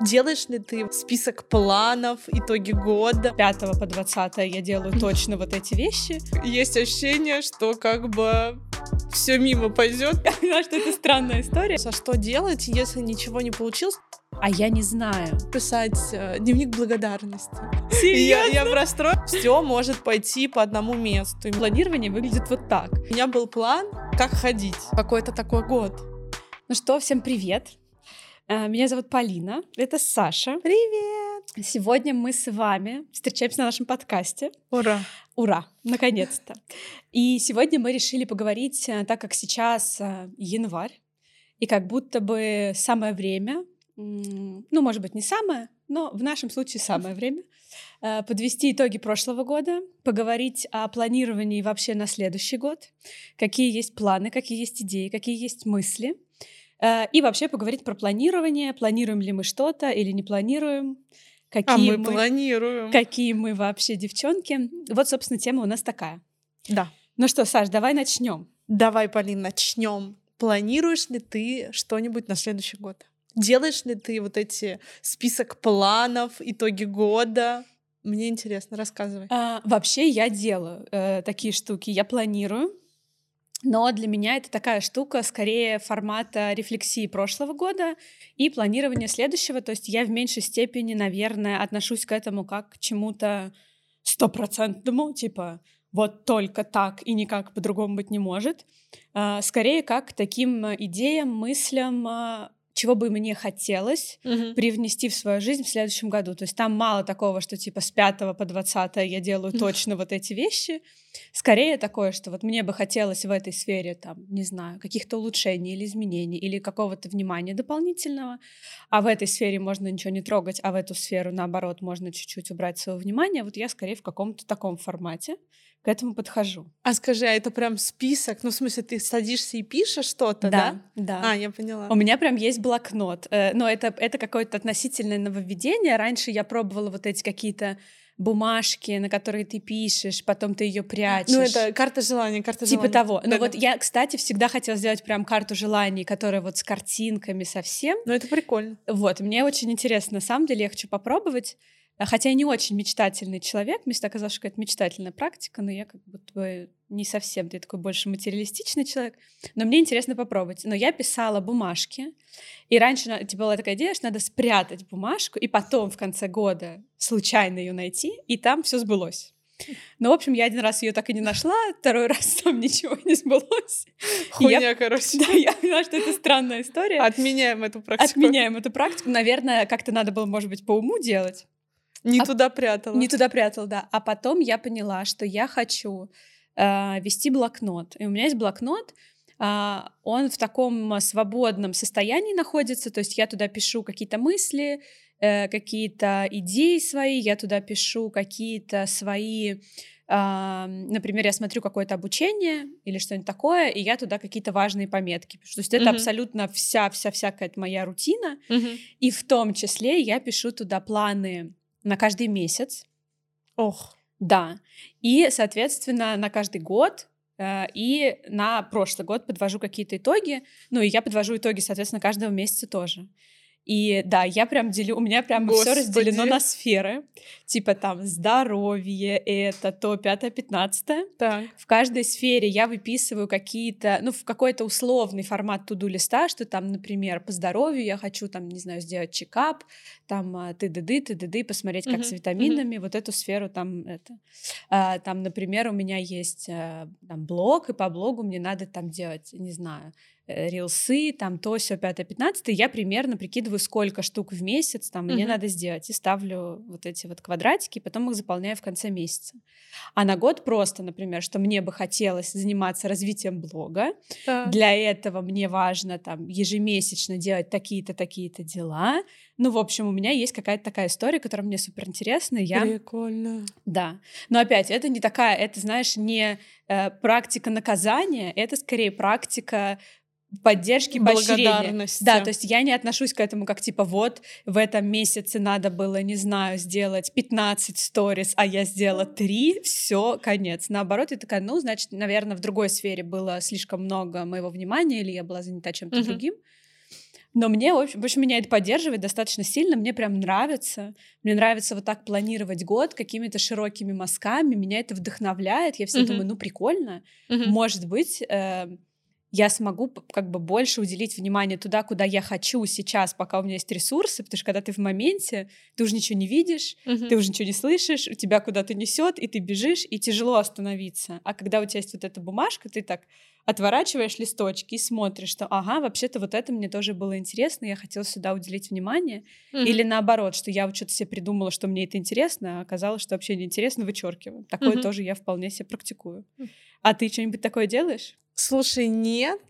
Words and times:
Делаешь 0.00 0.48
ли 0.48 0.58
ты 0.58 0.90
список 0.92 1.48
планов, 1.48 2.20
итоги 2.28 2.72
года? 2.72 3.32
5 3.36 3.58
по 3.78 3.86
20 3.86 4.36
я 4.36 4.60
делаю 4.60 4.98
точно 4.98 5.36
вот 5.36 5.54
эти 5.54 5.74
вещи. 5.74 6.20
Есть 6.44 6.76
ощущение, 6.76 7.40
что 7.40 7.74
как 7.74 8.10
бы 8.10 8.58
все 9.10 9.38
мимо 9.38 9.70
пойдет. 9.70 10.22
Я 10.24 10.32
поняла, 10.32 10.62
что 10.62 10.76
это 10.76 10.92
странная 10.92 11.40
история. 11.40 11.78
А 11.84 11.92
что 11.92 12.16
делать, 12.16 12.68
если 12.68 13.00
ничего 13.00 13.40
не 13.40 13.50
получилось? 13.50 13.96
А 14.38 14.50
я 14.50 14.68
не 14.68 14.82
знаю. 14.82 15.38
Писать 15.50 15.98
э, 16.12 16.38
дневник 16.40 16.76
благодарности. 16.76 17.56
Серьезно? 17.90 18.52
Я, 18.52 18.64
я 18.64 18.64
в 18.66 18.74
расстройстве. 18.74 19.40
Все 19.40 19.62
может 19.62 19.96
пойти 19.96 20.46
по 20.46 20.62
одному 20.62 20.92
месту. 20.92 21.50
Планирование 21.52 22.10
выглядит 22.10 22.50
вот 22.50 22.68
так. 22.68 22.92
У 22.92 23.14
меня 23.14 23.26
был 23.26 23.46
план, 23.46 23.86
как 24.18 24.32
ходить. 24.32 24.76
Какой-то 24.92 25.32
такой 25.32 25.66
год. 25.66 25.98
Ну 26.68 26.74
что, 26.74 27.00
всем 27.00 27.22
привет. 27.22 27.78
Э, 28.48 28.68
Меня 28.68 28.86
зовут 28.86 29.10
Полина, 29.10 29.62
это 29.76 29.98
Саша. 29.98 30.60
Привет! 30.62 31.66
Сегодня 31.66 32.14
мы 32.14 32.32
с 32.32 32.48
вами 32.50 33.04
встречаемся 33.10 33.58
на 33.58 33.64
нашем 33.64 33.86
подкасте. 33.86 34.52
Ура! 34.70 35.00
Ура! 35.34 35.66
Наконец-то! 35.82 36.54
И 37.10 37.40
сегодня 37.40 37.80
мы 37.80 37.92
решили 37.92 38.24
поговорить, 38.24 38.88
э, 38.88 39.04
так 39.04 39.20
как 39.20 39.34
сейчас 39.34 40.00
э, 40.00 40.30
январь, 40.38 41.00
и 41.58 41.66
как 41.66 41.88
будто 41.88 42.20
бы 42.20 42.70
самое 42.76 43.14
время, 43.14 43.64
ну, 43.96 44.62
может 44.70 45.02
быть, 45.02 45.14
не 45.16 45.22
самое, 45.22 45.68
но 45.88 46.10
в 46.12 46.22
нашем 46.22 46.50
случае 46.50 46.82
самое 46.82 47.14
время, 47.14 47.42
подвести 48.00 48.72
итоги 48.72 48.98
прошлого 48.98 49.42
года, 49.42 49.80
поговорить 50.04 50.68
о 50.70 50.86
планировании 50.88 51.62
вообще 51.62 51.94
на 51.94 52.06
следующий 52.06 52.58
год, 52.58 52.90
какие 53.38 53.74
есть 53.74 53.94
планы, 53.94 54.30
какие 54.30 54.58
есть 54.58 54.82
идеи, 54.82 55.08
какие 55.08 55.40
есть 55.42 55.64
мысли, 55.64 56.14
и 56.82 57.20
вообще 57.22 57.48
поговорить 57.48 57.84
про 57.84 57.94
планирование, 57.94 58.72
планируем 58.74 59.20
ли 59.20 59.32
мы 59.32 59.44
что-то 59.44 59.90
или 59.90 60.10
не 60.10 60.22
планируем, 60.22 60.98
А 61.50 61.62
какие 61.62 61.96
мы 61.96 62.04
планируем. 62.04 62.90
какие 62.90 63.32
мы 63.32 63.54
вообще 63.54 63.96
девчонки. 63.96 64.70
Вот, 64.92 65.08
собственно, 65.08 65.38
тема 65.38 65.62
у 65.62 65.66
нас 65.66 65.82
такая. 65.82 66.20
Да. 66.68 66.90
Ну 67.16 67.28
что, 67.28 67.44
Саш, 67.44 67.68
давай 67.70 67.94
начнем. 67.94 68.46
Давай, 68.68 69.08
Полин, 69.08 69.40
начнем. 69.40 70.16
Планируешь 70.38 71.08
ли 71.08 71.18
ты 71.18 71.68
что-нибудь 71.72 72.28
на 72.28 72.34
следующий 72.34 72.76
год? 72.76 73.06
Делаешь 73.34 73.84
ли 73.84 73.94
ты 73.94 74.20
вот 74.20 74.36
эти 74.36 74.80
список 75.02 75.60
планов, 75.60 76.32
итоги 76.40 76.84
года? 76.84 77.64
Мне 78.02 78.28
интересно, 78.28 78.76
рассказывай. 78.76 79.26
А, 79.30 79.60
вообще 79.64 80.08
я 80.08 80.28
делаю 80.28 80.86
э, 80.90 81.22
такие 81.22 81.52
штуки, 81.52 81.90
я 81.90 82.04
планирую. 82.04 82.72
Но 83.62 83.90
для 83.92 84.06
меня 84.06 84.36
это 84.36 84.50
такая 84.50 84.80
штука 84.80 85.22
скорее 85.22 85.78
формата 85.78 86.52
рефлексии 86.52 87.06
прошлого 87.06 87.54
года 87.54 87.96
и 88.36 88.50
планирования 88.50 89.08
следующего. 89.08 89.60
То 89.60 89.70
есть 89.70 89.88
я 89.88 90.04
в 90.04 90.10
меньшей 90.10 90.42
степени, 90.42 90.94
наверное, 90.94 91.62
отношусь 91.62 92.04
к 92.04 92.12
этому 92.12 92.44
как 92.44 92.70
к 92.70 92.78
чему-то 92.78 93.52
стопроцентному, 94.02 95.12
типа 95.12 95.60
вот 95.92 96.26
только 96.26 96.62
так 96.62 97.02
и 97.06 97.14
никак 97.14 97.54
по-другому 97.54 97.96
быть 97.96 98.10
не 98.10 98.18
может. 98.18 98.66
А, 99.14 99.40
скорее 99.40 99.82
как 99.82 100.08
к 100.08 100.12
таким 100.12 100.64
идеям, 100.74 101.34
мыслям, 101.34 102.06
а, 102.06 102.52
чего 102.76 102.94
бы 102.94 103.08
мне 103.08 103.34
хотелось 103.34 104.20
Мгм. 104.22 104.54
привнести 104.54 105.08
в 105.08 105.14
свою 105.14 105.40
жизнь 105.40 105.64
в 105.64 105.68
следующем 105.68 106.10
году. 106.10 106.34
То 106.34 106.44
есть 106.44 106.54
там 106.56 106.72
мало 106.72 107.02
такого, 107.04 107.40
что 107.40 107.56
типа 107.56 107.80
с 107.80 107.90
5 107.90 108.34
по 108.34 108.44
20 108.44 108.96
я 109.06 109.20
делаю 109.20 109.52
точно 109.52 109.96
вот 109.96 110.12
эти 110.12 110.34
вещи. 110.34 110.82
Скорее 111.32 111.78
такое, 111.78 112.12
что 112.12 112.30
вот 112.30 112.42
мне 112.42 112.62
бы 112.62 112.74
хотелось 112.74 113.24
в 113.24 113.30
этой 113.30 113.52
сфере, 113.54 113.94
там, 113.94 114.26
не 114.28 114.42
знаю, 114.42 114.78
каких-то 114.78 115.16
улучшений 115.16 115.72
или 115.72 115.86
изменений, 115.86 116.38
или 116.38 116.58
какого-то 116.58 117.08
внимания 117.08 117.54
дополнительного, 117.54 118.38
а 118.90 119.00
в 119.00 119.06
этой 119.06 119.26
сфере 119.26 119.58
можно 119.58 119.88
ничего 119.90 120.12
не 120.12 120.20
трогать, 120.20 120.60
а 120.62 120.70
в 120.72 120.74
эту 120.74 120.94
сферу, 120.94 121.32
наоборот, 121.32 121.80
можно 121.80 122.12
чуть-чуть 122.12 122.50
убрать 122.50 122.78
своего 122.78 123.00
внимания. 123.00 123.42
Вот 123.42 123.56
я 123.56 123.70
скорее 123.70 123.94
в 123.96 124.02
каком-то 124.02 124.46
таком 124.46 124.76
формате 124.76 125.36
к 125.86 125.88
этому 125.88 126.14
подхожу. 126.14 126.66
А 126.82 126.94
скажи, 126.94 127.26
а 127.26 127.30
это 127.30 127.52
прям 127.52 127.78
список? 127.78 128.40
Ну, 128.42 128.50
в 128.50 128.54
смысле, 128.54 128.82
ты 128.82 128.98
садишься 128.98 129.56
и 129.56 129.62
пишешь 129.62 130.06
что-то, 130.06 130.50
да? 130.50 130.82
да. 130.96 131.20
А, 131.24 131.36
я 131.36 131.52
поняла. 131.52 131.86
У 131.88 131.94
меня 131.94 132.18
прям 132.18 132.34
есть 132.34 132.58
блокнот. 132.58 133.28
Э, 133.30 133.54
Но 133.54 133.70
это, 133.70 133.94
это 133.96 134.18
какое-то 134.18 134.56
относительное 134.56 135.18
нововведение. 135.18 135.94
Раньше 135.94 136.32
я 136.32 136.42
пробовала 136.42 136.90
вот 136.90 137.06
эти 137.06 137.22
какие-то 137.22 137.78
бумажки, 138.18 138.98
на 138.98 139.08
которые 139.08 139.44
ты 139.44 139.60
пишешь, 139.60 140.24
потом 140.24 140.56
ты 140.56 140.64
ее 140.64 140.82
прячешь. 140.82 141.32
Ну, 141.32 141.40
это 141.40 141.72
карта 141.72 142.00
желаний, 142.00 142.42
карта 142.42 142.66
Типа 142.66 142.88
желаний. 142.88 142.92
того. 142.92 143.20
Но 143.22 143.30
Да-да. 143.30 143.38
вот 143.38 143.54
я, 143.54 143.78
кстати, 143.78 144.16
всегда 144.16 144.48
хотела 144.48 144.76
сделать 144.76 145.04
прям 145.04 145.24
карту 145.24 145.54
желаний, 145.54 146.02
которая 146.02 146.40
вот 146.40 146.56
с 146.56 146.64
картинками 146.64 147.44
совсем. 147.44 147.96
Ну, 148.06 148.12
это 148.12 148.26
прикольно. 148.26 148.76
Вот, 148.88 149.20
мне 149.20 149.44
очень 149.44 149.70
интересно, 149.70 150.16
на 150.16 150.20
самом 150.20 150.46
деле, 150.46 150.64
я 150.64 150.68
хочу 150.68 150.88
попробовать. 150.88 151.56
А 151.98 152.04
Хотя 152.04 152.28
я 152.28 152.34
не 152.34 152.44
очень 152.44 152.76
мечтательный 152.76 153.40
человек, 153.40 153.82
мне 153.86 153.94
всегда 153.94 154.10
казалось, 154.10 154.34
что 154.34 154.46
это 154.46 154.60
мечтательная 154.60 155.12
практика, 155.12 155.62
но 155.62 155.70
я 155.70 155.86
как 155.86 156.00
будто 156.04 156.32
бы 156.34 156.70
не 156.88 157.04
совсем, 157.04 157.48
ты 157.48 157.58
такой 157.58 157.80
больше 157.80 158.08
материалистичный 158.08 158.84
человек. 158.84 159.14
Но 159.54 159.64
мне 159.64 159.80
интересно 159.80 160.14
попробовать. 160.14 160.64
Но 160.64 160.74
я 160.74 160.92
писала 160.92 161.40
бумажки, 161.40 162.12
и 162.68 162.78
раньше 162.78 163.24
типа, 163.24 163.44
была 163.44 163.56
такая 163.56 163.74
идея, 163.74 163.94
что 163.94 164.06
надо 164.06 164.20
спрятать 164.20 164.86
бумажку, 164.88 165.38
и 165.38 165.48
потом 165.48 165.90
в 165.90 165.96
конце 165.96 166.28
года 166.28 166.82
случайно 166.98 167.58
ее 167.58 167.72
найти, 167.72 168.12
и 168.26 168.36
там 168.36 168.62
все 168.62 168.78
сбылось. 168.78 169.32
Ну, 169.98 170.10
в 170.10 170.12
общем, 170.12 170.34
я 170.34 170.44
один 170.44 170.60
раз 170.60 170.82
ее 170.82 170.92
так 170.92 171.08
и 171.08 171.14
не 171.14 171.22
нашла, 171.22 171.54
второй 171.78 172.06
раз 172.08 172.42
там 172.44 172.60
ничего 172.60 172.98
не 173.06 173.14
сбылось. 173.14 173.86
И 174.38 174.44
я- 174.44 174.58
Хуйня, 174.58 174.74
короче. 174.74 175.18
Да, 175.18 175.32
я 175.32 175.52
поняла, 175.54 175.82
что 175.82 175.96
это 175.96 176.12
странная 176.12 176.60
история. 176.60 177.00
Отменяем 177.00 177.64
эту 177.64 177.80
практику. 177.80 178.10
Отменяем 178.20 178.56
эту 178.56 178.70
практику. 178.70 179.08
Наверное, 179.08 179.64
как-то 179.64 179.92
надо 179.92 180.12
было, 180.12 180.26
может 180.26 180.50
быть, 180.50 180.66
по 180.66 180.72
уму 180.72 180.98
делать. 180.98 181.46
Не 182.04 182.20
А- 182.20 182.24
туда 182.24 182.48
прятала. 182.50 182.96
Не 182.96 183.08
туда 183.08 183.28
прятал, 183.28 183.66
да. 183.66 183.88
А 183.92 184.00
потом 184.00 184.40
я 184.40 184.58
поняла, 184.58 185.04
что 185.04 185.24
я 185.26 185.46
хочу 185.48 186.10
э, 186.58 187.00
вести 187.00 187.28
блокнот. 187.30 187.96
И 187.98 188.06
у 188.06 188.10
меня 188.10 188.24
есть 188.24 188.36
блокнот, 188.36 188.94
а, 189.38 189.92
он 190.02 190.30
в 190.30 190.38
таком 190.38 190.98
свободном 191.00 191.74
состоянии 191.74 192.34
находится, 192.34 192.90
то 192.90 193.00
есть 193.00 193.18
я 193.18 193.26
туда 193.26 193.48
пишу 193.48 193.82
какие-то 193.82 194.16
мысли, 194.16 194.80
э, 195.20 195.48
какие-то 195.48 196.26
идеи 196.30 196.78
свои, 196.78 197.18
я 197.18 197.36
туда 197.36 197.60
пишу 197.60 198.08
какие-то 198.10 198.86
свои, 198.86 199.56
а, 200.08 200.66
например, 200.68 201.26
я 201.26 201.32
смотрю 201.32 201.60
какое-то 201.60 201.94
обучение 201.94 202.66
или 202.84 202.96
что-нибудь 202.96 203.26
такое, 203.26 203.68
и 203.68 203.82
я 203.82 203.96
туда 203.98 204.18
какие-то 204.18 204.52
важные 204.52 204.88
пометки 204.88 205.36
пишу. 205.36 205.56
То 205.56 205.60
есть 205.60 205.74
это 205.74 205.84
Мгм. 205.86 205.94
абсолютно 205.96 206.48
вся-вся-вся 206.48 207.32
какая-то 207.32 207.60
моя 207.60 207.84
рутина, 207.84 208.38
Мгм. 208.48 208.78
и 209.00 209.10
в 209.10 209.24
том 209.24 209.52
числе 209.52 210.00
я 210.00 210.20
пишу 210.20 210.52
туда 210.52 210.80
планы 210.80 211.52
на 211.86 211.96
каждый 211.96 212.26
месяц. 212.26 212.84
Ох. 213.56 213.96
Да. 214.18 214.58
И, 215.02 215.28
соответственно, 215.30 216.16
на 216.16 216.30
каждый 216.30 216.60
год 216.60 217.08
э, 217.38 217.66
и 217.74 218.18
на 218.28 218.62
прошлый 218.62 219.06
год 219.06 219.26
подвожу 219.26 219.58
какие-то 219.58 219.96
итоги. 219.96 220.42
Ну, 220.70 220.80
и 220.80 220.88
я 220.88 221.00
подвожу 221.00 221.36
итоги, 221.36 221.60
соответственно, 221.60 222.00
каждого 222.00 222.30
месяца 222.30 222.66
тоже. 222.66 223.08
И 223.66 224.02
да, 224.06 224.22
я 224.22 224.46
прям 224.46 224.70
делю, 224.70 224.96
у 224.96 225.00
меня 225.00 225.24
прям 225.24 225.48
все 225.48 225.74
разделено 225.74 226.24
на 226.24 226.38
сферы. 226.38 227.02
Типа 227.46 227.74
там 227.74 228.02
здоровье, 228.04 229.18
это 229.18 229.72
то, 229.72 229.96
пятое, 229.96 230.30
пятнадцатое. 230.30 231.06
Так. 231.18 231.46
В 231.56 231.66
каждой 231.66 232.04
сфере 232.04 232.46
я 232.46 232.68
выписываю 232.68 233.26
какие-то, 233.26 233.98
ну, 234.02 234.12
в 234.12 234.22
какой-то 234.22 234.64
условный 234.64 235.24
формат 235.24 235.66
туду 235.66 235.88
листа, 235.88 236.28
что 236.28 236.44
там, 236.44 236.68
например, 236.68 237.18
по 237.20 237.32
здоровью 237.32 237.84
я 237.84 237.96
хочу, 237.96 238.28
там, 238.28 238.48
не 238.48 238.60
знаю, 238.60 238.80
сделать 238.80 239.10
чекап, 239.10 239.64
там, 240.06 240.36
а, 240.36 240.54
ты-ды-ды, 240.54 241.00
ты-ды-ды, 241.00 241.42
посмотреть, 241.42 241.86
как 241.86 241.94
Мгм, 241.94 242.04
с 242.04 242.12
витаминами, 242.12 242.78
вот 242.78 242.94
эту 242.94 243.10
сферу 243.10 243.48
там, 243.48 243.82
это. 243.86 244.16
А, 244.70 245.00
там, 245.00 245.24
например, 245.24 245.66
у 245.68 245.72
меня 245.72 245.96
есть 245.96 246.48
э, 246.48 246.86
там 247.08 247.26
блог, 247.26 247.68
и 247.68 247.72
по 247.72 247.90
блогу 247.90 248.22
мне 248.22 248.38
надо 248.38 248.66
там 248.66 248.90
делать, 248.90 249.30
не 249.32 249.50
знаю, 249.50 249.92
рилсы, 250.26 251.12
там 251.12 251.38
то, 251.38 251.56
все, 251.56 251.76
пятое, 251.76 252.04
пятнадцатое, 252.04 252.54
я 252.54 252.68
примерно 252.68 253.16
прикидываю, 253.16 253.58
сколько 253.58 254.02
штук 254.02 254.32
в 254.32 254.42
месяц 254.42 254.90
там 254.90 255.06
мне 255.06 255.26
надо 255.26 255.46
сделать, 255.46 255.88
и 255.88 255.92
ставлю 255.92 256.64
вот 256.66 256.86
эти 256.86 257.06
вот 257.06 257.20
квадратики, 257.20 257.78
потом 257.78 258.10
их 258.10 258.16
заполняю 258.16 258.56
в 258.56 258.62
конце 258.62 258.90
месяца. 258.90 259.36
А 259.94 260.04
на 260.04 260.16
год 260.16 260.44
просто, 260.44 260.82
например, 260.82 261.22
что 261.22 261.38
мне 261.38 261.60
бы 261.60 261.72
хотелось 261.72 262.32
заниматься 262.32 262.88
развитием 262.88 263.40
блога. 263.40 263.94
Для 264.48 264.74
этого 264.74 265.20
мне 265.20 265.48
важно 265.48 265.98
там 265.98 266.28
ежемесячно 266.28 267.18
делать 267.18 267.50
такие-то, 267.50 267.94
такие-то 267.94 268.42
дела. 268.42 269.02
Ну, 269.38 269.50
в 269.50 269.58
общем, 269.58 269.86
у 269.86 269.92
меня 269.92 270.10
есть 270.10 270.32
какая-то 270.32 270.64
такая 270.64 270.86
история, 270.86 271.20
которая 271.20 271.46
мне 271.46 271.58
супер 271.58 271.86
интересна. 271.88 272.38
Я... 272.38 272.62
Прикольно. 272.62 273.44
Да. 273.64 274.00
Но 274.28 274.40
опять, 274.40 274.70
это 274.70 274.88
не 274.88 275.00
такая, 275.00 275.36
это, 275.36 275.60
знаешь, 275.60 275.96
не 275.96 276.38
э, 276.68 276.90
практика 276.90 277.50
наказания, 277.50 278.32
это 278.32 278.56
скорее 278.56 278.90
практика 278.90 279.78
поддержки, 280.42 280.98
поощрения. 280.98 281.86
Да, 282.00 282.20
то 282.20 282.28
есть 282.30 282.44
я 282.44 282.62
не 282.62 282.72
отношусь 282.72 283.12
к 283.12 283.20
этому 283.20 283.46
как 283.46 283.60
типа 283.60 283.84
вот 283.84 284.22
в 284.44 284.56
этом 284.56 284.86
месяце 284.86 285.38
надо 285.38 285.70
было, 285.70 286.02
не 286.02 286.16
знаю, 286.16 286.58
сделать 286.58 287.12
15 287.14 287.78
сториз, 287.78 288.32
а 288.36 288.44
я 288.46 288.64
сделала 288.64 289.06
3, 289.06 289.60
все, 289.62 290.18
конец. 290.18 290.68
Наоборот, 290.68 291.10
я 291.10 291.16
такая, 291.16 291.40
ну, 291.40 291.58
значит, 291.60 291.92
наверное, 291.92 292.36
в 292.36 292.40
другой 292.40 292.68
сфере 292.68 293.02
было 293.02 293.40
слишком 293.40 293.84
много 293.84 294.24
моего 294.24 294.50
внимания, 294.50 295.00
или 295.00 295.12
я 295.12 295.24
была 295.24 295.42
занята 295.42 295.72
чем-то 295.72 296.00
Мгм. 296.00 296.06
другим. 296.08 296.34
Но 297.34 297.48
мне, 297.48 297.72
в 297.74 297.78
общем, 297.78 298.00
в 298.00 298.04
общем, 298.04 298.22
меня 298.22 298.38
это 298.38 298.48
поддерживает 298.48 299.00
достаточно 299.00 299.44
сильно, 299.44 299.76
мне 299.76 299.92
прям 299.92 300.14
нравится. 300.20 300.94
Мне 301.22 301.34
нравится 301.34 301.74
вот 301.74 301.84
так 301.84 302.04
планировать 302.04 302.64
год 302.64 302.94
какими-то 302.94 303.38
широкими 303.38 303.92
мазками, 303.92 304.54
меня 304.54 304.80
это 304.80 304.94
вдохновляет. 304.94 305.76
Я 305.76 305.86
все 305.86 305.98
Мгм. 305.98 306.06
думаю, 306.06 306.26
ну 306.28 306.36
прикольно, 306.36 307.02
Мгм. 307.28 307.50
может 307.52 307.86
быть, 307.86 308.22
э, 308.22 308.66
я 309.32 309.48
смогу 309.50 309.88
как 310.12 310.30
бы 310.30 310.38
больше 310.38 310.80
уделить 310.80 311.18
внимание 311.18 311.58
туда, 311.58 311.82
куда 311.82 312.04
я 312.04 312.22
хочу 312.22 312.64
сейчас, 312.66 313.12
пока 313.14 313.40
у 313.40 313.42
меня 313.42 313.54
есть 313.54 313.70
ресурсы, 313.70 314.22
потому 314.22 314.38
что 314.38 314.46
когда 314.46 314.60
ты 314.62 314.72
в 314.72 314.78
моменте, 314.78 315.50
ты 315.74 315.84
уже 315.84 315.94
ничего 315.94 316.18
не 316.18 316.26
видишь, 316.26 316.76
Мгм. 316.84 317.08
ты 317.08 317.16
уже 317.16 317.28
ничего 317.30 317.46
не 317.46 317.52
слышишь, 317.52 318.08
у 318.08 318.14
тебя 318.14 318.40
куда-то 318.40 318.74
несет, 318.74 319.18
и 319.18 319.26
ты 319.28 319.38
бежишь, 319.40 319.84
и 319.90 319.98
тяжело 319.98 320.36
остановиться. 320.36 321.20
А 321.24 321.34
когда 321.34 321.60
у 321.60 321.66
тебя 321.66 321.80
есть 321.80 321.92
вот 321.92 322.04
эта 322.04 322.20
бумажка, 322.20 322.68
ты 322.68 322.82
так 322.82 323.02
отворачиваешь 323.44 324.18
листочки 324.18 324.74
и 324.74 324.78
смотришь, 324.78 325.28
что 325.30 325.46
ага, 325.46 325.80
вообще-то 325.80 326.18
вот 326.18 326.34
это 326.34 326.52
мне 326.52 326.68
тоже 326.68 326.94
было 326.94 327.16
интересно, 327.18 327.66
я 327.66 327.76
хотела 327.76 328.04
сюда 328.04 328.32
уделить 328.32 328.70
внимание. 328.70 329.24
Мгм. 329.52 329.76
Или 329.76 329.82
наоборот, 329.82 330.34
что 330.34 330.50
я 330.50 330.66
вот 330.66 330.76
что-то 330.76 330.92
себе 330.92 331.08
придумала, 331.08 331.50
что 331.50 331.68
мне 331.68 331.84
это 331.84 331.96
интересно, 331.98 332.58
а 332.58 332.62
оказалось, 332.62 333.02
что 333.02 333.14
вообще 333.14 333.36
неинтересно, 333.36 333.84
вычеркиваю. 333.84 334.44
Такое 334.44 334.76
Мгм. 334.76 334.78
тоже 334.78 335.02
я 335.02 335.14
вполне 335.14 335.50
себе 335.50 335.66
практикую. 335.66 336.24
М. 336.38 336.50
А 336.82 336.94
ты 336.94 337.08
что-нибудь 337.08 337.40
такое 337.42 337.66
делаешь? 337.66 338.16
Слушай, 338.36 338.86
нет. 338.88 339.40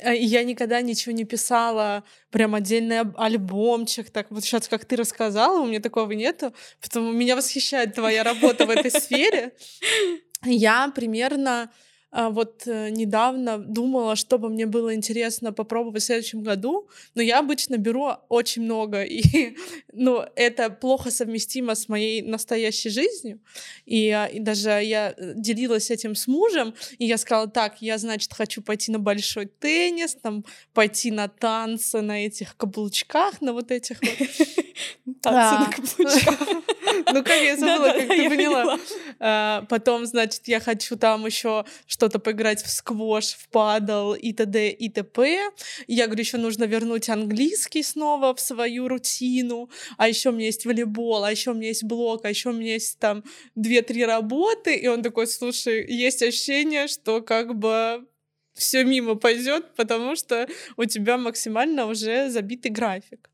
Э, 0.00 0.14
Я 0.14 0.44
никогда 0.44 0.80
ничего 0.82 1.12
не 1.14 1.24
писала, 1.24 2.04
прям 2.30 2.54
отдельный 2.54 3.00
альбомчик. 3.16 4.10
Так 4.10 4.30
вот 4.30 4.44
сейчас, 4.44 4.68
как 4.68 4.84
ты 4.84 4.96
рассказала, 4.96 5.60
у 5.60 5.66
меня 5.66 5.80
такого 5.80 6.10
нету. 6.12 6.52
Потому 6.80 7.12
меня 7.12 7.36
восхищает 7.36 7.94
твоя 7.94 8.24
работа 8.24 8.66
в 8.66 8.70
этой 8.70 8.90
сфере. 8.90 9.52
Я 10.44 10.92
примерно 10.94 11.70
вот 12.14 12.62
э, 12.66 12.90
недавно 12.90 13.58
думала, 13.58 14.14
что 14.14 14.38
бы 14.38 14.48
мне 14.48 14.66
было 14.66 14.94
интересно 14.94 15.52
попробовать 15.52 16.02
в 16.02 16.06
следующем 16.06 16.44
году, 16.44 16.88
но 17.16 17.22
я 17.22 17.40
обычно 17.40 17.76
беру 17.76 18.08
очень 18.28 18.62
много, 18.62 19.02
и 19.02 19.56
ну, 19.92 20.24
это 20.36 20.70
плохо 20.70 21.10
совместимо 21.10 21.74
с 21.74 21.88
моей 21.88 22.22
настоящей 22.22 22.90
жизнью. 22.90 23.40
И, 23.84 24.10
а, 24.10 24.26
и 24.26 24.38
даже 24.38 24.68
я 24.68 25.12
э, 25.16 25.32
делилась 25.34 25.90
этим 25.90 26.14
с 26.14 26.28
мужем, 26.28 26.74
и 26.98 27.06
я 27.06 27.18
сказала, 27.18 27.48
так, 27.48 27.82
я, 27.82 27.98
значит, 27.98 28.32
хочу 28.32 28.62
пойти 28.62 28.92
на 28.92 29.00
большой 29.00 29.46
теннис, 29.46 30.14
там, 30.14 30.44
пойти 30.72 31.10
на 31.10 31.26
танцы 31.26 32.00
на 32.00 32.24
этих 32.26 32.56
каблучках, 32.56 33.40
на 33.40 33.52
вот 33.52 33.72
этих 33.72 34.00
вот. 34.00 34.10
Танцы 35.20 35.54
на 35.58 35.66
А. 35.66 35.72
каблучках. 35.72 36.48
Ну, 37.12 37.24
как 37.24 37.42
я 37.42 37.56
забыла, 37.56 37.92
как 37.92 38.08
ты 38.08 38.28
поняла. 38.28 38.78
А, 39.18 39.62
Потом, 39.68 40.06
значит, 40.06 40.42
я 40.46 40.60
хочу 40.60 40.96
там 40.96 41.26
еще 41.26 41.64
что-то 42.04 42.18
поиграть 42.18 42.62
в 42.62 42.68
сквош, 42.68 43.32
в 43.32 43.48
падал 43.48 44.14
и 44.14 44.34
т.д. 44.34 44.68
и 44.68 44.90
т.п. 44.90 45.50
Я 45.86 46.04
говорю, 46.04 46.20
еще 46.20 46.36
нужно 46.36 46.64
вернуть 46.64 47.08
английский 47.08 47.82
снова 47.82 48.34
в 48.34 48.40
свою 48.40 48.88
рутину. 48.88 49.70
А 49.96 50.06
еще 50.06 50.28
у 50.28 50.32
меня 50.32 50.46
есть 50.46 50.66
волейбол, 50.66 51.24
а 51.24 51.30
еще 51.30 51.52
у 51.52 51.54
меня 51.54 51.68
есть 51.68 51.84
блог, 51.84 52.26
а 52.26 52.28
еще 52.28 52.50
у 52.50 52.52
меня 52.52 52.74
есть 52.74 52.98
там 52.98 53.24
две-три 53.54 54.04
работы. 54.04 54.74
И 54.74 54.86
он 54.86 55.02
такой, 55.02 55.26
слушай, 55.26 55.86
есть 55.90 56.22
ощущение, 56.22 56.88
что 56.88 57.22
как 57.22 57.54
бы 57.54 58.06
все 58.52 58.84
мимо 58.84 59.14
пойдет, 59.14 59.74
потому 59.74 60.14
что 60.14 60.46
у 60.76 60.84
тебя 60.84 61.16
максимально 61.16 61.86
уже 61.86 62.28
забитый 62.28 62.70
график. 62.70 63.30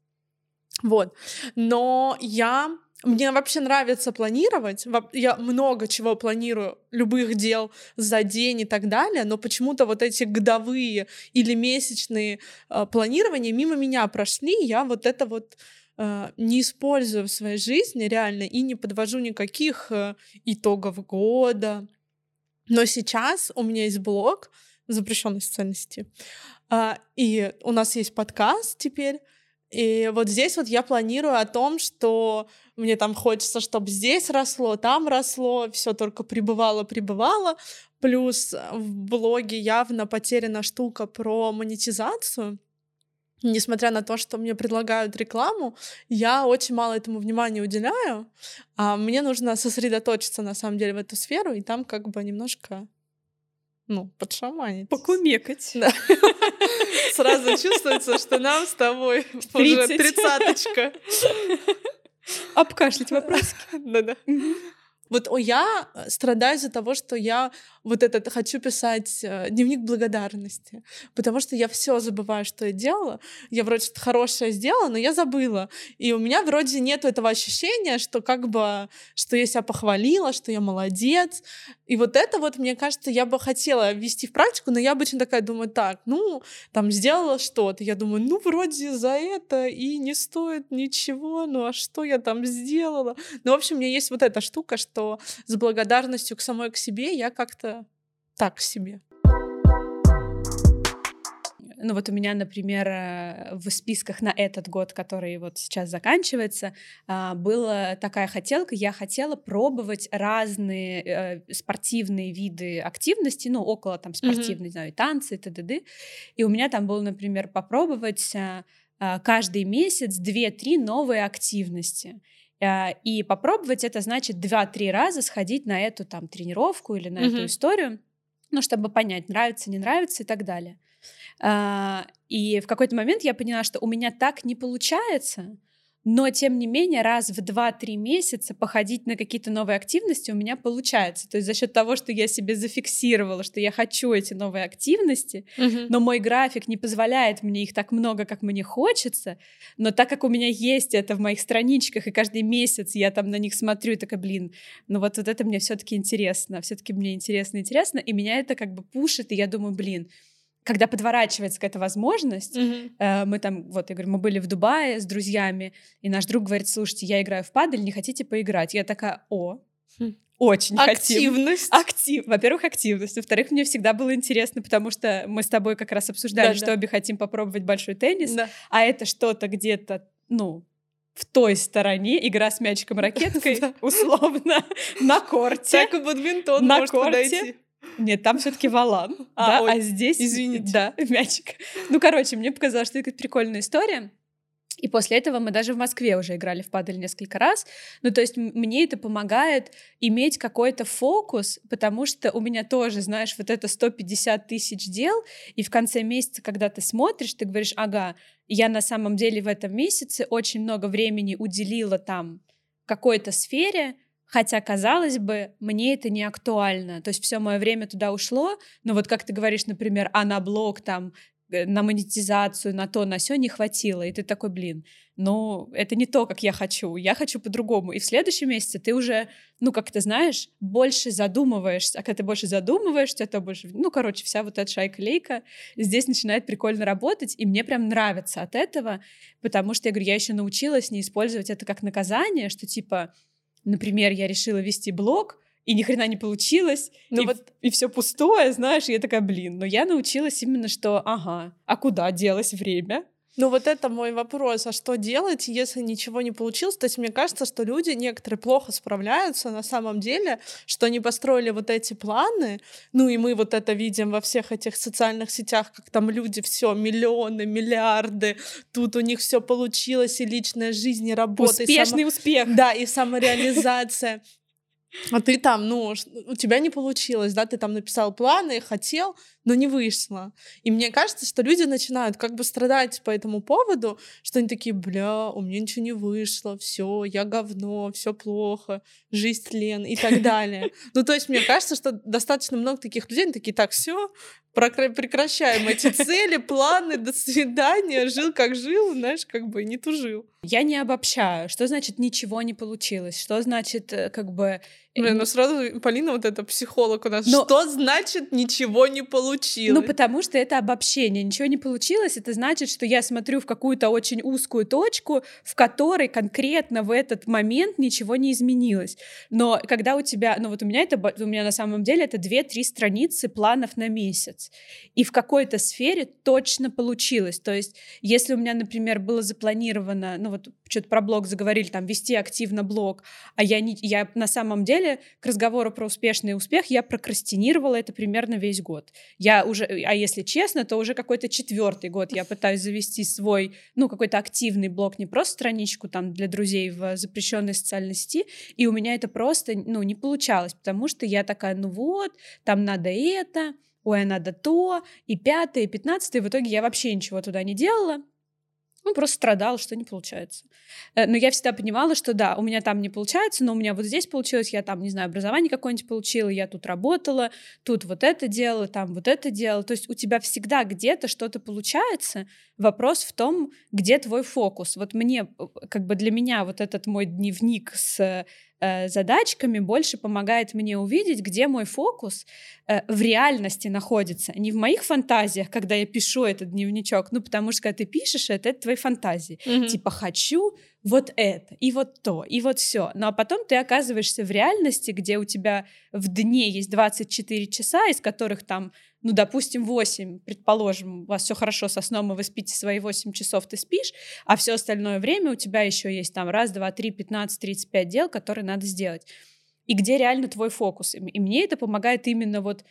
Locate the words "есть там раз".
405.95-406.51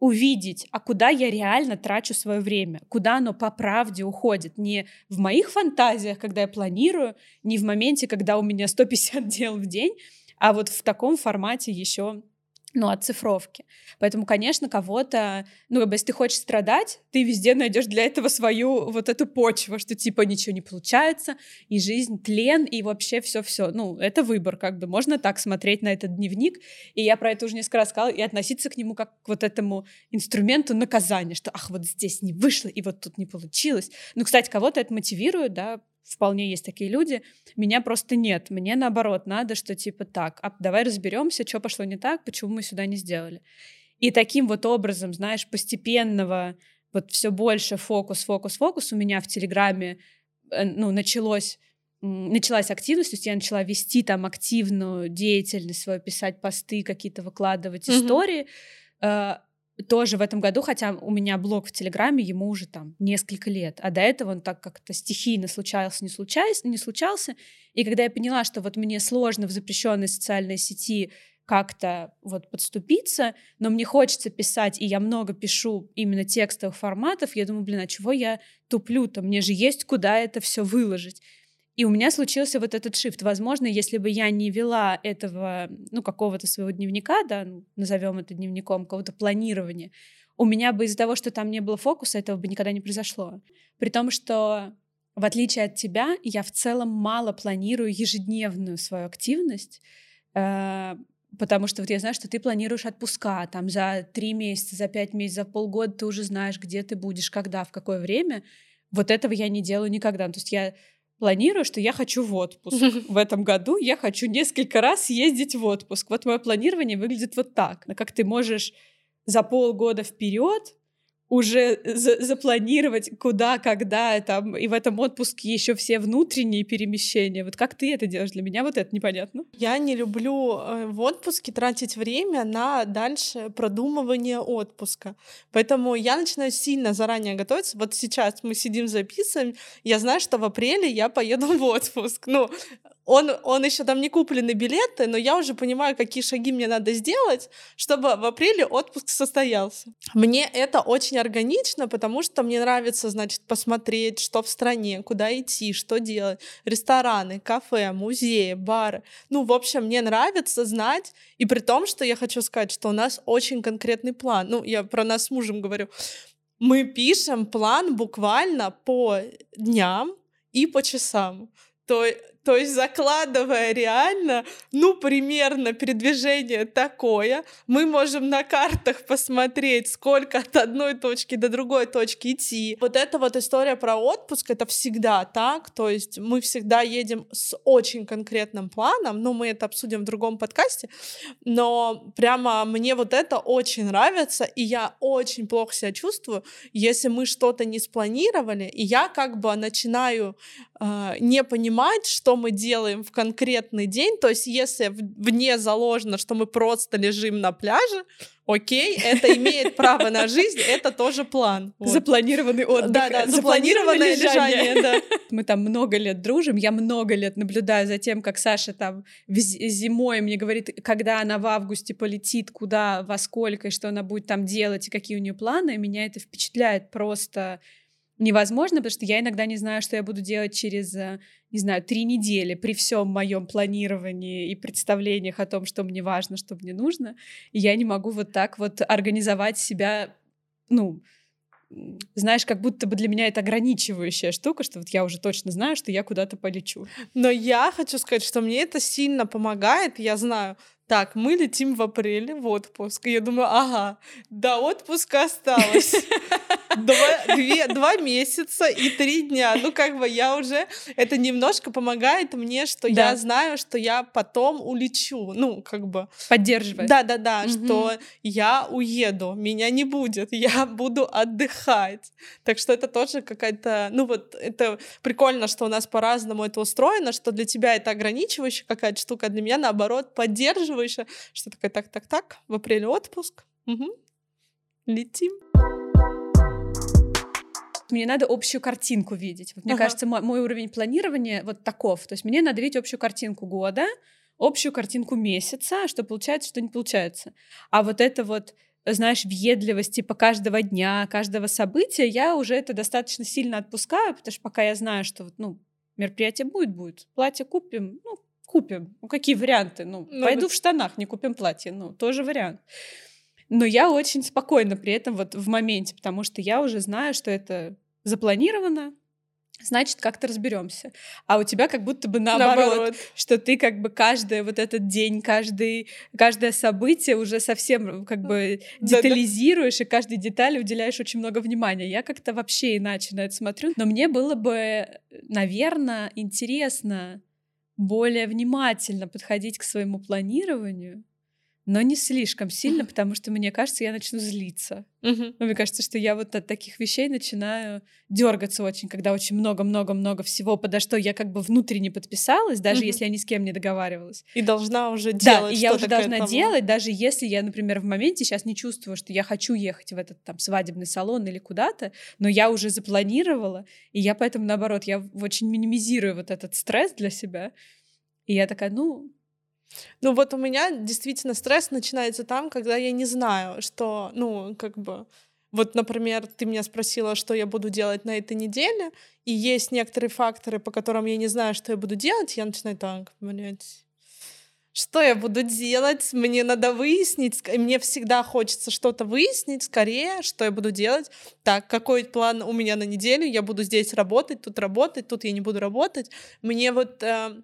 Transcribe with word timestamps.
увидеть, 0.00 0.66
а 0.70 0.80
куда 0.80 1.08
я 1.08 1.30
реально 1.30 1.76
трачу 1.76 2.14
свое 2.14 2.40
время, 2.40 2.80
куда 2.88 3.16
оно 3.16 3.34
по 3.34 3.50
правде 3.50 4.04
уходит. 4.04 4.56
Не 4.56 4.86
в 5.08 5.18
моих 5.18 5.50
фантазиях, 5.50 6.18
когда 6.18 6.42
я 6.42 6.48
планирую, 6.48 7.16
не 7.42 7.58
в 7.58 7.64
моменте, 7.64 8.06
когда 8.06 8.38
у 8.38 8.42
меня 8.42 8.68
150 8.68 9.26
дел 9.28 9.56
в 9.56 9.66
день, 9.66 9.94
а 10.38 10.52
вот 10.52 10.68
в 10.68 10.82
таком 10.82 11.16
формате 11.16 11.72
еще 11.72 12.22
ну, 12.74 12.88
оцифровки. 12.88 13.64
Поэтому, 13.98 14.26
конечно, 14.26 14.68
кого-то, 14.68 15.46
ну, 15.68 15.90
если 15.90 16.06
ты 16.06 16.12
хочешь 16.12 16.38
страдать, 16.38 17.00
ты 17.10 17.24
везде 17.24 17.54
найдешь 17.54 17.86
для 17.86 18.04
этого 18.04 18.28
свою 18.28 18.90
вот 18.90 19.08
эту 19.08 19.26
почву, 19.26 19.78
что 19.78 19.94
типа 19.94 20.22
ничего 20.22 20.54
не 20.54 20.60
получается, 20.60 21.36
и 21.68 21.80
жизнь 21.80 22.22
тлен, 22.22 22.64
и 22.64 22.82
вообще 22.82 23.20
все-все. 23.20 23.70
Ну, 23.70 23.96
это 23.98 24.22
выбор, 24.22 24.56
как 24.56 24.78
бы, 24.78 24.86
можно 24.86 25.18
так 25.18 25.38
смотреть 25.38 25.82
на 25.82 25.92
этот 25.92 26.16
дневник, 26.16 26.58
и 26.94 27.02
я 27.02 27.16
про 27.16 27.32
это 27.32 27.46
уже 27.46 27.54
несколько 27.54 27.78
раз 27.78 27.90
сказала, 27.90 28.10
и 28.10 28.20
относиться 28.20 28.70
к 28.70 28.76
нему 28.76 28.94
как 28.94 29.22
к 29.22 29.28
вот 29.28 29.42
этому 29.42 29.86
инструменту 30.10 30.74
наказания, 30.74 31.34
что, 31.34 31.50
ах, 31.52 31.70
вот 31.70 31.84
здесь 31.84 32.22
не 32.22 32.32
вышло, 32.32 32.68
и 32.68 32.82
вот 32.82 33.00
тут 33.00 33.18
не 33.18 33.26
получилось. 33.26 33.90
Ну, 34.14 34.24
кстати, 34.24 34.50
кого-то 34.50 34.80
это 34.80 34.92
мотивирует, 34.92 35.54
да, 35.54 35.80
вполне 36.08 36.50
есть 36.50 36.64
такие 36.64 36.90
люди. 36.90 37.22
Меня 37.56 37.80
просто 37.80 38.16
нет. 38.16 38.50
Мне 38.50 38.76
наоборот 38.76 39.26
надо, 39.26 39.54
что 39.54 39.74
типа 39.74 40.04
так, 40.04 40.38
а 40.42 40.54
давай 40.58 40.84
разберемся, 40.84 41.46
что 41.46 41.60
пошло 41.60 41.84
не 41.84 41.96
так, 41.96 42.24
почему 42.24 42.54
мы 42.54 42.62
сюда 42.62 42.86
не 42.86 42.96
сделали. 42.96 43.42
И 43.98 44.10
таким 44.10 44.46
вот 44.46 44.64
образом, 44.66 45.12
знаешь, 45.12 45.48
постепенного 45.48 46.56
вот 46.92 47.10
все 47.10 47.30
больше 47.30 47.76
фокус, 47.76 48.24
фокус, 48.24 48.56
фокус 48.56 48.92
у 48.92 48.96
меня 48.96 49.20
в 49.20 49.26
Телеграме 49.26 49.98
э, 50.50 50.64
ну, 50.64 50.90
началось 50.90 51.58
началась 52.00 52.70
активность, 52.70 53.10
то 53.10 53.14
есть 53.14 53.26
я 53.26 53.34
начала 53.34 53.64
вести 53.64 54.04
там 54.04 54.24
активную 54.24 55.08
деятельность 55.08 55.82
свою, 55.82 56.00
писать 56.00 56.40
посты, 56.40 56.84
какие-то 56.84 57.22
выкладывать 57.22 57.88
mm-hmm. 57.88 58.04
истории. 58.04 58.46
Э, 59.00 59.38
тоже 59.86 60.16
в 60.16 60.22
этом 60.22 60.40
году, 60.40 60.62
хотя 60.62 60.92
у 60.92 61.10
меня 61.10 61.38
блог 61.38 61.66
в 61.66 61.72
Телеграме, 61.72 62.24
ему 62.24 62.48
уже 62.48 62.66
там 62.66 62.96
несколько 62.98 63.50
лет, 63.50 63.78
а 63.82 63.90
до 63.90 64.00
этого 64.00 64.32
он 64.32 64.40
так 64.40 64.60
как-то 64.60 64.92
стихийно 64.92 65.46
случался, 65.48 66.04
не 66.04 66.10
случался, 66.10 66.66
не 66.66 66.76
случался. 66.76 67.34
И 67.74 67.84
когда 67.84 68.02
я 68.02 68.10
поняла, 68.10 68.44
что 68.44 68.60
вот 68.60 68.76
мне 68.76 68.98
сложно 69.00 69.46
в 69.46 69.50
запрещенной 69.50 70.08
социальной 70.08 70.56
сети 70.56 71.12
как-то 71.48 72.12
вот 72.22 72.50
подступиться, 72.50 73.34
но 73.58 73.70
мне 73.70 73.84
хочется 73.84 74.28
писать, 74.28 74.80
и 74.80 74.84
я 74.84 75.00
много 75.00 75.32
пишу 75.32 75.90
именно 75.94 76.24
текстовых 76.24 76.76
форматов, 76.76 77.36
я 77.36 77.46
думаю, 77.46 77.64
блин, 77.64 77.80
а 77.80 77.86
чего 77.86 78.12
я 78.12 78.40
туплю-то? 78.68 79.22
Мне 79.22 79.40
же 79.40 79.52
есть 79.54 79.84
куда 79.84 80.18
это 80.18 80.40
все 80.40 80.62
выложить. 80.62 81.22
И 81.78 81.84
у 81.84 81.90
меня 81.90 82.10
случился 82.10 82.58
вот 82.58 82.74
этот 82.74 82.96
шифт. 82.96 83.22
Возможно, 83.22 83.66
если 83.66 83.98
бы 83.98 84.10
я 84.10 84.28
не 84.32 84.50
вела 84.50 84.98
этого, 85.04 85.68
ну, 85.92 86.02
какого-то 86.02 86.48
своего 86.48 86.72
дневника, 86.72 87.22
да, 87.28 87.44
ну, 87.44 87.64
назовем 87.76 88.18
это 88.18 88.34
дневником, 88.34 88.82
какого-то 88.82 89.12
планирования, 89.12 89.92
у 90.36 90.44
меня 90.44 90.72
бы 90.72 90.86
из-за 90.86 90.96
того, 90.96 91.14
что 91.14 91.30
там 91.30 91.52
не 91.52 91.60
было 91.60 91.76
фокуса, 91.76 92.18
этого 92.18 92.36
бы 92.36 92.48
никогда 92.48 92.72
не 92.72 92.80
произошло. 92.80 93.40
При 93.78 93.90
том, 93.90 94.10
что 94.10 94.74
в 95.14 95.24
отличие 95.24 95.66
от 95.66 95.76
тебя, 95.76 96.16
я 96.24 96.42
в 96.42 96.50
целом 96.50 96.88
мало 96.88 97.30
планирую 97.30 97.96
ежедневную 97.96 98.76
свою 98.76 99.06
активность, 99.06 99.80
э, 100.34 100.96
Потому 101.38 101.66
что 101.66 101.82
вот 101.82 101.90
я 101.90 101.98
знаю, 101.98 102.14
что 102.14 102.26
ты 102.26 102.40
планируешь 102.40 102.86
отпуска, 102.86 103.46
там 103.52 103.68
за 103.68 104.08
три 104.14 104.32
месяца, 104.32 104.76
за 104.76 104.88
пять 104.88 105.12
месяцев, 105.12 105.44
за 105.44 105.50
полгода 105.52 105.92
ты 105.92 106.06
уже 106.06 106.22
знаешь, 106.22 106.58
где 106.58 106.82
ты 106.82 106.96
будешь, 106.96 107.30
когда, 107.30 107.64
в 107.64 107.70
какое 107.70 108.00
время. 108.00 108.42
Вот 108.90 109.10
этого 109.10 109.32
я 109.32 109.50
не 109.50 109.60
делаю 109.60 109.90
никогда. 109.90 110.26
То 110.28 110.38
есть 110.38 110.52
я 110.52 110.74
планирую, 111.18 111.64
что 111.64 111.80
я 111.80 111.92
хочу 111.92 112.22
в 112.22 112.34
отпуск. 112.34 112.82
В 113.08 113.16
этом 113.16 113.44
году 113.44 113.76
я 113.76 113.96
хочу 113.96 114.26
несколько 114.26 114.80
раз 114.80 115.06
съездить 115.06 115.54
в 115.54 115.64
отпуск. 115.64 116.10
Вот 116.10 116.24
мое 116.24 116.38
планирование 116.38 116.96
выглядит 116.96 117.36
вот 117.36 117.54
так. 117.54 117.86
Как 117.96 118.12
ты 118.12 118.24
можешь 118.24 118.72
за 119.26 119.42
полгода 119.42 120.02
вперед 120.02 120.74
уже 121.28 121.80
за 121.84 122.22
запланировать, 122.22 123.10
куда, 123.18 123.58
когда, 123.58 124.20
там, 124.20 124.56
и 124.56 124.66
в 124.66 124.72
этом 124.72 124.98
отпуске 124.98 125.52
еще 125.52 125.74
все 125.74 125.98
внутренние 125.98 126.64
перемещения. 126.64 127.44
Вот 127.44 127.56
как 127.56 127.74
ты 127.74 127.92
это 127.92 128.06
делаешь? 128.06 128.30
Для 128.30 128.42
меня 128.42 128.62
вот 128.62 128.76
это 128.76 128.94
непонятно. 128.94 129.44
Я 129.52 129.76
не 129.78 129.94
люблю 129.94 130.58
э, 130.58 130.86
в 130.86 131.00
отпуске 131.00 131.52
тратить 131.52 131.96
время 131.96 132.44
на 132.44 132.84
дальше 132.84 133.50
продумывание 133.50 134.40
отпуска. 134.40 135.16
Поэтому 135.52 135.94
я 135.94 136.16
начинаю 136.16 136.50
сильно 136.50 136.94
заранее 136.94 137.34
готовиться. 137.34 137.76
Вот 137.76 137.94
сейчас 137.94 138.42
мы 138.42 138.54
сидим, 138.54 138.88
записываем. 138.88 139.54
Я 139.84 139.98
знаю, 139.98 140.20
что 140.20 140.38
в 140.38 140.44
апреле 140.44 140.88
я 140.88 141.08
поеду 141.08 141.46
в 141.58 141.62
отпуск. 141.62 142.26
Ну, 142.26 142.48
он, 143.08 143.30
он 143.42 143.64
еще 143.64 143.84
там 143.84 144.02
не 144.02 144.10
куплены 144.10 144.52
билеты, 144.52 145.06
но 145.06 145.16
я 145.16 145.38
уже 145.38 145.54
понимаю, 145.54 145.96
какие 145.96 146.22
шаги 146.22 146.52
мне 146.52 146.68
надо 146.68 146.92
сделать, 146.92 147.48
чтобы 147.74 148.16
в 148.16 148.24
апреле 148.26 148.66
отпуск 148.66 149.08
состоялся. 149.08 149.88
Мне 150.12 150.44
это 150.44 150.82
очень 150.82 151.16
органично, 151.16 151.88
потому 151.88 152.22
что 152.22 152.42
мне 152.42 152.60
нравится, 152.60 153.08
значит, 153.08 153.40
посмотреть, 153.46 154.18
что 154.18 154.42
в 154.42 154.48
стране, 154.48 155.02
куда 155.02 155.34
идти, 155.34 155.72
что 155.72 155.98
делать. 155.98 156.40
Рестораны, 156.66 157.40
кафе, 157.40 157.92
музеи, 157.92 158.52
бары. 158.52 159.02
Ну, 159.30 159.44
в 159.44 159.54
общем, 159.54 159.84
мне 159.84 160.02
нравится 160.02 160.66
знать, 160.66 161.14
и 161.38 161.46
при 161.46 161.60
том, 161.60 161.86
что 161.86 162.04
я 162.04 162.14
хочу 162.14 162.42
сказать, 162.42 162.70
что 162.70 162.90
у 162.90 162.92
нас 162.92 163.22
очень 163.24 163.62
конкретный 163.62 164.12
план. 164.12 164.48
Ну, 164.50 164.64
я 164.64 164.84
про 164.84 165.04
нас 165.04 165.24
с 165.24 165.30
мужем 165.30 165.62
говорю. 165.62 165.88
Мы 166.58 166.84
пишем 166.84 167.46
план 167.46 167.96
буквально 167.96 168.70
по 168.70 169.18
дням 169.56 170.14
и 170.52 170.66
по 170.66 170.82
часам. 170.82 171.48
То, 171.86 172.04
то 172.48 172.56
есть 172.56 172.72
закладывая 172.72 173.74
реально, 173.74 174.42
ну, 174.72 174.94
примерно 174.94 175.74
передвижение 175.74 176.64
такое, 176.64 177.44
мы 177.66 177.84
можем 177.84 178.30
на 178.30 178.42
картах 178.42 179.04
посмотреть, 179.04 179.88
сколько 179.88 180.38
от 180.38 180.56
одной 180.56 180.94
точки 180.94 181.34
до 181.34 181.50
другой 181.50 181.84
точки 181.84 182.32
идти. 182.32 182.78
Вот 182.80 182.96
эта 182.96 183.18
вот 183.18 183.36
история 183.36 183.76
про 183.76 183.96
отпуск, 183.96 184.50
это 184.50 184.64
всегда 184.64 185.26
так, 185.26 185.68
то 185.68 185.90
есть 185.90 186.18
мы 186.18 186.40
всегда 186.40 186.80
едем 186.80 187.26
с 187.32 187.54
очень 187.64 188.06
конкретным 188.06 188.70
планом, 188.70 189.22
но 189.22 189.34
мы 189.34 189.48
это 189.48 189.66
обсудим 189.66 190.00
в 190.00 190.04
другом 190.04 190.38
подкасте, 190.38 190.88
но 191.44 192.14
прямо 192.16 192.64
мне 192.64 192.94
вот 192.94 193.12
это 193.12 193.36
очень 193.36 193.84
нравится, 193.84 194.44
и 194.44 194.62
я 194.62 194.94
очень 195.00 195.46
плохо 195.46 195.74
себя 195.74 195.92
чувствую, 195.92 196.42
если 196.72 197.08
мы 197.08 197.26
что-то 197.26 197.66
не 197.66 197.78
спланировали, 197.78 198.64
и 198.64 198.82
я 198.84 199.10
как 199.10 199.38
бы 199.38 199.54
начинаю 199.54 200.34
э, 200.80 201.16
не 201.20 201.44
понимать, 201.44 202.06
что 202.06 202.37
мы 202.38 202.50
делаем 202.50 203.02
в 203.02 203.10
конкретный 203.10 203.86
день, 203.86 204.16
то 204.18 204.28
есть 204.28 204.46
если 204.46 204.88
вне 204.90 205.58
заложено, 205.58 206.18
что 206.18 206.34
мы 206.34 206.46
просто 206.46 206.96
лежим 206.96 207.40
на 207.40 207.52
пляже, 207.52 208.04
окей, 208.48 208.96
это 208.96 209.28
имеет 209.36 209.76
право 209.76 210.08
на 210.10 210.26
жизнь, 210.26 210.58
это 210.58 210.90
тоже 210.90 211.24
план. 211.24 211.74
Вот. 211.78 211.90
Запланированный 211.90 212.64
отдых. 212.64 212.92
Да, 212.92 213.10
да, 213.10 213.26
запланированное, 213.26 214.16
лежание. 214.16 214.74
лежание 214.74 214.82
да. 214.82 215.16
Мы 215.30 215.44
там 215.44 215.60
много 215.60 215.98
лет 215.98 216.22
дружим, 216.22 216.56
я 216.56 216.72
много 216.72 217.14
лет 217.14 217.36
наблюдаю 217.36 217.86
за 217.86 217.98
тем, 217.98 218.22
как 218.22 218.38
Саша 218.38 218.72
там 218.72 219.04
зимой 219.28 220.20
мне 220.20 220.36
говорит, 220.36 220.80
когда 220.82 221.20
она 221.20 221.38
в 221.38 221.46
августе 221.46 221.94
полетит, 221.94 222.50
куда, 222.50 223.02
во 223.02 223.18
сколько, 223.18 223.68
и 223.68 223.70
что 223.70 223.88
она 223.88 224.02
будет 224.02 224.26
там 224.26 224.46
делать, 224.46 224.88
и 224.88 224.90
какие 224.90 225.18
у 225.18 225.20
нее 225.20 225.34
планы, 225.34 225.76
меня 225.76 226.06
это 226.06 226.18
впечатляет 226.18 226.90
просто 226.90 227.60
невозможно, 228.18 228.78
потому 228.78 228.90
что 228.90 229.04
я 229.04 229.20
иногда 229.20 229.46
не 229.46 229.56
знаю, 229.56 229.82
что 229.82 229.96
я 229.96 230.02
буду 230.02 230.20
делать 230.20 230.54
через, 230.54 230.94
э, 230.94 231.20
не 231.50 231.58
знаю, 231.58 231.82
три 231.82 232.04
недели 232.04 232.54
при 232.54 232.74
всем 232.74 233.08
моем 233.08 233.46
планировании 233.46 234.50
и 234.50 234.54
представлениях 234.54 235.40
о 235.40 235.46
том, 235.46 235.64
что 235.64 235.84
мне 235.84 236.02
важно, 236.02 236.36
что 236.36 236.56
мне 236.56 236.74
нужно. 236.74 237.16
И 237.52 237.58
я 237.58 237.74
не 237.76 237.84
могу 237.84 238.10
вот 238.10 238.32
так 238.32 238.58
вот 238.58 238.80
организовать 238.86 239.58
себя, 239.58 240.14
ну, 240.68 241.02
знаешь, 242.14 242.46
как 242.46 242.60
будто 242.60 242.86
бы 242.86 242.96
для 242.96 243.08
меня 243.08 243.26
это 243.26 243.40
ограничивающая 243.40 244.32
штука, 244.32 244.62
что 244.62 244.78
вот 244.78 244.88
я 244.88 245.04
уже 245.04 245.20
точно 245.20 245.52
знаю, 245.52 245.76
что 245.76 245.92
я 245.92 246.02
куда-то 246.02 246.36
полечу. 246.36 246.86
Но 247.14 247.28
я 247.28 247.70
хочу 247.76 247.98
сказать, 247.98 248.22
что 248.22 248.40
мне 248.40 248.62
это 248.62 248.80
сильно 248.80 249.26
помогает. 249.26 249.98
Я 249.98 250.16
знаю, 250.16 250.56
так, 250.86 251.14
мы 251.14 251.34
летим 251.34 251.74
в 251.74 251.82
апреле 251.82 252.34
в 252.34 252.46
отпуск. 252.46 253.06
И 253.06 253.12
я 253.12 253.20
думаю, 253.20 253.48
ага, 253.50 253.98
до 254.30 254.56
отпуска 254.56 255.24
осталось 255.24 255.94
два, 256.76 257.36
две, 257.36 257.66
два 257.68 257.96
месяца 257.96 258.66
и 258.66 258.90
три 258.90 259.22
дня. 259.22 259.56
Ну, 259.56 259.72
как 259.72 259.98
бы 259.98 260.08
я 260.08 260.36
уже... 260.36 260.66
Это 260.96 261.16
немножко 261.16 261.70
помогает 261.70 262.34
мне, 262.34 262.66
что 262.66 262.92
да. 262.92 263.10
я 263.10 263.16
знаю, 263.16 263.58
что 263.58 263.78
я 263.78 264.02
потом 264.02 264.60
улечу. 264.60 265.32
Ну, 265.34 265.62
как 265.62 265.86
бы... 265.86 266.08
Поддерживает. 266.28 266.88
Да-да-да, 266.88 267.44
угу. 267.44 267.50
что 267.50 267.92
я 268.22 268.66
уеду, 268.70 269.34
меня 269.34 269.70
не 269.70 269.84
будет, 269.84 270.32
я 270.32 270.66
буду 270.66 271.08
отдыхать. 271.10 272.12
Так 272.44 272.58
что 272.58 272.72
это 272.72 272.88
тоже 272.88 273.22
какая-то... 273.22 273.88
Ну, 273.92 274.06
вот 274.06 274.34
это 274.34 274.78
прикольно, 275.02 275.46
что 275.48 275.64
у 275.64 275.68
нас 275.68 275.86
по-разному 275.86 276.44
это 276.44 276.60
устроено, 276.60 277.12
что 277.12 277.32
для 277.32 277.44
тебя 277.44 277.74
это 277.74 277.90
ограничивающая 277.90 278.66
какая-то 278.66 279.00
штука, 279.00 279.26
а 279.26 279.28
для 279.28 279.42
меня, 279.42 279.58
наоборот, 279.58 280.14
поддерживающая 280.14 281.06
что 281.32 281.50
такое 281.50 281.70
так-так-так, 281.70 282.38
в 282.48 282.54
апреле 282.54 282.86
отпуск, 282.86 283.44
угу. 283.66 283.86
летим. 284.86 285.32
Мне 287.90 288.06
надо 288.06 288.26
общую 288.28 288.60
картинку 288.60 289.14
видеть. 289.14 289.54
Вот, 289.56 289.64
мне 289.64 289.74
ага. 289.74 289.84
кажется, 289.84 290.06
мой, 290.06 290.20
мой 290.20 290.40
уровень 290.40 290.68
планирования 290.68 291.42
вот 291.42 291.64
таков. 291.64 292.06
То 292.06 292.14
есть 292.14 292.24
мне 292.24 292.42
надо 292.42 292.60
видеть 292.60 292.76
общую 292.76 293.00
картинку 293.00 293.46
года, 293.46 293.86
общую 294.38 294.72
картинку 294.72 295.16
месяца, 295.16 295.88
что 295.88 296.04
получается, 296.04 296.48
что 296.48 296.60
не 296.60 296.68
получается. 296.68 297.32
А 297.70 297.82
вот 297.82 298.00
это 298.00 298.24
вот 298.24 298.54
знаешь, 298.86 299.24
въедливость 299.24 299.94
типа 299.94 300.14
каждого 300.14 300.62
дня, 300.62 301.06
каждого 301.10 301.46
события, 301.46 302.06
я 302.06 302.34
уже 302.36 302.54
это 302.54 302.72
достаточно 302.72 303.24
сильно 303.24 303.58
отпускаю, 303.58 304.14
потому 304.14 304.32
что 304.32 304.40
пока 304.40 304.62
я 304.62 304.74
знаю, 304.74 305.04
что 305.04 305.24
вот, 305.24 305.34
ну, 305.36 305.58
мероприятие 305.96 306.46
будет, 306.46 306.74
будет, 306.74 307.06
платье 307.14 307.44
купим, 307.44 308.00
ну, 308.04 308.18
купим. 308.46 308.96
Ну, 309.02 309.08
какие 309.08 309.34
варианты? 309.34 309.84
Ну, 309.84 310.08
ну 310.10 310.24
пойду 310.24 310.42
да. 310.42 310.48
в 310.48 310.52
штанах, 310.52 310.96
не 310.96 311.04
купим 311.04 311.34
платье. 311.34 311.72
Ну, 311.72 311.92
тоже 311.92 312.24
вариант. 312.24 312.60
Но 313.48 313.64
я 313.64 313.90
очень 313.90 314.22
спокойна 314.22 314.76
при 314.76 314.92
этом 314.92 315.16
вот 315.16 315.34
в 315.34 315.48
моменте, 315.48 315.94
потому 315.94 316.22
что 316.22 316.40
я 316.40 316.60
уже 316.60 316.80
знаю, 316.80 317.14
что 317.14 317.30
это 317.30 317.76
запланировано, 318.04 318.92
значит, 319.60 320.00
как-то 320.00 320.26
разберемся. 320.26 320.92
А 321.26 321.38
у 321.38 321.44
тебя 321.44 321.68
как 321.68 321.82
будто 321.82 322.08
бы 322.08 322.20
наоборот, 322.20 322.56
наоборот, 322.56 322.96
что 323.14 323.38
ты 323.38 323.56
как 323.56 323.80
бы 323.80 323.90
каждый 323.90 324.42
вот 324.42 324.58
этот 324.58 324.86
день, 324.86 325.20
каждый, 325.22 325.88
каждое 326.16 326.52
событие 326.52 327.16
уже 327.16 327.40
совсем 327.40 328.04
как 328.04 328.22
бы 328.22 328.60
детализируешь, 328.80 329.80
и 329.80 329.84
каждой 329.84 330.18
детали 330.18 330.58
уделяешь 330.58 331.00
очень 331.00 331.18
много 331.18 331.38
внимания. 331.38 331.88
Я 331.88 332.02
как-то 332.02 332.32
вообще 332.32 332.76
иначе 332.76 333.14
на 333.16 333.24
это 333.24 333.34
смотрю. 333.34 333.72
Но 333.76 333.86
мне 333.86 334.08
было 334.08 334.34
бы, 334.34 334.86
наверное, 335.28 336.12
интересно 336.14 337.20
более 337.76 338.26
внимательно 338.26 339.06
подходить 339.06 339.58
к 339.58 339.62
своему 339.62 340.00
планированию, 340.00 341.04
но 341.68 341.82
не 341.82 341.96
слишком 341.96 342.48
сильно, 342.48 342.86
потому 342.86 343.14
что 343.14 343.30
мне 343.30 343.52
кажется, 343.52 343.84
я 343.84 343.92
начну 343.92 344.18
злиться. 344.18 344.86
Uh-huh. 345.02 345.34
мне 345.38 345.54
кажется, 345.54 345.82
что 345.82 345.98
я 345.98 346.14
вот 346.14 346.34
от 346.34 346.46
таких 346.46 346.80
вещей 346.80 347.08
начинаю 347.10 347.82
дергаться 348.08 348.64
очень, 348.64 348.88
когда 348.88 349.12
очень 349.12 349.36
много-много-много 349.36 350.22
всего, 350.22 350.56
подо 350.56 350.80
что 350.80 350.96
я 350.96 351.12
как 351.12 351.30
бы 351.30 351.42
внутренне 351.42 351.90
подписалась, 351.90 352.60
даже 352.60 352.82
uh-huh. 352.82 352.86
если 352.86 353.04
я 353.04 353.10
ни 353.10 353.18
с 353.18 353.26
кем 353.26 353.44
не 353.44 353.52
договаривалась. 353.52 354.24
И 354.32 354.40
должна 354.40 354.90
уже 354.90 355.12
делать. 355.12 355.42
Да, 355.42 355.50
и 355.50 355.56
я 355.56 355.74
уже 355.74 355.88
должна 355.88 356.26
делать, 356.26 356.64
даже 356.64 356.90
если 356.90 357.26
я, 357.26 357.42
например, 357.42 357.80
в 357.80 357.84
моменте 357.84 358.24
сейчас 358.24 358.46
не 358.46 358.56
чувствую, 358.56 358.96
что 358.96 359.12
я 359.12 359.22
хочу 359.22 359.52
ехать 359.52 359.92
в 359.92 359.98
этот 359.98 360.24
там 360.24 360.38
свадебный 360.38 360.86
салон 360.86 361.26
или 361.26 361.38
куда-то, 361.38 361.92
но 362.18 362.30
я 362.30 362.50
уже 362.50 362.70
запланировала, 362.70 363.66
и 363.92 364.00
я 364.00 364.14
поэтому 364.14 364.46
наоборот, 364.46 364.84
я 364.84 365.06
очень 365.20 365.50
минимизирую 365.50 366.16
вот 366.16 366.30
этот 366.30 366.54
стресс 366.54 366.94
для 366.94 367.10
себя. 367.10 367.52
И 368.24 368.34
я 368.34 368.46
такая, 368.46 368.70
ну, 368.70 369.12
Ну 370.00 370.14
вот 370.14 370.34
у 370.34 370.36
меня 370.36 370.70
действительно 370.70 371.34
стресс 371.34 371.70
начинается 371.70 372.24
там, 372.24 372.50
когда 372.50 372.76
я 372.76 372.92
не 372.92 373.04
знаю, 373.04 373.62
что, 373.62 374.10
ну, 374.14 374.54
как 374.56 374.78
бы, 374.78 375.06
вот, 375.52 375.74
например, 375.74 376.26
ты 376.26 376.44
меня 376.46 376.62
спросила, 376.62 377.14
что 377.14 377.34
я 377.34 377.46
буду 377.46 377.70
делать 377.70 378.04
на 378.04 378.18
этой 378.18 378.34
неделе, 378.36 378.90
и 379.24 379.32
есть 379.32 379.72
некоторые 379.72 380.10
факторы, 380.10 380.58
по 380.58 380.70
которым 380.70 381.06
я 381.06 381.16
не 381.16 381.26
знаю, 381.28 381.54
что 381.54 381.72
я 381.72 381.76
буду 381.76 381.96
делать, 381.96 382.36
я 382.36 382.44
начинаю 382.44 382.76
так, 382.76 383.12
блядь, 383.20 383.84
что 384.72 385.02
я 385.02 385.16
буду 385.16 385.42
делать, 385.42 386.12
мне 386.12 386.44
надо 386.44 386.72
выяснить, 386.72 387.42
мне 387.48 387.80
всегда 387.80 388.22
хочется 388.22 388.70
что-то 388.70 389.04
выяснить 389.04 389.64
скорее, 389.64 390.22
что 390.22 390.44
я 390.44 390.52
буду 390.52 390.70
делать. 390.70 391.10
Так, 391.42 391.66
какой 391.68 392.04
план 392.04 392.42
у 392.42 392.52
меня 392.52 392.76
на 392.76 392.84
неделю, 392.84 393.24
я 393.26 393.42
буду 393.42 393.64
здесь 393.64 393.92
работать, 393.92 394.40
тут 394.42 394.58
работать, 394.60 395.08
тут 395.08 395.24
я 395.24 395.32
не 395.32 395.40
буду 395.40 395.58
работать. 395.58 396.10
Мне 396.42 396.70
вот 396.70 397.02
э, 397.02 397.42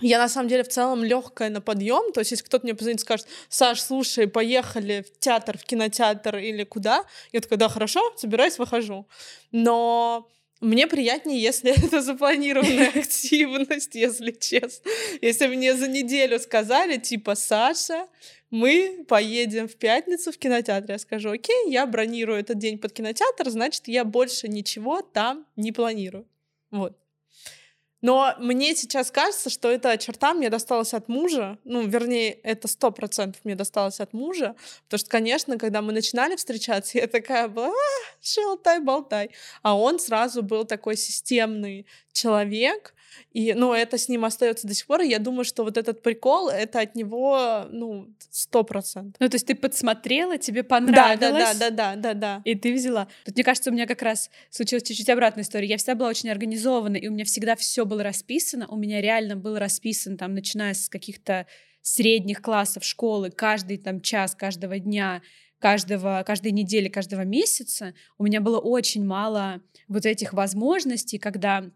я 0.00 0.18
на 0.18 0.28
самом 0.28 0.48
деле 0.48 0.64
в 0.64 0.68
целом 0.68 1.04
легкая 1.04 1.50
на 1.50 1.60
подъем. 1.60 2.12
То 2.12 2.20
есть, 2.20 2.32
если 2.32 2.44
кто-то 2.44 2.66
мне 2.66 2.74
позвонит 2.74 3.00
и 3.00 3.02
скажет, 3.02 3.26
Саш, 3.48 3.80
слушай, 3.80 4.26
поехали 4.26 5.04
в 5.06 5.18
театр, 5.20 5.56
в 5.56 5.64
кинотеатр 5.64 6.36
или 6.38 6.64
куда, 6.64 7.04
я 7.32 7.40
такая, 7.40 7.58
да, 7.58 7.68
хорошо, 7.68 8.12
собираюсь, 8.16 8.58
выхожу. 8.58 9.06
Но 9.52 10.28
мне 10.60 10.86
приятнее, 10.88 11.40
если 11.40 11.72
это 11.86 12.00
запланированная 12.00 12.88
активность, 12.94 13.94
если 13.94 14.32
честно. 14.32 14.90
Если 15.20 15.46
мне 15.46 15.76
за 15.76 15.86
неделю 15.86 16.40
сказали, 16.40 16.96
типа, 16.96 17.36
Саша, 17.36 18.08
мы 18.50 19.04
поедем 19.08 19.68
в 19.68 19.76
пятницу 19.76 20.32
в 20.32 20.38
кинотеатр. 20.38 20.92
Я 20.92 20.98
скажу, 20.98 21.30
окей, 21.30 21.70
я 21.70 21.86
бронирую 21.86 22.40
этот 22.40 22.58
день 22.58 22.78
под 22.78 22.92
кинотеатр, 22.92 23.50
значит, 23.50 23.86
я 23.86 24.04
больше 24.04 24.48
ничего 24.48 25.02
там 25.02 25.46
не 25.54 25.70
планирую. 25.70 26.26
Вот. 26.70 26.96
Но 28.04 28.34
мне 28.38 28.76
сейчас 28.76 29.10
кажется, 29.10 29.48
что 29.48 29.70
эта 29.70 29.96
черта 29.96 30.34
мне 30.34 30.50
досталась 30.50 30.92
от 30.92 31.08
мужа. 31.08 31.56
Ну, 31.64 31.86
вернее, 31.86 32.32
это 32.32 32.68
сто 32.68 32.90
процентов 32.90 33.40
мне 33.44 33.54
досталось 33.54 33.98
от 33.98 34.12
мужа. 34.12 34.56
Потому 34.84 34.98
что, 34.98 35.08
конечно, 35.08 35.56
когда 35.56 35.80
мы 35.80 35.94
начинали 35.94 36.36
встречаться, 36.36 36.98
я 36.98 37.06
такая 37.06 37.48
была, 37.48 37.68
а, 37.68 37.72
шелтай-болтай. 38.20 39.30
А 39.62 39.74
он 39.74 39.98
сразу 39.98 40.42
был 40.42 40.66
такой 40.66 40.98
системный 40.98 41.86
человек, 42.12 42.94
и, 43.32 43.52
ну, 43.54 43.72
это 43.72 43.98
с 43.98 44.08
ним 44.08 44.24
остается 44.24 44.66
до 44.66 44.74
сих 44.74 44.86
пор. 44.86 45.02
И 45.02 45.08
я 45.08 45.18
думаю, 45.18 45.44
что 45.44 45.64
вот 45.64 45.76
этот 45.76 46.02
прикол, 46.02 46.48
это 46.48 46.80
от 46.80 46.94
него, 46.94 47.64
ну, 47.70 48.08
сто 48.30 48.62
процентов. 48.62 49.14
Ну, 49.18 49.28
то 49.28 49.34
есть 49.34 49.46
ты 49.46 49.54
подсмотрела, 49.54 50.38
тебе 50.38 50.62
понравилось. 50.62 51.18
Да, 51.20 51.54
да, 51.54 51.70
да, 51.70 51.70
да, 51.70 51.96
да, 51.96 52.14
да. 52.14 52.42
И 52.44 52.54
ты 52.54 52.72
взяла. 52.72 53.08
Тут, 53.24 53.34
мне 53.34 53.44
кажется, 53.44 53.70
у 53.70 53.72
меня 53.72 53.86
как 53.86 54.02
раз 54.02 54.30
случилась 54.50 54.84
чуть-чуть 54.84 55.08
обратная 55.10 55.44
история. 55.44 55.66
Я 55.66 55.76
всегда 55.78 55.94
была 55.94 56.08
очень 56.08 56.30
организована, 56.30 56.96
и 56.96 57.08
у 57.08 57.12
меня 57.12 57.24
всегда 57.24 57.56
все 57.56 57.84
было 57.84 57.93
расписано. 58.02 58.66
У 58.68 58.76
меня 58.76 59.00
реально 59.00 59.36
был 59.36 59.58
расписан, 59.58 60.16
там, 60.16 60.34
начиная 60.34 60.74
с 60.74 60.88
каких-то 60.88 61.46
средних 61.82 62.40
классов 62.40 62.84
школы, 62.84 63.30
каждый 63.30 63.76
там 63.76 64.00
час 64.00 64.34
каждого 64.34 64.78
дня, 64.78 65.22
каждого, 65.58 66.22
каждой 66.26 66.52
недели, 66.52 66.88
каждого 66.88 67.22
месяца, 67.22 67.94
у 68.18 68.24
меня 68.24 68.40
было 68.40 68.58
очень 68.58 69.04
мало 69.04 69.60
вот 69.88 70.06
этих 70.06 70.32
возможностей, 70.32 71.18
когда 71.18 71.70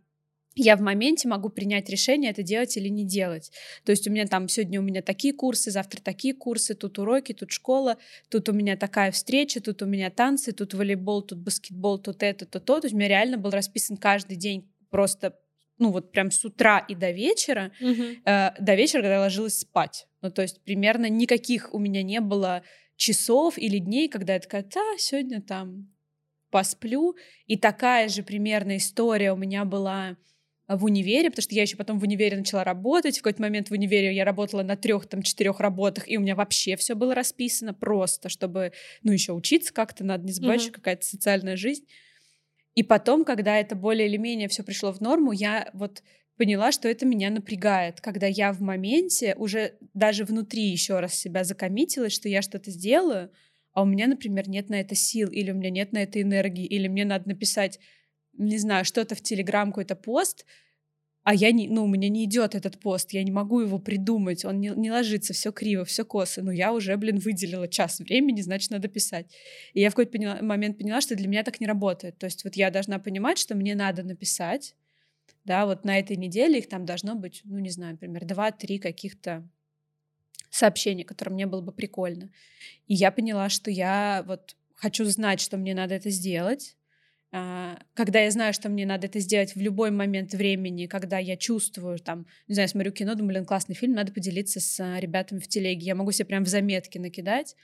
я 0.55 0.77
в 0.77 0.81
моменте 0.81 1.29
могу 1.29 1.51
принять 1.51 1.89
решение, 1.89 2.31
это 2.31 2.43
делать 2.43 2.77
или 2.77 2.89
не 2.89 3.05
делать. 3.05 3.53
То 3.85 3.93
есть 3.93 4.09
у 4.09 4.11
меня 4.11 4.27
там 4.27 4.49
сегодня 4.49 4.81
у 4.81 4.83
меня 4.83 5.03
такие 5.03 5.33
курсы, 5.33 5.71
завтра 5.71 6.01
такие 6.03 6.35
курсы, 6.35 6.75
тут 6.75 6.99
уроки, 6.99 7.33
тут 7.33 7.53
школа, 7.53 7.97
тут 8.29 8.49
у 8.49 8.53
меня 8.53 8.77
такая 8.77 9.13
встреча, 9.13 9.61
тут 9.61 9.83
у 9.83 9.87
меня 9.87 10.11
танцы, 10.11 10.53
тут 10.53 10.75
волейбол, 10.75 11.23
тут 11.23 11.39
баскетбол, 11.39 11.99
тут 11.99 12.23
это, 12.23 12.45
то 12.45 12.61
то. 12.61 12.81
То 12.81 12.87
есть 12.87 12.95
у 12.95 12.99
меня 12.99 13.09
реально 13.09 13.39
был 13.39 13.51
расписан 13.51 13.97
каждый 13.97 14.37
день 14.37 14.69
просто 14.91 15.39
ну 15.79 15.91
вот 15.93 16.13
прям 16.13 16.31
с 16.31 16.45
утра 16.45 16.79
и 16.79 16.95
до 16.95 17.11
вечера, 17.11 17.73
Мгм. 17.81 18.17
э, 18.25 18.51
до 18.61 18.75
вечера, 18.75 19.01
когда 19.03 19.15
я 19.15 19.21
ложилась 19.21 19.59
спать. 19.59 20.07
Ну 20.23 20.31
то 20.31 20.43
есть 20.43 20.63
примерно 20.65 21.09
никаких 21.09 21.73
у 21.75 21.79
меня 21.79 22.03
не 22.03 22.21
было 22.21 22.63
часов 22.97 23.59
или 23.59 23.79
дней, 23.79 24.09
когда 24.09 24.35
я 24.35 24.41
такая, 24.41 24.63
да, 24.63 24.83
сегодня 24.99 25.41
там 25.41 25.89
посплю. 26.51 27.17
И 27.47 27.57
такая 27.57 28.09
же 28.09 28.23
примерно 28.23 28.77
история 28.77 29.33
у 29.33 29.37
меня 29.37 29.65
была 29.65 30.17
в 30.67 30.85
универе, 30.85 31.31
потому 31.31 31.43
что 31.43 31.55
я 31.55 31.63
еще 31.63 31.77
потом 31.77 31.99
в 31.99 32.03
универе 32.03 32.37
начала 32.37 32.63
работать. 32.63 33.19
В 33.19 33.23
какой-то 33.23 33.41
момент 33.41 33.69
в 33.69 33.73
универе 33.73 34.15
я 34.15 34.25
работала 34.25 34.63
на 34.63 34.77
трех, 34.77 35.07
там, 35.07 35.23
четырех 35.23 35.61
работах, 35.61 36.09
и 36.09 36.19
у 36.19 36.21
меня 36.21 36.35
вообще 36.35 36.77
все 36.77 36.95
было 36.95 37.15
расписано 37.15 37.73
просто, 37.73 38.29
чтобы, 38.29 38.73
ну, 39.03 39.13
еще 39.13 39.33
учиться 39.33 39.73
как-то, 39.73 40.05
надо 40.05 40.25
не 40.25 40.33
забывать, 40.33 40.61
что 40.61 40.73
какая-то 40.73 41.07
социальная 41.07 41.57
жизнь. 41.57 41.87
И 42.79 42.85
потом, 42.85 43.25
когда 43.25 43.57
это 43.57 43.75
более 43.75 44.07
или 44.07 44.19
менее 44.19 44.47
все 44.47 44.63
пришло 44.63 44.93
в 44.93 45.01
норму, 45.01 45.33
я 45.33 45.69
вот 45.73 46.05
поняла, 46.37 46.71
что 46.71 46.87
это 46.87 47.07
меня 47.07 47.29
напрягает, 47.29 48.01
когда 48.01 48.29
я 48.29 48.53
в 48.53 48.61
моменте 48.61 49.35
уже 49.37 49.75
даже 49.95 50.25
внутри 50.25 50.63
еще 50.63 51.01
раз 51.01 51.17
себя 51.17 51.43
закоммитилась, 51.43 52.13
что 52.13 52.29
я 52.29 52.41
что-то 52.41 52.71
сделаю, 52.71 53.33
а 53.73 53.83
у 53.83 53.85
меня, 53.85 54.07
например, 54.07 54.49
нет 54.49 54.69
на 54.69 54.77
это 54.77 54.95
сил, 54.95 55.29
или 55.29 55.51
у 55.51 55.57
меня 55.57 55.71
нет 55.71 55.91
на 55.91 55.99
это 55.99 56.23
энергии, 56.23 56.67
или 56.67 56.87
мне 56.87 57.05
надо 57.05 57.29
написать, 57.29 57.81
не 58.35 58.59
знаю, 58.59 58.85
что-то 58.85 59.17
в 59.17 59.23
Телеграм, 59.23 59.71
какой-то 59.71 59.97
пост, 59.97 60.47
а 61.29 61.35
я 61.35 61.53
не, 61.53 61.69
ну, 61.69 61.85
у 61.85 61.87
меня 61.87 62.09
не 62.09 62.25
идет 62.25 62.55
этот 62.55 62.81
пост, 62.81 63.13
я 63.13 63.23
не 63.23 63.31
могу 63.31 63.61
его 63.61 63.79
придумать, 63.79 64.47
он 64.47 64.61
не, 64.61 64.71
не 64.71 64.91
ложится, 64.91 65.35
все 65.35 65.53
криво, 65.53 65.85
все 65.85 66.03
косо, 66.03 66.41
но 66.43 66.51
я 66.51 66.73
уже, 66.73 66.97
блин, 66.97 67.19
выделила 67.19 67.69
час 67.69 67.99
времени, 67.99 68.41
значит, 68.41 68.71
надо 68.71 68.89
писать. 68.89 69.27
И 69.75 69.81
я 69.83 69.91
в 69.91 69.93
какой-то 69.93 70.13
поняла- 70.13 70.41
момент 70.41 70.79
поняла, 70.79 71.03
что 71.03 71.17
для 71.17 71.29
меня 71.29 71.43
так 71.43 71.61
не 71.61 71.67
работает. 71.67 72.17
То 72.17 72.25
есть 72.25 72.45
вот 72.45 72.57
я 72.57 72.71
должна 72.71 72.99
понимать, 72.99 73.37
что 73.37 73.55
мне 73.55 73.75
надо 73.75 74.05
написать, 74.05 74.75
да, 75.45 75.67
вот 75.67 75.85
на 75.85 75.99
этой 75.99 76.17
неделе 76.17 76.61
их 76.61 76.69
там 76.71 76.87
должно 76.87 77.15
быть, 77.15 77.43
ну, 77.45 77.59
не 77.59 77.69
знаю, 77.69 77.93
например, 77.93 78.25
два-три 78.25 78.79
каких-то 78.79 79.47
сообщения, 80.49 81.05
которые 81.05 81.35
мне 81.35 81.47
было 81.47 81.61
бы 81.61 81.73
прикольно. 81.73 82.31
И 82.87 82.95
я 82.95 83.11
поняла, 83.11 83.51
что 83.51 83.71
я 83.71 84.25
вот 84.27 84.57
хочу 84.77 85.05
знать, 85.05 85.43
что 85.43 85.59
мне 85.59 85.75
надо 85.75 85.95
это 85.95 86.09
сделать, 86.09 86.78
когда 87.31 88.21
я 88.21 88.31
знаю, 88.31 88.55
что 88.55 88.69
мне 88.71 88.87
надо 88.87 89.07
это 89.07 89.21
сделать 89.21 89.55
в 89.55 89.61
любой 89.61 89.91
момент 89.91 90.33
времени, 90.33 90.87
когда 90.87 91.19
я 91.19 91.37
чувствую, 91.37 91.99
там, 91.99 92.27
не 92.47 92.55
знаю, 92.55 92.69
смотрю 92.69 92.91
кино, 92.91 93.15
думаю, 93.15 93.35
блин, 93.35 93.45
классный 93.45 93.75
фильм, 93.75 93.93
надо 93.93 94.13
поделиться 94.13 94.61
с 94.61 94.81
а, 94.81 94.99
ребятами 94.99 95.39
в 95.39 95.47
телеге. 95.47 95.85
Я 95.85 95.95
могу 95.95 96.11
себе 96.11 96.25
прям 96.25 96.45
в 96.45 96.49
заметки 96.49 96.97
накидать, 96.97 97.55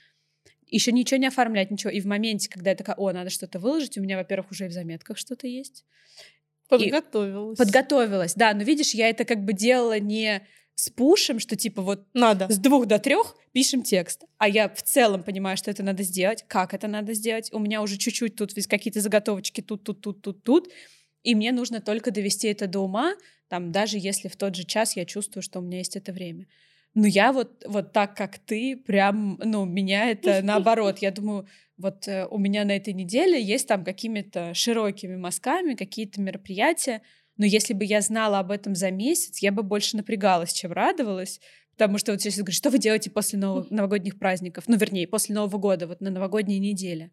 еще 0.67 0.91
ничего 0.91 1.19
не 1.19 1.27
оформлять, 1.27 1.71
ничего. 1.71 1.91
И 1.91 1.99
в 1.99 2.05
моменте, 2.05 2.49
когда 2.49 2.71
я 2.71 2.75
такая, 2.75 2.95
о, 2.95 3.11
надо 3.11 3.29
что-то 3.29 3.57
выложить, 3.57 3.97
у 3.97 4.01
меня, 4.01 4.17
во-первых, 4.17 4.51
уже 4.51 4.65
и 4.65 4.69
в 4.69 4.71
заметках 4.71 5.17
что-то 5.17 5.47
есть. 5.47 5.83
Подготовилась. 6.69 7.57
Подготовилась, 7.57 8.33
да, 8.35 8.53
но 8.53 8.63
видишь, 8.63 8.93
я 8.93 9.09
это 9.09 9.25
как 9.25 9.43
бы 9.43 9.53
делала 9.53 9.99
не 9.99 10.45
с 10.75 10.89
пушем, 10.89 11.39
что 11.39 11.55
типа 11.55 11.81
вот 11.81 12.05
Надо. 12.13 12.51
с 12.51 12.57
двух 12.57 12.85
до 12.85 12.99
трех 12.99 13.35
пишем 13.53 13.81
текст. 13.81 14.25
А 14.37 14.47
я 14.47 14.69
в 14.69 14.83
целом 14.83 15.23
понимаю, 15.23 15.57
что 15.57 15.71
это 15.71 15.83
надо 15.83 16.03
сделать, 16.03 16.43
как 16.47 16.73
это 16.73 16.87
надо 16.87 17.13
сделать. 17.13 17.49
У 17.53 17.59
меня 17.59 17.81
уже 17.81 17.97
чуть-чуть 17.97 18.35
тут 18.35 18.55
есть 18.55 18.67
какие-то 18.67 18.99
заготовочки 18.99 19.61
тут, 19.61 19.83
тут, 19.83 20.01
тут, 20.01 20.21
тут, 20.21 20.43
тут. 20.43 20.69
И 21.23 21.33
мне 21.33 21.51
нужно 21.51 21.81
только 21.81 22.11
довести 22.11 22.49
это 22.49 22.67
до 22.67 22.81
ума, 22.81 23.15
там, 23.47 23.71
даже 23.71 23.97
если 23.97 24.27
в 24.27 24.35
тот 24.35 24.55
же 24.55 24.63
час 24.63 24.95
я 24.95 25.05
чувствую, 25.05 25.41
что 25.41 25.59
у 25.59 25.61
меня 25.61 25.79
есть 25.79 25.95
это 25.95 26.11
время. 26.11 26.47
Но 26.93 27.07
я 27.07 27.33
вот, 27.33 27.63
вот 27.67 27.91
так, 27.91 28.15
как 28.15 28.39
ты, 28.39 28.77
прям, 28.77 29.39
ну, 29.43 29.65
меня 29.65 30.11
это 30.11 30.41
наоборот. 30.43 30.99
Я 30.99 31.11
думаю, 31.11 31.47
вот 31.77 32.07
э, 32.07 32.25
у 32.29 32.37
меня 32.37 32.63
на 32.63 32.75
этой 32.75 32.93
неделе 32.93 33.41
есть 33.41 33.67
там 33.67 33.83
какими-то 33.83 34.53
широкими 34.53 35.15
мазками 35.15 35.73
какие-то 35.73 36.21
мероприятия, 36.21 37.01
но 37.37 37.45
если 37.45 37.73
бы 37.73 37.85
я 37.85 38.01
знала 38.01 38.39
об 38.39 38.51
этом 38.51 38.75
за 38.75 38.91
месяц, 38.91 39.39
я 39.39 39.51
бы 39.51 39.63
больше 39.63 39.97
напрягалась, 39.97 40.53
чем 40.53 40.71
радовалась. 40.71 41.39
Потому 41.77 41.97
что 41.97 42.13
вот 42.13 42.21
сейчас 42.21 42.37
говорю, 42.37 42.53
что 42.53 42.69
вы 42.69 42.79
делаете 42.79 43.11
после 43.11 43.37
ново- 43.37 43.67
новогодних 43.69 44.17
праздников? 44.17 44.65
Ну, 44.67 44.77
вернее, 44.77 45.07
после 45.07 45.35
Нового 45.35 45.57
года, 45.57 45.87
вот 45.87 45.99
на 45.99 46.09
новогодней 46.09 46.59
неделе. 46.59 47.11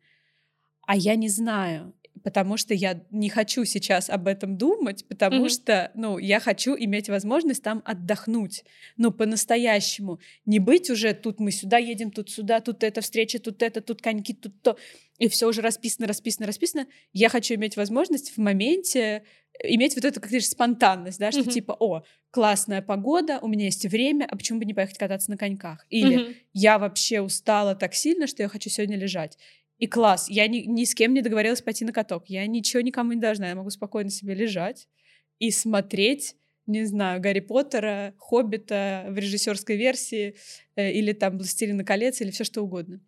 А 0.86 0.96
я 0.96 1.16
не 1.16 1.28
знаю, 1.28 1.94
потому 2.22 2.56
что 2.56 2.74
я 2.74 3.02
не 3.10 3.28
хочу 3.28 3.64
сейчас 3.64 4.10
об 4.10 4.26
этом 4.26 4.56
думать, 4.56 5.04
потому 5.08 5.40
Мгм. 5.40 5.48
что, 5.48 5.90
ну, 5.94 6.18
я 6.18 6.40
хочу 6.40 6.76
иметь 6.76 7.08
возможность 7.08 7.62
там 7.62 7.82
отдохнуть, 7.84 8.64
ну, 8.96 9.10
по-настоящему. 9.10 10.20
Не 10.46 10.58
быть 10.58 10.90
уже 10.90 11.14
тут 11.14 11.40
мы 11.40 11.50
сюда 11.50 11.78
едем, 11.78 12.10
тут 12.10 12.30
сюда, 12.30 12.60
тут 12.60 12.82
эта 12.82 13.00
встреча, 13.00 13.38
тут 13.38 13.62
это, 13.62 13.80
тут 13.80 14.02
коньки, 14.02 14.34
тут 14.34 14.60
то. 14.62 14.76
И 15.18 15.28
все 15.28 15.48
уже 15.48 15.60
расписано, 15.60 16.06
расписано, 16.06 16.46
расписано. 16.46 16.86
Я 17.12 17.28
хочу 17.28 17.54
иметь 17.54 17.76
возможность 17.76 18.36
в 18.36 18.38
моменте 18.38 19.22
иметь 19.62 19.94
вот 19.94 20.04
эту, 20.04 20.14
как 20.14 20.24
ты 20.24 20.28
говоришь, 20.30 20.48
спонтанность, 20.48 21.18
да, 21.18 21.30
что 21.30 21.42
Мгм. 21.42 21.50
типа, 21.50 21.76
о, 21.78 22.02
классная 22.30 22.82
погода, 22.82 23.38
у 23.42 23.48
меня 23.48 23.66
есть 23.66 23.84
время, 23.86 24.26
а 24.30 24.36
почему 24.36 24.58
бы 24.58 24.64
не 24.64 24.74
поехать 24.74 24.98
кататься 24.98 25.30
на 25.30 25.36
коньках? 25.36 25.86
Или 25.90 26.16
Мгм. 26.16 26.34
я 26.54 26.78
вообще 26.78 27.20
устала 27.20 27.74
так 27.74 27.94
сильно, 27.94 28.26
что 28.26 28.42
я 28.42 28.48
хочу 28.48 28.70
сегодня 28.70 28.96
лежать. 28.96 29.38
И 29.82 29.88
класс, 29.88 30.28
я 30.28 30.46
ни, 30.46 30.58
ни 30.58 30.84
с 30.84 30.94
кем 30.94 31.12
не 31.12 31.22
договорилась 31.22 31.60
пойти 31.60 31.84
на 31.84 31.92
каток. 31.92 32.26
Я 32.28 32.46
ничего 32.46 32.80
никому 32.82 33.14
не 33.14 33.20
должна. 33.20 33.48
Я 33.48 33.56
могу 33.56 33.68
спокойно 33.70 34.10
себе 34.10 34.32
лежать 34.32 34.86
и 35.40 35.50
смотреть, 35.50 36.36
не 36.68 36.84
знаю, 36.84 37.20
Гарри 37.20 37.40
Поттера, 37.40 38.14
Хоббита 38.16 39.06
в 39.08 39.18
режиссерской 39.18 39.76
версии, 39.76 40.36
э, 40.76 40.92
или 40.92 41.12
там 41.12 41.36
Властелина 41.36 41.82
колец, 41.84 42.20
или 42.20 42.30
все 42.30 42.44
что 42.44 42.62
угодно. 42.62 43.00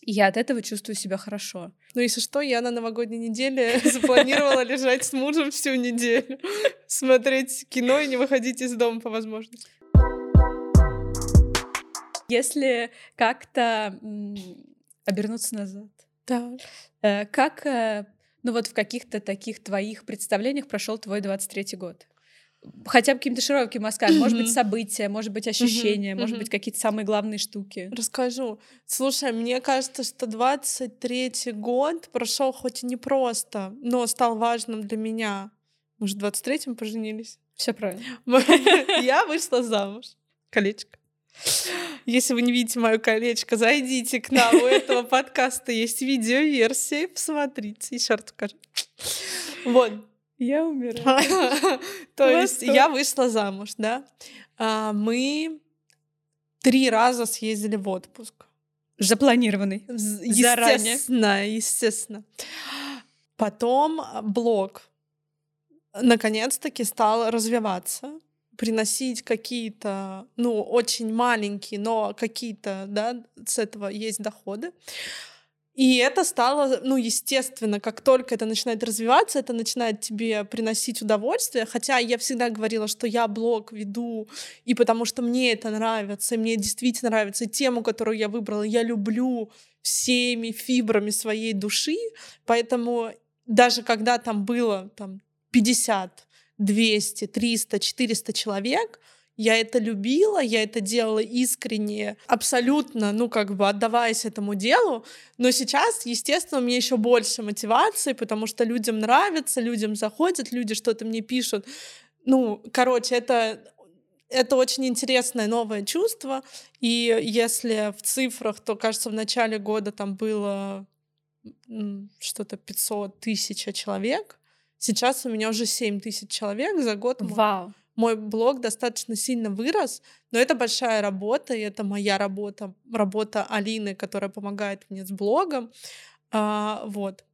И 0.00 0.12
я 0.12 0.28
от 0.28 0.38
этого 0.38 0.62
чувствую 0.62 0.96
себя 0.96 1.18
хорошо. 1.18 1.72
Ну, 1.94 2.00
если 2.00 2.22
что, 2.22 2.40
я 2.40 2.62
на 2.62 2.70
новогодней 2.70 3.18
неделе 3.18 3.78
запланировала 3.84 4.64
лежать 4.64 5.04
с 5.04 5.12
мужем 5.12 5.50
всю 5.50 5.74
неделю, 5.74 6.38
смотреть 6.86 7.68
кино 7.68 8.00
и 8.00 8.06
не 8.06 8.16
выходить 8.16 8.62
из 8.62 8.72
дома 8.72 8.98
по 8.98 9.10
возможности. 9.10 9.68
Если 12.30 12.90
как-то 13.14 14.00
обернуться 15.04 15.54
назад, 15.54 15.90
Так. 16.24 16.60
э, 17.02 17.26
как, 17.26 17.66
э, 17.66 18.06
ну 18.42 18.52
вот 18.52 18.66
в 18.66 18.74
каких-то 18.74 19.20
таких 19.20 19.62
твоих 19.62 20.04
представлениях 20.04 20.66
прошел 20.66 20.98
твой 20.98 21.20
23-й 21.20 21.76
год? 21.76 22.06
Хотя 22.86 23.12
бы 23.12 23.18
какими-то 23.18 23.42
широкими 23.42 23.82
мазками. 23.82 24.18
Может 24.18 24.38
быть, 24.38 24.52
события, 24.52 25.08
может 25.08 25.32
быть, 25.32 25.46
ощущения, 25.46 26.14
может 26.14 26.30
мгм. 26.30 26.38
быть, 26.40 26.50
какие-то 26.50 26.80
самые 26.80 27.04
главные 27.04 27.38
штуки. 27.38 27.90
Расскажу. 27.92 28.58
Слушай, 28.86 29.32
мне 29.32 29.60
кажется, 29.60 30.02
что 30.02 30.26
23-й 30.26 31.52
год 31.52 32.08
прошел 32.08 32.52
хоть 32.52 32.82
и 32.82 32.86
непросто, 32.86 33.74
но 33.82 34.06
стал 34.06 34.36
важным 34.36 34.86
для 34.86 34.96
меня. 34.96 35.50
Мы 35.98 36.08
же 36.08 36.16
в 36.16 36.18
23-м 36.20 36.74
поженились. 36.74 37.38
Все 37.54 37.72
правильно. 37.72 38.02
Я 39.02 39.26
вышла 39.26 39.62
замуж. 39.62 40.06
Колечко. 40.50 40.98
Если 42.06 42.34
вы 42.34 42.42
не 42.42 42.52
видите 42.52 42.78
мое 42.78 42.98
колечко, 42.98 43.56
зайдите 43.56 44.20
к 44.20 44.30
нам. 44.30 44.54
У 44.54 44.66
этого 44.66 45.02
подкаста 45.16 45.72
есть 45.72 46.02
видеоверсия. 46.02 47.08
Посмотрите. 47.08 47.94
Еще 47.96 48.14
раз 48.14 48.24
покажу. 48.24 48.56
Вот. 49.64 49.92
Я 50.38 50.64
умираю. 50.66 51.80
То 52.14 52.28
есть 52.28 52.62
я 52.62 52.88
вышла 52.88 53.28
замуж, 53.28 53.70
да. 53.78 54.04
А, 54.58 54.92
Мы 54.92 55.60
три 56.60 56.90
раза 56.90 57.26
съездили 57.26 57.76
в 57.76 57.88
отпуск. 57.88 58.46
Запланированный. 58.98 59.84
Заранее. 59.88 60.74
Естественно, 60.74 61.48
естественно. 61.48 62.24
Потом 63.36 64.00
а, 64.00 64.22
блог 64.22 64.82
наконец-таки 66.02 66.84
стал 66.84 67.30
развиваться, 67.30 68.20
приносить 68.56 69.22
какие-то, 69.22 70.26
ну, 70.36 70.62
очень 70.62 71.12
маленькие, 71.12 71.80
но 71.80 72.14
какие-то, 72.18 72.86
да, 72.88 73.22
с 73.46 73.58
этого 73.58 73.88
есть 73.88 74.20
доходы. 74.20 74.72
И 75.74 75.96
это 75.96 76.22
стало, 76.22 76.80
ну, 76.84 76.96
естественно, 76.96 77.80
как 77.80 78.00
только 78.00 78.36
это 78.36 78.46
начинает 78.46 78.84
развиваться, 78.84 79.40
это 79.40 79.52
начинает 79.52 80.00
тебе 80.00 80.44
приносить 80.44 81.02
удовольствие. 81.02 81.66
Хотя 81.66 81.98
я 81.98 82.16
всегда 82.16 82.48
говорила, 82.48 82.86
что 82.86 83.08
я 83.08 83.26
блог 83.26 83.72
веду, 83.72 84.28
и 84.64 84.74
потому 84.74 85.04
что 85.04 85.20
мне 85.20 85.52
это 85.52 85.70
нравится, 85.70 86.36
и 86.36 86.38
мне 86.38 86.56
действительно 86.56 87.10
нравится 87.10 87.44
и 87.44 87.48
тему, 87.48 87.82
которую 87.82 88.16
я 88.16 88.28
выбрала, 88.28 88.62
я 88.62 88.84
люблю 88.84 89.50
всеми 89.82 90.52
фибрами 90.52 91.10
своей 91.10 91.52
души, 91.52 91.96
поэтому 92.46 93.10
даже 93.46 93.82
когда 93.82 94.18
там 94.18 94.44
было 94.44 94.90
там 94.96 95.20
50, 95.50 96.26
200, 96.58 97.26
300, 97.26 97.78
400 97.78 98.32
человек, 98.32 99.00
я 99.36 99.56
это 99.56 99.80
любила, 99.80 100.40
я 100.40 100.62
это 100.62 100.80
делала 100.80 101.18
искренне, 101.18 102.16
абсолютно, 102.26 103.12
ну, 103.12 103.28
как 103.28 103.56
бы 103.56 103.68
отдаваясь 103.68 104.24
этому 104.24 104.54
делу. 104.54 105.04
Но 105.38 105.50
сейчас, 105.50 106.06
естественно, 106.06 106.60
у 106.60 106.64
меня 106.64 106.76
еще 106.76 106.96
больше 106.96 107.42
мотивации, 107.42 108.12
потому 108.12 108.46
что 108.46 108.62
людям 108.62 109.00
нравится, 109.00 109.60
людям 109.60 109.96
заходят, 109.96 110.52
люди 110.52 110.74
что-то 110.74 111.04
мне 111.04 111.20
пишут. 111.20 111.66
Ну, 112.24 112.62
короче, 112.72 113.16
это 113.16 113.60
это 114.34 114.56
очень 114.56 114.86
интересное 114.86 115.46
новое 115.46 115.84
чувство. 115.84 116.42
И 116.80 117.18
если 117.22 117.94
в 117.96 118.02
цифрах, 118.02 118.60
то, 118.60 118.76
кажется, 118.76 119.10
в 119.10 119.12
начале 119.12 119.58
года 119.58 119.92
там 119.92 120.14
было 120.14 120.86
что-то 122.18 122.56
500 122.56 123.20
тысяч 123.20 123.72
человек. 123.74 124.38
Сейчас 124.78 125.24
у 125.26 125.30
меня 125.30 125.48
уже 125.48 125.66
7 125.66 126.00
тысяч 126.00 126.30
человек 126.30 126.80
за 126.80 126.96
год. 126.96 127.18
Вау. 127.20 127.72
Мой 127.96 128.16
блог 128.16 128.60
достаточно 128.60 129.14
сильно 129.14 129.50
вырос, 129.50 130.02
но 130.32 130.38
это 130.38 130.54
большая 130.56 131.00
работа, 131.00 131.54
и 131.54 131.60
это 131.60 131.84
моя 131.84 132.18
работа, 132.18 132.74
работа 132.92 133.44
Алины, 133.44 133.94
которая 133.94 134.30
помогает 134.30 134.84
мне 134.90 135.06
с 135.06 135.10
блогом. 135.10 135.70
А, 136.32 136.82
вот. 136.86 137.24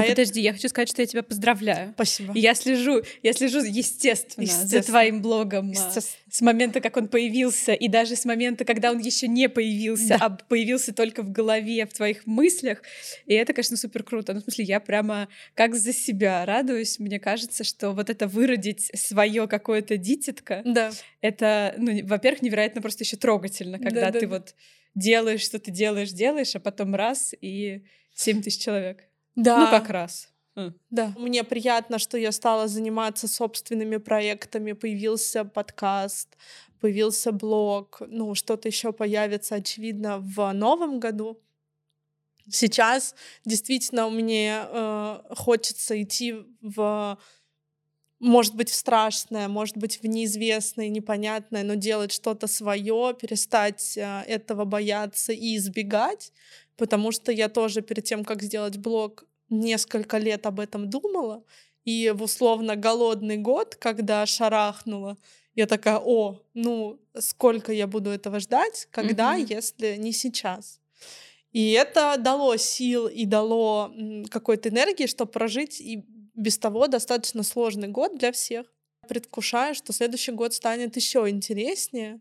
Поэт- 0.00 0.08
подожди, 0.10 0.40
я 0.40 0.52
хочу 0.52 0.68
сказать, 0.68 0.88
что 0.88 1.02
я 1.02 1.06
тебя 1.06 1.22
поздравляю. 1.22 1.92
Спасибо. 1.94 2.32
Я 2.36 2.54
слежу, 2.54 3.02
я 3.22 3.32
слежу, 3.32 3.60
естественно, 3.62 4.46
за 4.46 4.52
Естественно. 4.52 4.82
твоим 4.82 5.22
блогом. 5.22 5.68
а, 5.68 5.70
Естественно. 5.72 6.18
С 6.30 6.40
момента, 6.40 6.80
как 6.80 6.96
он 6.96 7.08
появился, 7.08 7.72
и 7.74 7.88
даже 7.88 8.16
с 8.16 8.24
момента, 8.24 8.64
когда 8.64 8.90
он 8.90 8.98
еще 8.98 9.28
не 9.28 9.48
появился, 9.48 10.08
Да. 10.08 10.16
а 10.20 10.30
появился 10.30 10.94
только 10.94 11.22
в 11.22 11.30
голове, 11.30 11.84
в 11.86 11.92
твоих 11.92 12.26
мыслях. 12.26 12.82
И 13.26 13.34
это, 13.34 13.52
конечно, 13.52 13.76
супер 13.76 14.02
круто. 14.02 14.32
Ну, 14.32 14.40
в 14.40 14.44
смысле, 14.44 14.64
я 14.64 14.80
прямо 14.80 15.28
как 15.54 15.74
за 15.74 15.92
себя 15.92 16.44
радуюсь. 16.46 16.98
Мне 16.98 17.20
кажется, 17.20 17.64
что 17.64 17.90
вот 17.92 18.08
это 18.08 18.26
выродить 18.26 18.90
свое 18.94 19.46
какое-то 19.46 19.96
дитятко, 19.98 20.62
Да. 20.64 20.90
это, 21.20 21.74
ну, 21.76 22.06
во-первых, 22.06 22.40
невероятно 22.42 22.80
просто 22.80 23.04
еще 23.04 23.16
трогательно, 23.16 23.78
когда 23.78 24.06
ты 24.06 24.20
Да-да-да. 24.20 24.26
вот 24.28 24.54
делаешь, 24.94 25.40
что 25.42 25.58
ты 25.58 25.70
делаешь, 25.70 26.10
делаешь, 26.12 26.54
а 26.54 26.60
потом 26.60 26.94
раз 26.94 27.34
и 27.40 27.82
7 28.14 28.42
тысяч 28.42 28.62
человек. 28.62 29.04
Да. 29.36 29.58
Ну, 29.58 29.70
как 29.70 29.90
раз. 29.90 30.28
Да. 30.90 31.14
Мне 31.16 31.44
приятно, 31.44 31.98
что 31.98 32.18
я 32.18 32.32
стала 32.32 32.68
заниматься 32.68 33.26
собственными 33.28 33.96
проектами. 33.96 34.72
Появился 34.72 35.44
подкаст, 35.44 36.36
появился 36.80 37.32
блог. 37.32 38.02
Ну, 38.06 38.34
что-то 38.34 38.68
еще 38.68 38.92
появится, 38.92 39.56
очевидно, 39.56 40.18
в 40.18 40.52
новом 40.52 41.00
году. 41.00 41.40
Сейчас 42.50 43.14
действительно 43.44 44.10
мне 44.10 44.64
э, 44.66 45.20
хочется 45.36 46.02
идти 46.02 46.34
в, 46.60 47.16
может 48.18 48.54
быть, 48.56 48.68
в 48.68 48.74
страшное, 48.74 49.46
может 49.48 49.76
быть, 49.76 50.02
в 50.02 50.06
неизвестное, 50.06 50.88
непонятное, 50.88 51.62
но 51.62 51.74
делать 51.74 52.12
что-то 52.12 52.48
свое, 52.48 53.16
перестать 53.18 53.96
э, 53.96 54.22
этого 54.26 54.64
бояться 54.64 55.32
и 55.32 55.56
избегать, 55.56 56.32
потому 56.82 57.12
что 57.12 57.30
я 57.30 57.48
тоже 57.48 57.80
перед 57.80 58.02
тем, 58.02 58.24
как 58.24 58.42
сделать 58.42 58.76
блог, 58.76 59.24
несколько 59.50 60.18
лет 60.18 60.46
об 60.46 60.58
этом 60.58 60.90
думала, 60.90 61.44
и 61.84 62.10
в 62.10 62.24
условно 62.24 62.74
голодный 62.74 63.36
год, 63.36 63.76
когда 63.76 64.26
шарахнула, 64.26 65.16
я 65.54 65.66
такая, 65.66 66.00
о, 66.04 66.40
ну 66.54 66.98
сколько 67.16 67.72
я 67.72 67.86
буду 67.86 68.10
этого 68.10 68.40
ждать, 68.40 68.88
когда, 68.90 69.34
Мгм. 69.34 69.46
если 69.48 69.94
не 69.94 70.10
сейчас. 70.12 70.80
И 71.52 71.70
это 71.70 72.16
дало 72.18 72.56
сил 72.56 73.06
и 73.06 73.26
дало 73.26 73.92
какой-то 74.28 74.68
энергии, 74.70 75.06
чтобы 75.06 75.30
прожить 75.30 75.80
и 75.80 76.02
без 76.34 76.58
того 76.58 76.88
достаточно 76.88 77.44
сложный 77.44 77.88
год 77.88 78.18
для 78.18 78.32
всех. 78.32 78.66
Предвкушаю, 79.08 79.76
что 79.76 79.92
следующий 79.92 80.32
год 80.32 80.52
станет 80.52 80.96
еще 80.96 81.28
интереснее. 81.28 82.18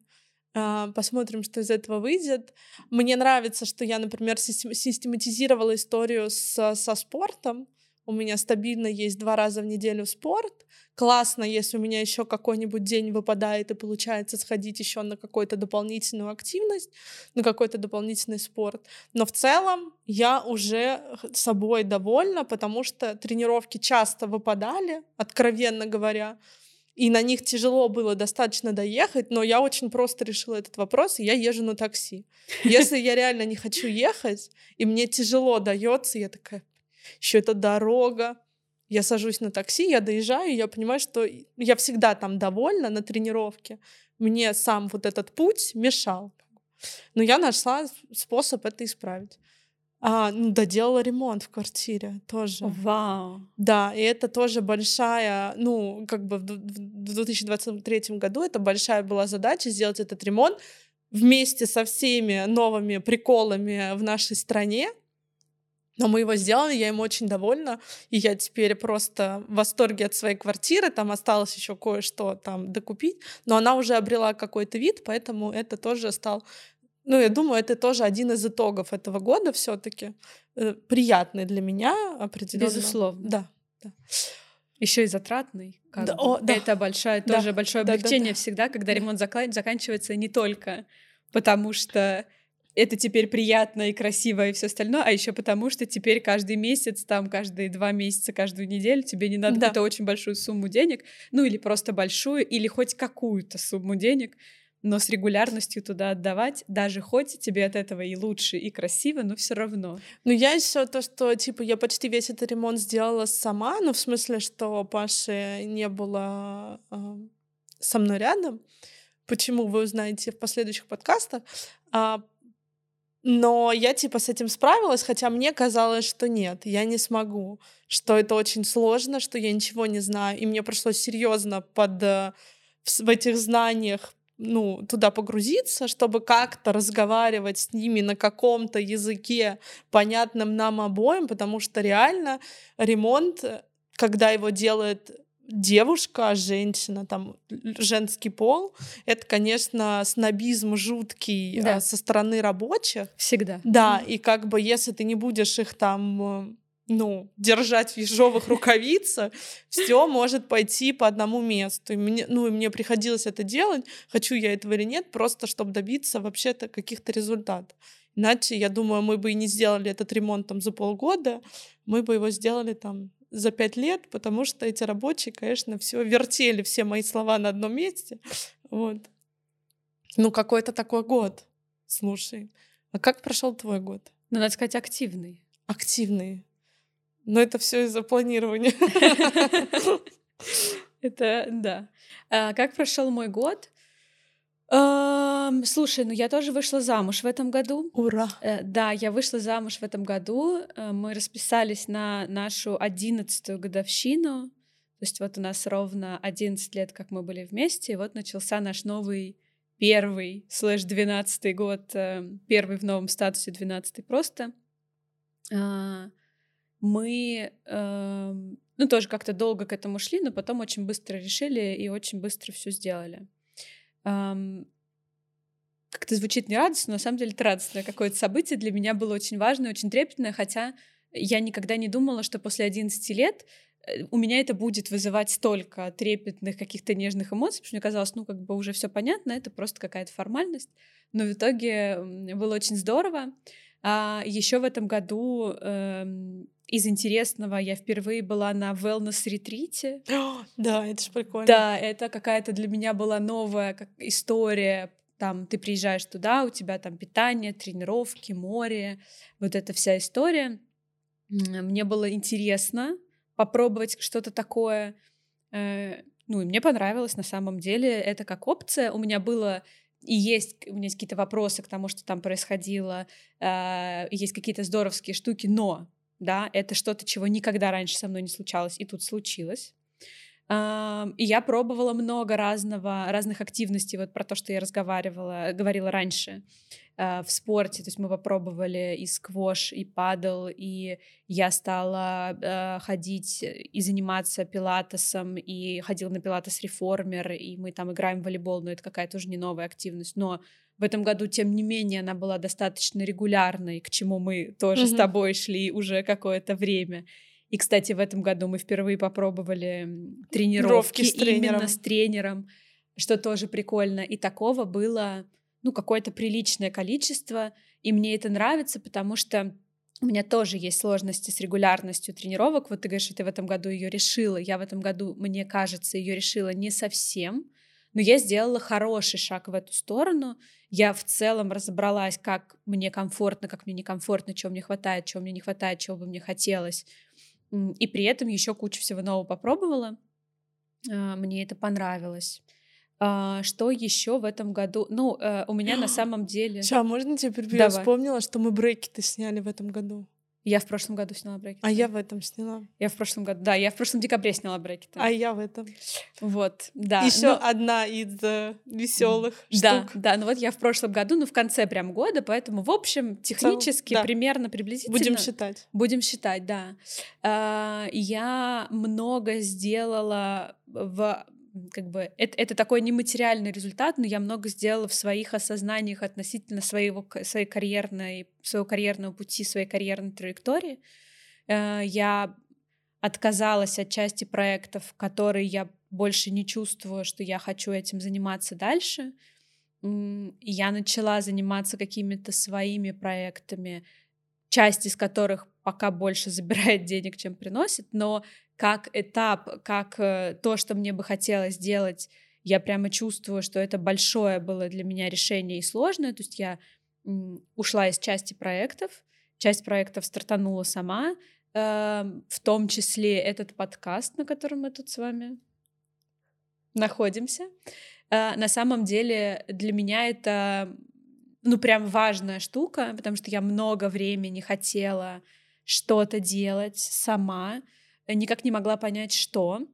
А, 0.54 0.88
Посмотрим, 0.94 1.44
что 1.44 1.62
из 1.62 1.70
этого 1.70 2.00
выйдет. 2.00 2.54
Мне 2.90 3.16
нравится, 3.16 3.66
что 3.66 3.86
я, 3.86 4.00
например, 4.00 4.38
систем- 4.38 4.74
систематизировала 4.74 5.76
историю 5.76 6.30
со, 6.30 6.76
со 6.76 6.96
спортом. 6.96 7.68
У 8.06 8.12
меня 8.12 8.36
стабильно 8.36 8.88
есть 8.88 9.18
два 9.18 9.36
раза 9.36 9.62
в 9.62 9.66
неделю 9.66 10.06
спорт. 10.06 10.54
Классно, 10.96 11.44
если 11.46 11.78
у 11.78 11.80
меня 11.80 12.02
еще 12.02 12.26
какой-нибудь 12.26 12.84
день 12.84 13.12
выпадает 13.12 13.72
и 13.72 13.76
получается 13.76 14.38
сходить 14.38 14.80
еще 14.80 15.04
на 15.04 15.16
какую-то 15.16 15.56
дополнительную 15.56 16.30
активность, 16.30 16.90
на 17.36 17.44
какой-то 17.44 17.78
дополнительный 17.78 18.40
спорт. 18.40 18.86
Но 19.14 19.26
в 19.26 19.32
целом 19.32 19.94
я 20.06 20.42
уже 20.42 21.02
х- 21.22 21.30
собой 21.34 21.84
довольна, 21.84 22.44
потому 22.44 22.84
что 22.84 23.16
тренировки 23.16 23.78
часто 23.78 24.28
выпадали, 24.28 25.04
откровенно 25.16 25.86
говоря, 25.86 26.38
и 26.96 27.10
на 27.10 27.22
них 27.22 27.44
тяжело 27.44 27.90
было 27.90 28.16
достаточно 28.16 28.74
доехать, 28.74 29.32
но 29.32 29.44
я 29.44 29.62
очень 29.62 29.90
просто 29.90 30.26
решила 30.26 30.56
этот 30.56 30.78
вопрос, 30.78 31.20
и 31.20 31.24
я 31.24 31.34
езжу 31.34 31.64
на 31.64 31.76
такси. 31.76 32.26
Если 32.64 32.98
я 32.98 33.16
реально 33.16 33.46
не 33.46 33.56
хочу 33.56 33.88
ехать, 33.88 34.52
и 34.78 34.86
мне 34.86 35.08
тяжело 35.08 35.60
дается, 35.60 36.20
я 36.20 36.30
такая, 36.30 36.64
еще 37.20 37.40
это 37.40 37.54
дорога, 37.54 38.38
я 38.90 39.04
сажусь 39.04 39.40
на 39.40 39.52
такси, 39.52 39.90
я 39.90 40.02
доезжаю, 40.02 40.52
и 40.52 40.56
я 40.56 40.68
понимаю, 40.68 41.00
что 41.00 41.26
я 41.58 41.76
всегда 41.76 42.14
там 42.14 42.38
довольна 42.38 42.90
на 42.90 43.02
тренировке. 43.02 43.80
Мне 44.20 44.54
сам 44.54 44.90
вот 44.90 45.06
этот 45.06 45.32
путь 45.32 45.72
мешал. 45.76 46.34
Но 47.16 47.24
я 47.24 47.38
нашла 47.38 47.88
способ 48.12 48.66
это 48.66 48.84
исправить. 48.84 49.40
А, 50.02 50.32
ну, 50.32 50.50
доделала 50.50 51.02
ремонт 51.02 51.44
в 51.44 51.50
квартире 51.50 52.22
тоже. 52.28 52.66
Вау. 52.66 53.42
Да, 53.58 53.94
и 53.94 54.02
это 54.02 54.28
тоже 54.28 54.62
большая, 54.62 55.54
ну, 55.58 56.06
как 56.08 56.26
бы 56.26 56.38
в 56.40 56.44
ду- 56.44 56.56
в 56.56 57.14
2023 57.14 58.18
году 58.18 58.42
это 58.42 58.58
большая 58.58 59.04
была 59.04 59.28
задача 59.28 59.70
сделать 59.70 60.00
этот 60.00 60.24
ремонт 60.24 60.58
вместе 61.12 61.68
со 61.68 61.86
всеми 61.86 62.46
новыми 62.48 62.98
приколами 62.98 63.96
в 63.96 64.02
нашей 64.02 64.36
стране. 64.36 64.90
Но 65.98 66.08
мы 66.08 66.22
его 66.22 66.36
сделали, 66.36 66.74
я 66.74 66.88
им 66.88 67.00
очень 67.00 67.28
довольна, 67.28 67.80
и 68.10 68.18
я 68.18 68.36
теперь 68.36 68.74
просто 68.74 69.44
в 69.48 69.54
восторге 69.56 70.06
от 70.06 70.16
своей 70.16 70.36
квартиры. 70.36 70.90
Там 70.90 71.12
осталось 71.12 71.54
еще 71.56 71.76
кое-что 71.76 72.34
там 72.34 72.72
докупить, 72.72 73.18
но 73.46 73.58
она 73.58 73.76
уже 73.76 73.96
обрела 73.96 74.34
какой-то 74.34 74.80
вид, 74.80 75.04
поэтому 75.04 75.52
это 75.52 75.78
тоже 75.78 76.12
стал 76.12 76.44
ну, 77.12 77.20
я 77.20 77.30
думаю, 77.30 77.60
это 77.60 77.76
тоже 77.76 78.04
один 78.04 78.32
из 78.32 78.46
итогов 78.46 78.94
этого 78.94 79.20
года 79.20 79.52
все-таки 79.52 80.14
приятный 80.88 81.46
для 81.46 81.62
меня 81.62 82.16
определенно. 82.20 82.70
Безусловно. 82.70 83.30
Да. 83.30 83.52
да. 83.84 83.92
Еще 84.80 85.04
и 85.04 85.08
затратный. 85.08 85.82
как 85.92 86.06
Да, 86.06 86.16
бы. 86.16 86.22
о, 86.24 86.40
да. 86.40 86.54
Это 86.54 86.76
большое, 86.76 87.22
Да, 87.26 87.36
тоже 87.36 87.52
большое 87.54 87.84
да, 87.84 87.94
да, 87.94 88.00
облегчение 88.00 88.32
да. 88.32 88.36
всегда, 88.36 88.70
когда 88.70 88.94
ремонт 88.94 89.20
закла- 89.22 89.52
заканчивается 89.52 90.16
не 90.16 90.30
только 90.30 90.86
потому 91.32 91.74
что 91.74 92.26
это 92.76 92.96
теперь 92.96 93.28
приятно 93.28 93.90
и 93.90 93.94
красиво 93.94 94.48
и 94.48 94.54
все 94.54 94.68
остальное, 94.68 95.04
а 95.04 95.12
еще 95.12 95.34
потому, 95.34 95.70
что 95.70 95.86
теперь 95.86 96.22
каждый 96.22 96.56
месяц, 96.56 97.04
там 97.04 97.30
каждые 97.30 97.70
два 97.70 97.92
месяца, 97.92 98.32
каждую 98.32 98.68
неделю 98.68 99.04
тебе 99.04 99.28
не 99.30 99.38
надо 99.38 99.56
да. 99.60 99.68
какую-то 99.68 99.82
очень 99.82 100.06
большую 100.06 100.36
сумму 100.36 100.70
денег, 100.70 101.04
ну 101.32 101.44
или 101.44 101.58
просто 101.58 101.92
большую, 101.92 102.46
или 102.46 102.68
хоть 102.68 102.96
какую-то 102.96 103.58
сумму 103.58 103.96
денег, 103.96 104.38
но 104.84 105.00
с 105.00 105.10
регулярностью 105.10 105.84
туда 105.84 106.12
отдавать, 106.12 106.64
даже 106.68 107.02
хоть 107.02 107.40
тебе 107.40 107.66
от 107.66 107.76
этого 107.76 108.02
и 108.02 108.16
лучше, 108.16 108.58
и 108.58 108.72
красиво, 108.72 109.22
но 109.22 109.36
все 109.36 109.54
равно. 109.54 110.00
Ну, 110.24 110.32
я 110.32 110.52
еще 110.52 110.86
то, 110.88 111.02
что, 111.02 111.36
типа, 111.36 111.62
я 111.62 111.78
почти 111.78 112.10
весь 112.10 112.30
этот 112.30 112.50
ремонт 112.52 112.80
сделала 112.80 113.26
сама, 113.26 113.80
ну, 113.80 113.94
в 113.94 113.98
смысле, 113.98 114.40
что 114.40 114.84
Паши 114.84 115.64
не 115.66 115.88
было 115.88 116.82
э, 116.90 116.98
со 117.80 118.00
мной 118.00 118.18
рядом. 118.18 118.62
Почему 119.28 119.68
вы 119.68 119.84
узнаете 119.84 120.32
в 120.32 120.40
последующих 120.40 120.88
подкастах? 120.88 121.44
А, 121.92 122.24
но 123.24 123.72
я 123.72 123.94
типа 123.94 124.18
с 124.18 124.30
этим 124.30 124.48
справилась, 124.48 125.04
хотя 125.04 125.30
мне 125.30 125.54
казалось, 125.54 126.06
что 126.06 126.28
нет, 126.28 126.66
я 126.66 126.86
не 126.86 126.98
смогу, 126.98 127.60
что 127.88 128.18
это 128.18 128.34
очень 128.34 128.64
сложно, 128.64 129.20
что 129.20 129.38
я 129.38 129.54
ничего 129.54 129.86
не 129.86 130.00
знаю, 130.00 130.40
и 130.40 130.46
мне 130.48 130.64
пришлось 130.64 130.98
серьезно 130.98 131.62
под 131.62 132.02
э, 132.02 132.34
в 132.84 133.08
этих 133.08 133.38
знаниях 133.38 134.16
ну, 134.44 134.84
туда 134.88 135.12
погрузиться, 135.12 135.88
чтобы 135.88 136.20
как-то 136.20 136.74
разговаривать 136.74 137.60
с 137.60 137.74
ними 137.74 138.02
на 138.02 138.16
каком-то 138.16 138.80
языке, 138.80 139.60
понятном 139.92 140.56
нам 140.56 140.82
обоим, 140.82 141.28
потому 141.28 141.60
что 141.60 141.82
реально 141.82 142.40
ремонт, 142.78 143.44
э, 143.44 143.62
когда 143.96 144.32
его 144.32 144.50
делает 144.50 145.12
девушка, 145.48 146.34
женщина, 146.34 147.06
там, 147.06 147.36
женский 147.78 148.30
пол, 148.30 148.74
это, 149.06 149.28
конечно, 149.28 150.02
снобизм 150.06 150.76
жуткий 150.76 151.60
а, 151.60 151.64
да. 151.64 151.82
со 151.82 151.98
стороны 151.98 152.42
рабочих. 152.42 153.10
Всегда. 153.18 153.60
Да, 153.64 154.02
и 154.06 154.18
как 154.18 154.48
бы 154.48 154.60
если 154.60 154.92
ты 154.92 155.04
не 155.04 155.16
будешь 155.16 155.60
их 155.60 155.74
там 155.74 156.22
э, 156.22 156.54
ну, 156.92 157.32
держать 157.38 157.94
в 157.94 157.98
ежовых 157.98 158.48
рукавицах, 158.48 159.32
все 159.70 160.08
может 160.08 160.48
пойти 160.48 160.92
по 160.94 161.08
одному 161.08 161.42
месту. 161.42 161.94
И 161.94 161.96
мне, 161.96 162.26
ну, 162.28 162.48
и 162.48 162.52
мне 162.52 162.70
приходилось 162.70 163.26
это 163.26 163.44
делать, 163.44 163.86
хочу 164.10 164.36
я 164.36 164.54
этого 164.54 164.74
или 164.74 164.84
нет, 164.84 165.12
просто 165.12 165.48
чтобы 165.48 165.72
добиться 165.72 166.20
вообще-то 166.20 166.68
каких-то 166.68 167.12
результатов. 167.12 167.78
Иначе, 168.16 168.58
я 168.58 168.70
думаю, 168.70 169.02
мы 169.02 169.18
бы 169.18 169.32
и 169.32 169.36
не 169.36 169.48
сделали 169.48 169.90
этот 169.90 170.12
ремонт 170.12 170.48
там 170.48 170.60
за 170.60 170.72
полгода, 170.72 171.42
мы 171.86 172.04
бы 172.04 172.16
его 172.16 172.30
сделали 172.30 172.74
там 172.74 173.12
за 173.32 173.52
пять 173.52 173.78
лет, 173.78 174.10
потому 174.10 174.44
что 174.44 174.66
эти 174.66 174.84
рабочие, 174.84 175.34
конечно, 175.34 175.78
все 175.78 176.04
вертели 176.04 176.62
все 176.62 176.84
мои 176.84 177.02
слова 177.02 177.38
на 177.38 177.50
одном 177.50 177.74
месте. 177.74 178.20
Вот. 178.70 178.98
Ну, 180.18 180.32
какой-то 180.32 180.74
такой 180.74 181.04
год. 181.04 181.46
Слушай, 181.88 182.52
а 182.92 183.00
как 183.00 183.22
прошел 183.22 183.56
твой 183.56 183.80
год? 183.80 184.02
Ну, 184.30 184.40
надо 184.40 184.54
сказать, 184.54 184.76
активный. 184.76 185.42
Активный. 185.68 186.46
Но 187.26 187.40
это 187.40 187.58
все 187.58 187.86
из-за 187.86 188.04
планирования. 188.04 188.74
Это 191.02 191.48
да. 191.50 191.88
А 192.30 192.54
как 192.54 192.76
прошел 192.76 193.10
мой 193.10 193.28
год? 193.28 193.70
Слушай, 194.70 196.06
ну 196.06 196.12
я 196.12 196.30
тоже 196.30 196.52
вышла 196.52 196.80
замуж 196.80 197.24
в 197.24 197.26
этом 197.26 197.52
году. 197.52 197.90
Ура! 197.94 198.30
Э, 198.42 198.64
да, 198.64 198.92
я 198.92 199.12
вышла 199.12 199.40
замуж 199.40 199.78
в 199.78 199.84
этом 199.84 200.04
году. 200.04 200.62
Э, 200.76 200.92
мы 200.94 201.14
расписались 201.14 201.90
на 201.90 202.26
нашу 202.28 202.78
одиннадцатую 202.80 203.60
годовщину. 203.60 204.48
То 204.48 205.04
есть 205.04 205.20
вот 205.20 205.38
у 205.38 205.42
нас 205.42 205.68
ровно 205.68 206.20
11 206.20 206.74
лет, 206.76 206.94
как 206.94 207.12
мы 207.12 207.22
были 207.22 207.44
вместе, 207.44 207.94
и 207.94 207.96
вот 207.96 208.14
начался 208.14 208.62
наш 208.62 208.86
новый 208.86 209.36
первый 209.78 210.46
слэш 210.48 210.84
двенадцатый 210.84 211.54
год, 211.54 211.94
э, 211.96 212.24
первый 212.48 212.78
в 212.78 212.84
новом 212.84 213.08
статусе, 213.08 213.52
двенадцатый 213.52 214.04
просто. 214.04 214.54
Мы, 216.82 217.52
эм, 217.66 218.58
ну, 218.78 218.88
тоже 218.88 219.08
как-то 219.08 219.34
долго 219.34 219.66
к 219.66 219.74
этому 219.74 220.00
шли, 220.00 220.20
но 220.20 220.32
потом 220.32 220.60
очень 220.60 220.86
быстро 220.86 221.18
решили 221.18 221.76
и 221.76 221.90
очень 221.90 222.20
быстро 222.20 222.52
все 222.52 222.72
сделали 222.72 223.28
как-то 225.92 226.16
звучит 226.16 226.50
не 226.50 226.58
радостно, 226.58 226.92
но 226.92 226.96
на 226.96 227.00
самом 227.00 227.18
деле 227.18 227.32
это 227.32 227.44
радостное 227.44 227.84
какое-то 227.84 228.16
событие 228.16 228.58
для 228.58 228.72
меня 228.72 228.94
было 228.94 229.14
очень 229.14 229.38
важное, 229.38 229.70
очень 229.70 229.90
трепетное, 229.90 230.32
хотя 230.32 230.74
я 231.12 231.40
никогда 231.40 231.76
не 231.76 231.90
думала, 231.90 232.24
что 232.24 232.40
после 232.40 232.66
11 232.66 233.10
лет 233.10 233.46
э, 233.86 234.06
у 234.10 234.18
меня 234.18 234.40
это 234.40 234.54
будет 234.54 234.90
вызывать 234.90 235.30
столько 235.30 235.92
трепетных 235.92 236.58
каких-то 236.58 236.96
нежных 236.96 237.34
эмоций, 237.34 237.58
потому 237.58 237.68
что 237.68 237.76
мне 237.76 237.82
казалось, 237.82 238.16
ну, 238.16 238.26
как 238.26 238.42
бы 238.42 238.56
уже 238.56 238.72
все 238.72 238.88
понятно, 238.88 239.34
это 239.34 239.52
просто 239.52 239.80
какая-то 239.82 240.14
формальность. 240.14 240.70
Но 241.12 241.26
в 241.26 241.34
итоге 241.34 242.00
было 242.36 242.56
очень 242.56 242.78
здорово. 242.78 243.34
А 243.84 244.24
еще 244.26 244.60
в 244.60 244.64
этом 244.64 244.88
году 244.88 245.52
эм, 245.60 246.48
из 246.72 246.88
интересного 246.88 247.58
я 247.58 247.76
впервые 247.76 248.22
была 248.24 248.54
на 248.54 248.72
wellness-ретрите. 248.72 250.02
Да, 250.58 250.88
это 250.88 251.04
же 251.04 251.12
прикольно. 251.12 251.46
Да, 251.46 251.78
это 251.78 252.10
какая-то 252.10 252.54
для 252.54 252.68
меня 252.68 252.94
была 252.94 253.20
новая 253.20 253.74
как 253.74 253.90
история. 253.98 254.92
Там 255.18 255.46
ты 255.46 255.60
приезжаешь 255.60 256.06
туда, 256.06 256.46
у 256.46 256.50
тебя 256.50 256.80
там 256.80 256.98
питание, 256.98 257.54
тренировки, 257.54 258.32
море, 258.32 259.00
вот 259.40 259.56
эта 259.56 259.74
вся 259.74 259.98
история. 259.98 260.60
Мне 261.30 261.84
было 261.84 262.10
интересно 262.12 262.98
попробовать 263.36 263.98
что-то 264.00 264.32
такое. 264.32 264.96
Э, 265.52 266.02
ну, 266.28 266.42
и 266.42 266.46
мне 266.46 266.62
понравилось 266.62 267.18
на 267.18 267.24
самом 267.24 267.60
деле. 267.60 267.90
Это 267.90 268.24
как 268.24 268.48
опция. 268.48 268.92
У 268.92 268.98
меня 268.98 269.20
было 269.20 269.64
и 270.02 270.16
есть, 270.16 270.56
у 270.68 270.74
меня 270.74 270.86
есть 270.86 270.96
какие-то 270.96 271.16
вопросы 271.16 271.62
к 271.62 271.68
тому, 271.68 271.88
что 271.88 272.04
там 272.04 272.22
происходило, 272.22 273.08
э, 273.40 274.08
есть 274.10 274.34
какие-то 274.34 274.64
здоровские 274.64 275.14
штуки, 275.14 275.48
но 275.48 275.88
да, 276.22 276.50
это 276.54 276.76
что-то, 276.76 277.06
чего 277.06 277.28
никогда 277.28 277.72
раньше 277.72 277.98
со 277.98 278.08
мной 278.08 278.22
не 278.22 278.30
случалось, 278.30 278.80
и 278.80 278.86
тут 278.86 279.04
случилось. 279.04 279.74
И 280.50 281.24
я 281.24 281.42
пробовала 281.42 281.94
много 281.94 282.36
разного, 282.36 283.06
разных 283.10 283.40
активностей, 283.40 283.98
вот 283.98 284.12
про 284.12 284.26
то, 284.26 284.36
что 284.36 284.52
я 284.52 284.60
разговаривала, 284.60 285.52
говорила 285.54 285.92
раньше 285.92 286.44
а, 286.98 287.24
в 287.24 287.32
спорте. 287.32 287.84
То 287.84 287.88
есть 287.88 288.00
мы 288.00 288.10
попробовали 288.10 288.98
и 289.00 289.06
сквош, 289.06 289.72
и 289.72 289.86
падал, 289.86 290.50
и 290.50 290.98
я 291.30 291.52
стала 291.52 292.38
а, 292.44 292.80
ходить 292.80 293.44
и 293.44 293.82
заниматься 293.82 294.44
пилатесом, 294.44 295.38
и 295.38 295.80
ходила 295.80 296.10
на 296.10 296.20
пилатес-реформер, 296.20 297.32
и 297.32 297.56
мы 297.56 297.72
там 297.72 297.94
играем 297.94 298.20
в 298.20 298.26
волейбол, 298.26 298.62
но 298.62 298.72
это 298.72 298.84
какая-то 298.84 299.18
уже 299.18 299.30
не 299.30 299.38
новая 299.38 299.66
активность. 299.66 300.18
Но 300.18 300.42
в 300.82 300.84
этом 300.84 301.04
году, 301.04 301.28
тем 301.28 301.54
не 301.54 301.62
менее, 301.62 302.00
она 302.00 302.16
была 302.16 302.40
достаточно 302.40 303.04
регулярной, 303.04 303.82
к 303.82 303.92
чему 303.92 304.18
мы 304.18 304.56
тоже 304.60 304.86
mm-hmm. 304.86 304.94
с 304.94 304.96
тобой 304.96 305.34
шли 305.36 305.72
уже 305.72 306.02
какое-то 306.02 306.56
время. 306.56 307.06
И, 307.50 307.58
кстати, 307.58 307.94
в 307.94 308.00
этом 308.00 308.24
году 308.24 308.48
мы 308.48 308.58
впервые 308.58 308.98
попробовали 308.98 309.88
тренировки 310.32 311.04
с 311.04 311.14
именно 311.14 311.68
с 311.68 311.78
тренером, 311.78 312.48
что 312.98 313.18
тоже 313.18 313.48
прикольно. 313.48 314.00
И 314.00 314.18
такого 314.18 314.66
было, 314.66 315.28
ну, 315.62 315.72
какое-то 315.72 316.12
приличное 316.12 316.72
количество. 316.72 317.54
И 317.84 317.92
мне 317.92 318.16
это 318.16 318.30
нравится, 318.30 318.80
потому 318.80 319.16
что 319.16 319.56
у 320.02 320.08
меня 320.08 320.24
тоже 320.24 320.58
есть 320.58 320.80
сложности 320.80 321.30
с 321.30 321.40
регулярностью 321.40 322.16
тренировок. 322.16 322.72
Вот 322.72 322.82
ты 322.82 322.88
говоришь, 322.88 323.06
что 323.06 323.16
ты 323.16 323.24
в 323.24 323.28
этом 323.28 323.46
году 323.46 323.70
ее 323.70 323.88
решила. 323.92 324.38
Я 324.38 324.58
в 324.58 324.62
этом 324.62 324.80
году, 324.80 325.14
мне 325.14 325.46
кажется, 325.46 326.00
ее 326.00 326.16
решила 326.16 326.52
не 326.54 326.72
совсем. 326.72 327.46
Но 327.94 328.02
я 328.02 328.18
сделала 328.18 328.60
хороший 328.60 329.18
шаг 329.18 329.48
в 329.48 329.54
эту 329.54 329.74
сторону. 329.74 330.38
Я 330.70 330.94
в 330.94 331.04
целом 331.04 331.52
разобралась, 331.52 332.18
как 332.18 332.56
мне 332.66 332.90
комфортно, 332.90 333.48
как 333.48 333.66
мне 333.66 333.76
некомфортно, 333.76 334.34
чего 334.34 334.52
мне 334.52 334.62
хватает, 334.62 335.06
чего 335.06 335.22
мне 335.22 335.34
не 335.34 335.42
хватает, 335.42 335.80
чего 335.80 335.98
бы 335.98 336.06
мне 336.06 336.22
хотелось. 336.22 336.86
И 337.52 337.88
при 337.88 338.06
этом 338.06 338.30
еще 338.30 338.56
кучу 338.56 338.80
всего 338.80 339.02
нового 339.02 339.26
попробовала. 339.26 339.98
А, 340.90 341.16
мне 341.18 341.44
это 341.44 341.56
понравилось. 341.56 342.42
А, 343.00 343.44
что 343.44 343.72
еще 343.72 344.20
в 344.20 344.26
этом 344.26 344.54
году? 344.54 344.86
Ну, 344.90 345.18
э, 345.20 345.44
у 345.48 345.54
меня 345.54 345.76
на 345.76 345.88
самом 345.90 346.26
деле... 346.26 346.62
Сейчас, 346.62 346.86
можно 346.86 347.18
тебе 347.18 347.34
перебью? 347.34 347.58
Я 347.58 347.70
вспомнила, 347.70 348.22
что 348.22 348.40
мы 348.40 348.52
брекеты 348.52 349.02
сняли 349.02 349.42
в 349.42 349.48
этом 349.48 349.68
году. 349.68 350.08
Я 350.44 350.60
в 350.60 350.66
прошлом 350.66 350.96
году 350.96 351.14
сняла 351.14 351.38
брекеты. 351.38 351.68
А 351.68 351.70
я 351.70 351.88
в 351.88 351.96
этом 351.96 352.22
сняла. 352.22 352.64
Я 352.80 352.90
в 352.90 352.94
прошлом 352.94 353.24
году, 353.24 353.44
да, 353.44 353.54
я 353.54 353.70
в 353.70 353.76
прошлом 353.76 354.02
декабре 354.02 354.34
сняла 354.34 354.58
брекеты. 354.58 355.00
А 355.00 355.10
я 355.10 355.34
в 355.34 355.40
этом. 355.40 355.68
Вот, 356.20 356.72
да. 356.74 357.04
Еще 357.04 357.28
но... 357.28 357.40
одна 357.42 357.86
из 357.86 358.16
uh, 358.22 358.58
веселых 358.66 359.36
да, 359.62 359.84
штук. 359.84 359.92
Да, 359.94 360.18
ну 360.18 360.26
вот 360.26 360.38
я 360.38 360.52
в 360.52 360.58
прошлом 360.58 360.92
году, 360.92 361.16
ну 361.16 361.28
в 361.28 361.32
конце 361.32 361.68
прям 361.68 361.94
года, 361.94 362.24
поэтому 362.24 362.64
в 362.64 362.72
общем 362.72 363.18
технически 363.18 363.94
да. 363.94 364.02
примерно 364.02 364.50
приблизительно. 364.50 364.98
Будем 364.98 365.18
считать. 365.18 365.68
Будем 365.74 366.02
считать, 366.02 366.46
да. 366.46 366.76
Uh, 367.22 367.90
я 367.92 368.66
много 368.72 369.40
сделала 369.42 370.56
в 370.66 371.26
как 371.72 371.90
бы 371.90 372.12
это, 372.18 372.38
это 372.38 372.56
такой 372.56 372.82
нематериальный 372.82 373.52
результат, 373.52 373.98
но 373.98 374.06
я 374.06 374.20
много 374.20 374.50
сделала 374.50 374.88
в 374.88 374.94
своих 374.94 375.34
осознаниях 375.34 376.04
относительно 376.04 376.62
своего, 376.62 377.06
своей 377.24 377.46
карьерной, 377.46 378.28
своего 378.42 378.66
карьерного 378.66 379.14
пути, 379.14 379.44
своей 379.44 379.68
карьерной 379.68 380.12
траектории. 380.12 380.80
Э, 381.48 381.82
я 381.84 382.36
отказалась 383.02 383.80
от 383.80 383.90
части 383.90 384.24
проектов, 384.24 384.94
которые 384.96 385.46
я 385.46 385.70
больше 385.90 386.32
не 386.32 386.46
чувствую, 386.46 387.04
что 387.04 387.24
я 387.24 387.40
хочу 387.40 387.72
этим 387.72 388.00
заниматься 388.00 388.56
дальше. 388.56 389.14
я 389.84 390.72
начала 390.72 391.22
заниматься 391.22 391.78
какими-то 391.78 392.32
своими 392.32 392.92
проектами, 392.92 393.84
часть 394.50 394.86
из 394.86 394.96
которых 394.96 395.48
пока 395.64 395.92
больше 395.92 396.30
забирает 396.32 396.86
денег, 396.86 397.18
чем 397.18 397.36
приносит, 397.36 397.88
но 397.92 398.24
как 398.56 398.90
этап, 398.94 399.64
как 399.64 400.00
э, 400.00 400.38
то, 400.42 400.58
что 400.58 400.76
мне 400.76 400.94
бы 400.94 401.04
хотелось 401.04 401.56
сделать, 401.56 402.10
я 402.44 402.60
прямо 402.60 402.90
чувствую, 402.90 403.42
что 403.42 403.60
это 403.60 403.78
большое 403.78 404.40
было 404.40 404.68
для 404.68 404.84
меня 404.84 405.10
решение 405.10 405.60
и 405.60 405.64
сложное. 405.64 406.14
То 406.14 406.22
есть 406.22 406.40
я 406.40 406.60
ушла 407.56 407.88
из 407.88 408.00
части 408.00 408.34
проектов, 408.34 409.04
часть 409.38 409.64
проектов 409.64 410.06
стартанула 410.06 410.64
сама, 410.64 411.16
эм, 411.54 412.24
в 412.30 412.40
том 412.40 412.68
числе 412.68 413.18
этот 413.20 413.56
подкаст, 413.56 414.18
на 414.18 414.26
котором 414.26 414.62
мы 414.62 414.72
тут 414.72 414.90
с 414.90 414.98
вами 414.98 415.40
находимся. 416.74 417.44
Э, 418.10 418.36
на 418.36 418.48
самом 418.48 418.86
деле 418.86 419.44
для 419.48 419.74
меня 419.74 420.08
это 420.08 420.76
ну 421.44 421.58
прям 421.58 421.86
важная 421.86 422.40
штука, 422.40 422.94
потому 422.96 423.16
что 423.16 423.32
я 423.32 423.42
много 423.42 423.90
времени 423.90 424.42
хотела 424.42 425.22
что-то 425.72 426.20
делать 426.20 426.78
сама, 426.78 427.62
никак 428.08 428.44
не 428.44 428.52
могла 428.52 428.76
понять, 428.76 429.14
что. 429.14 429.66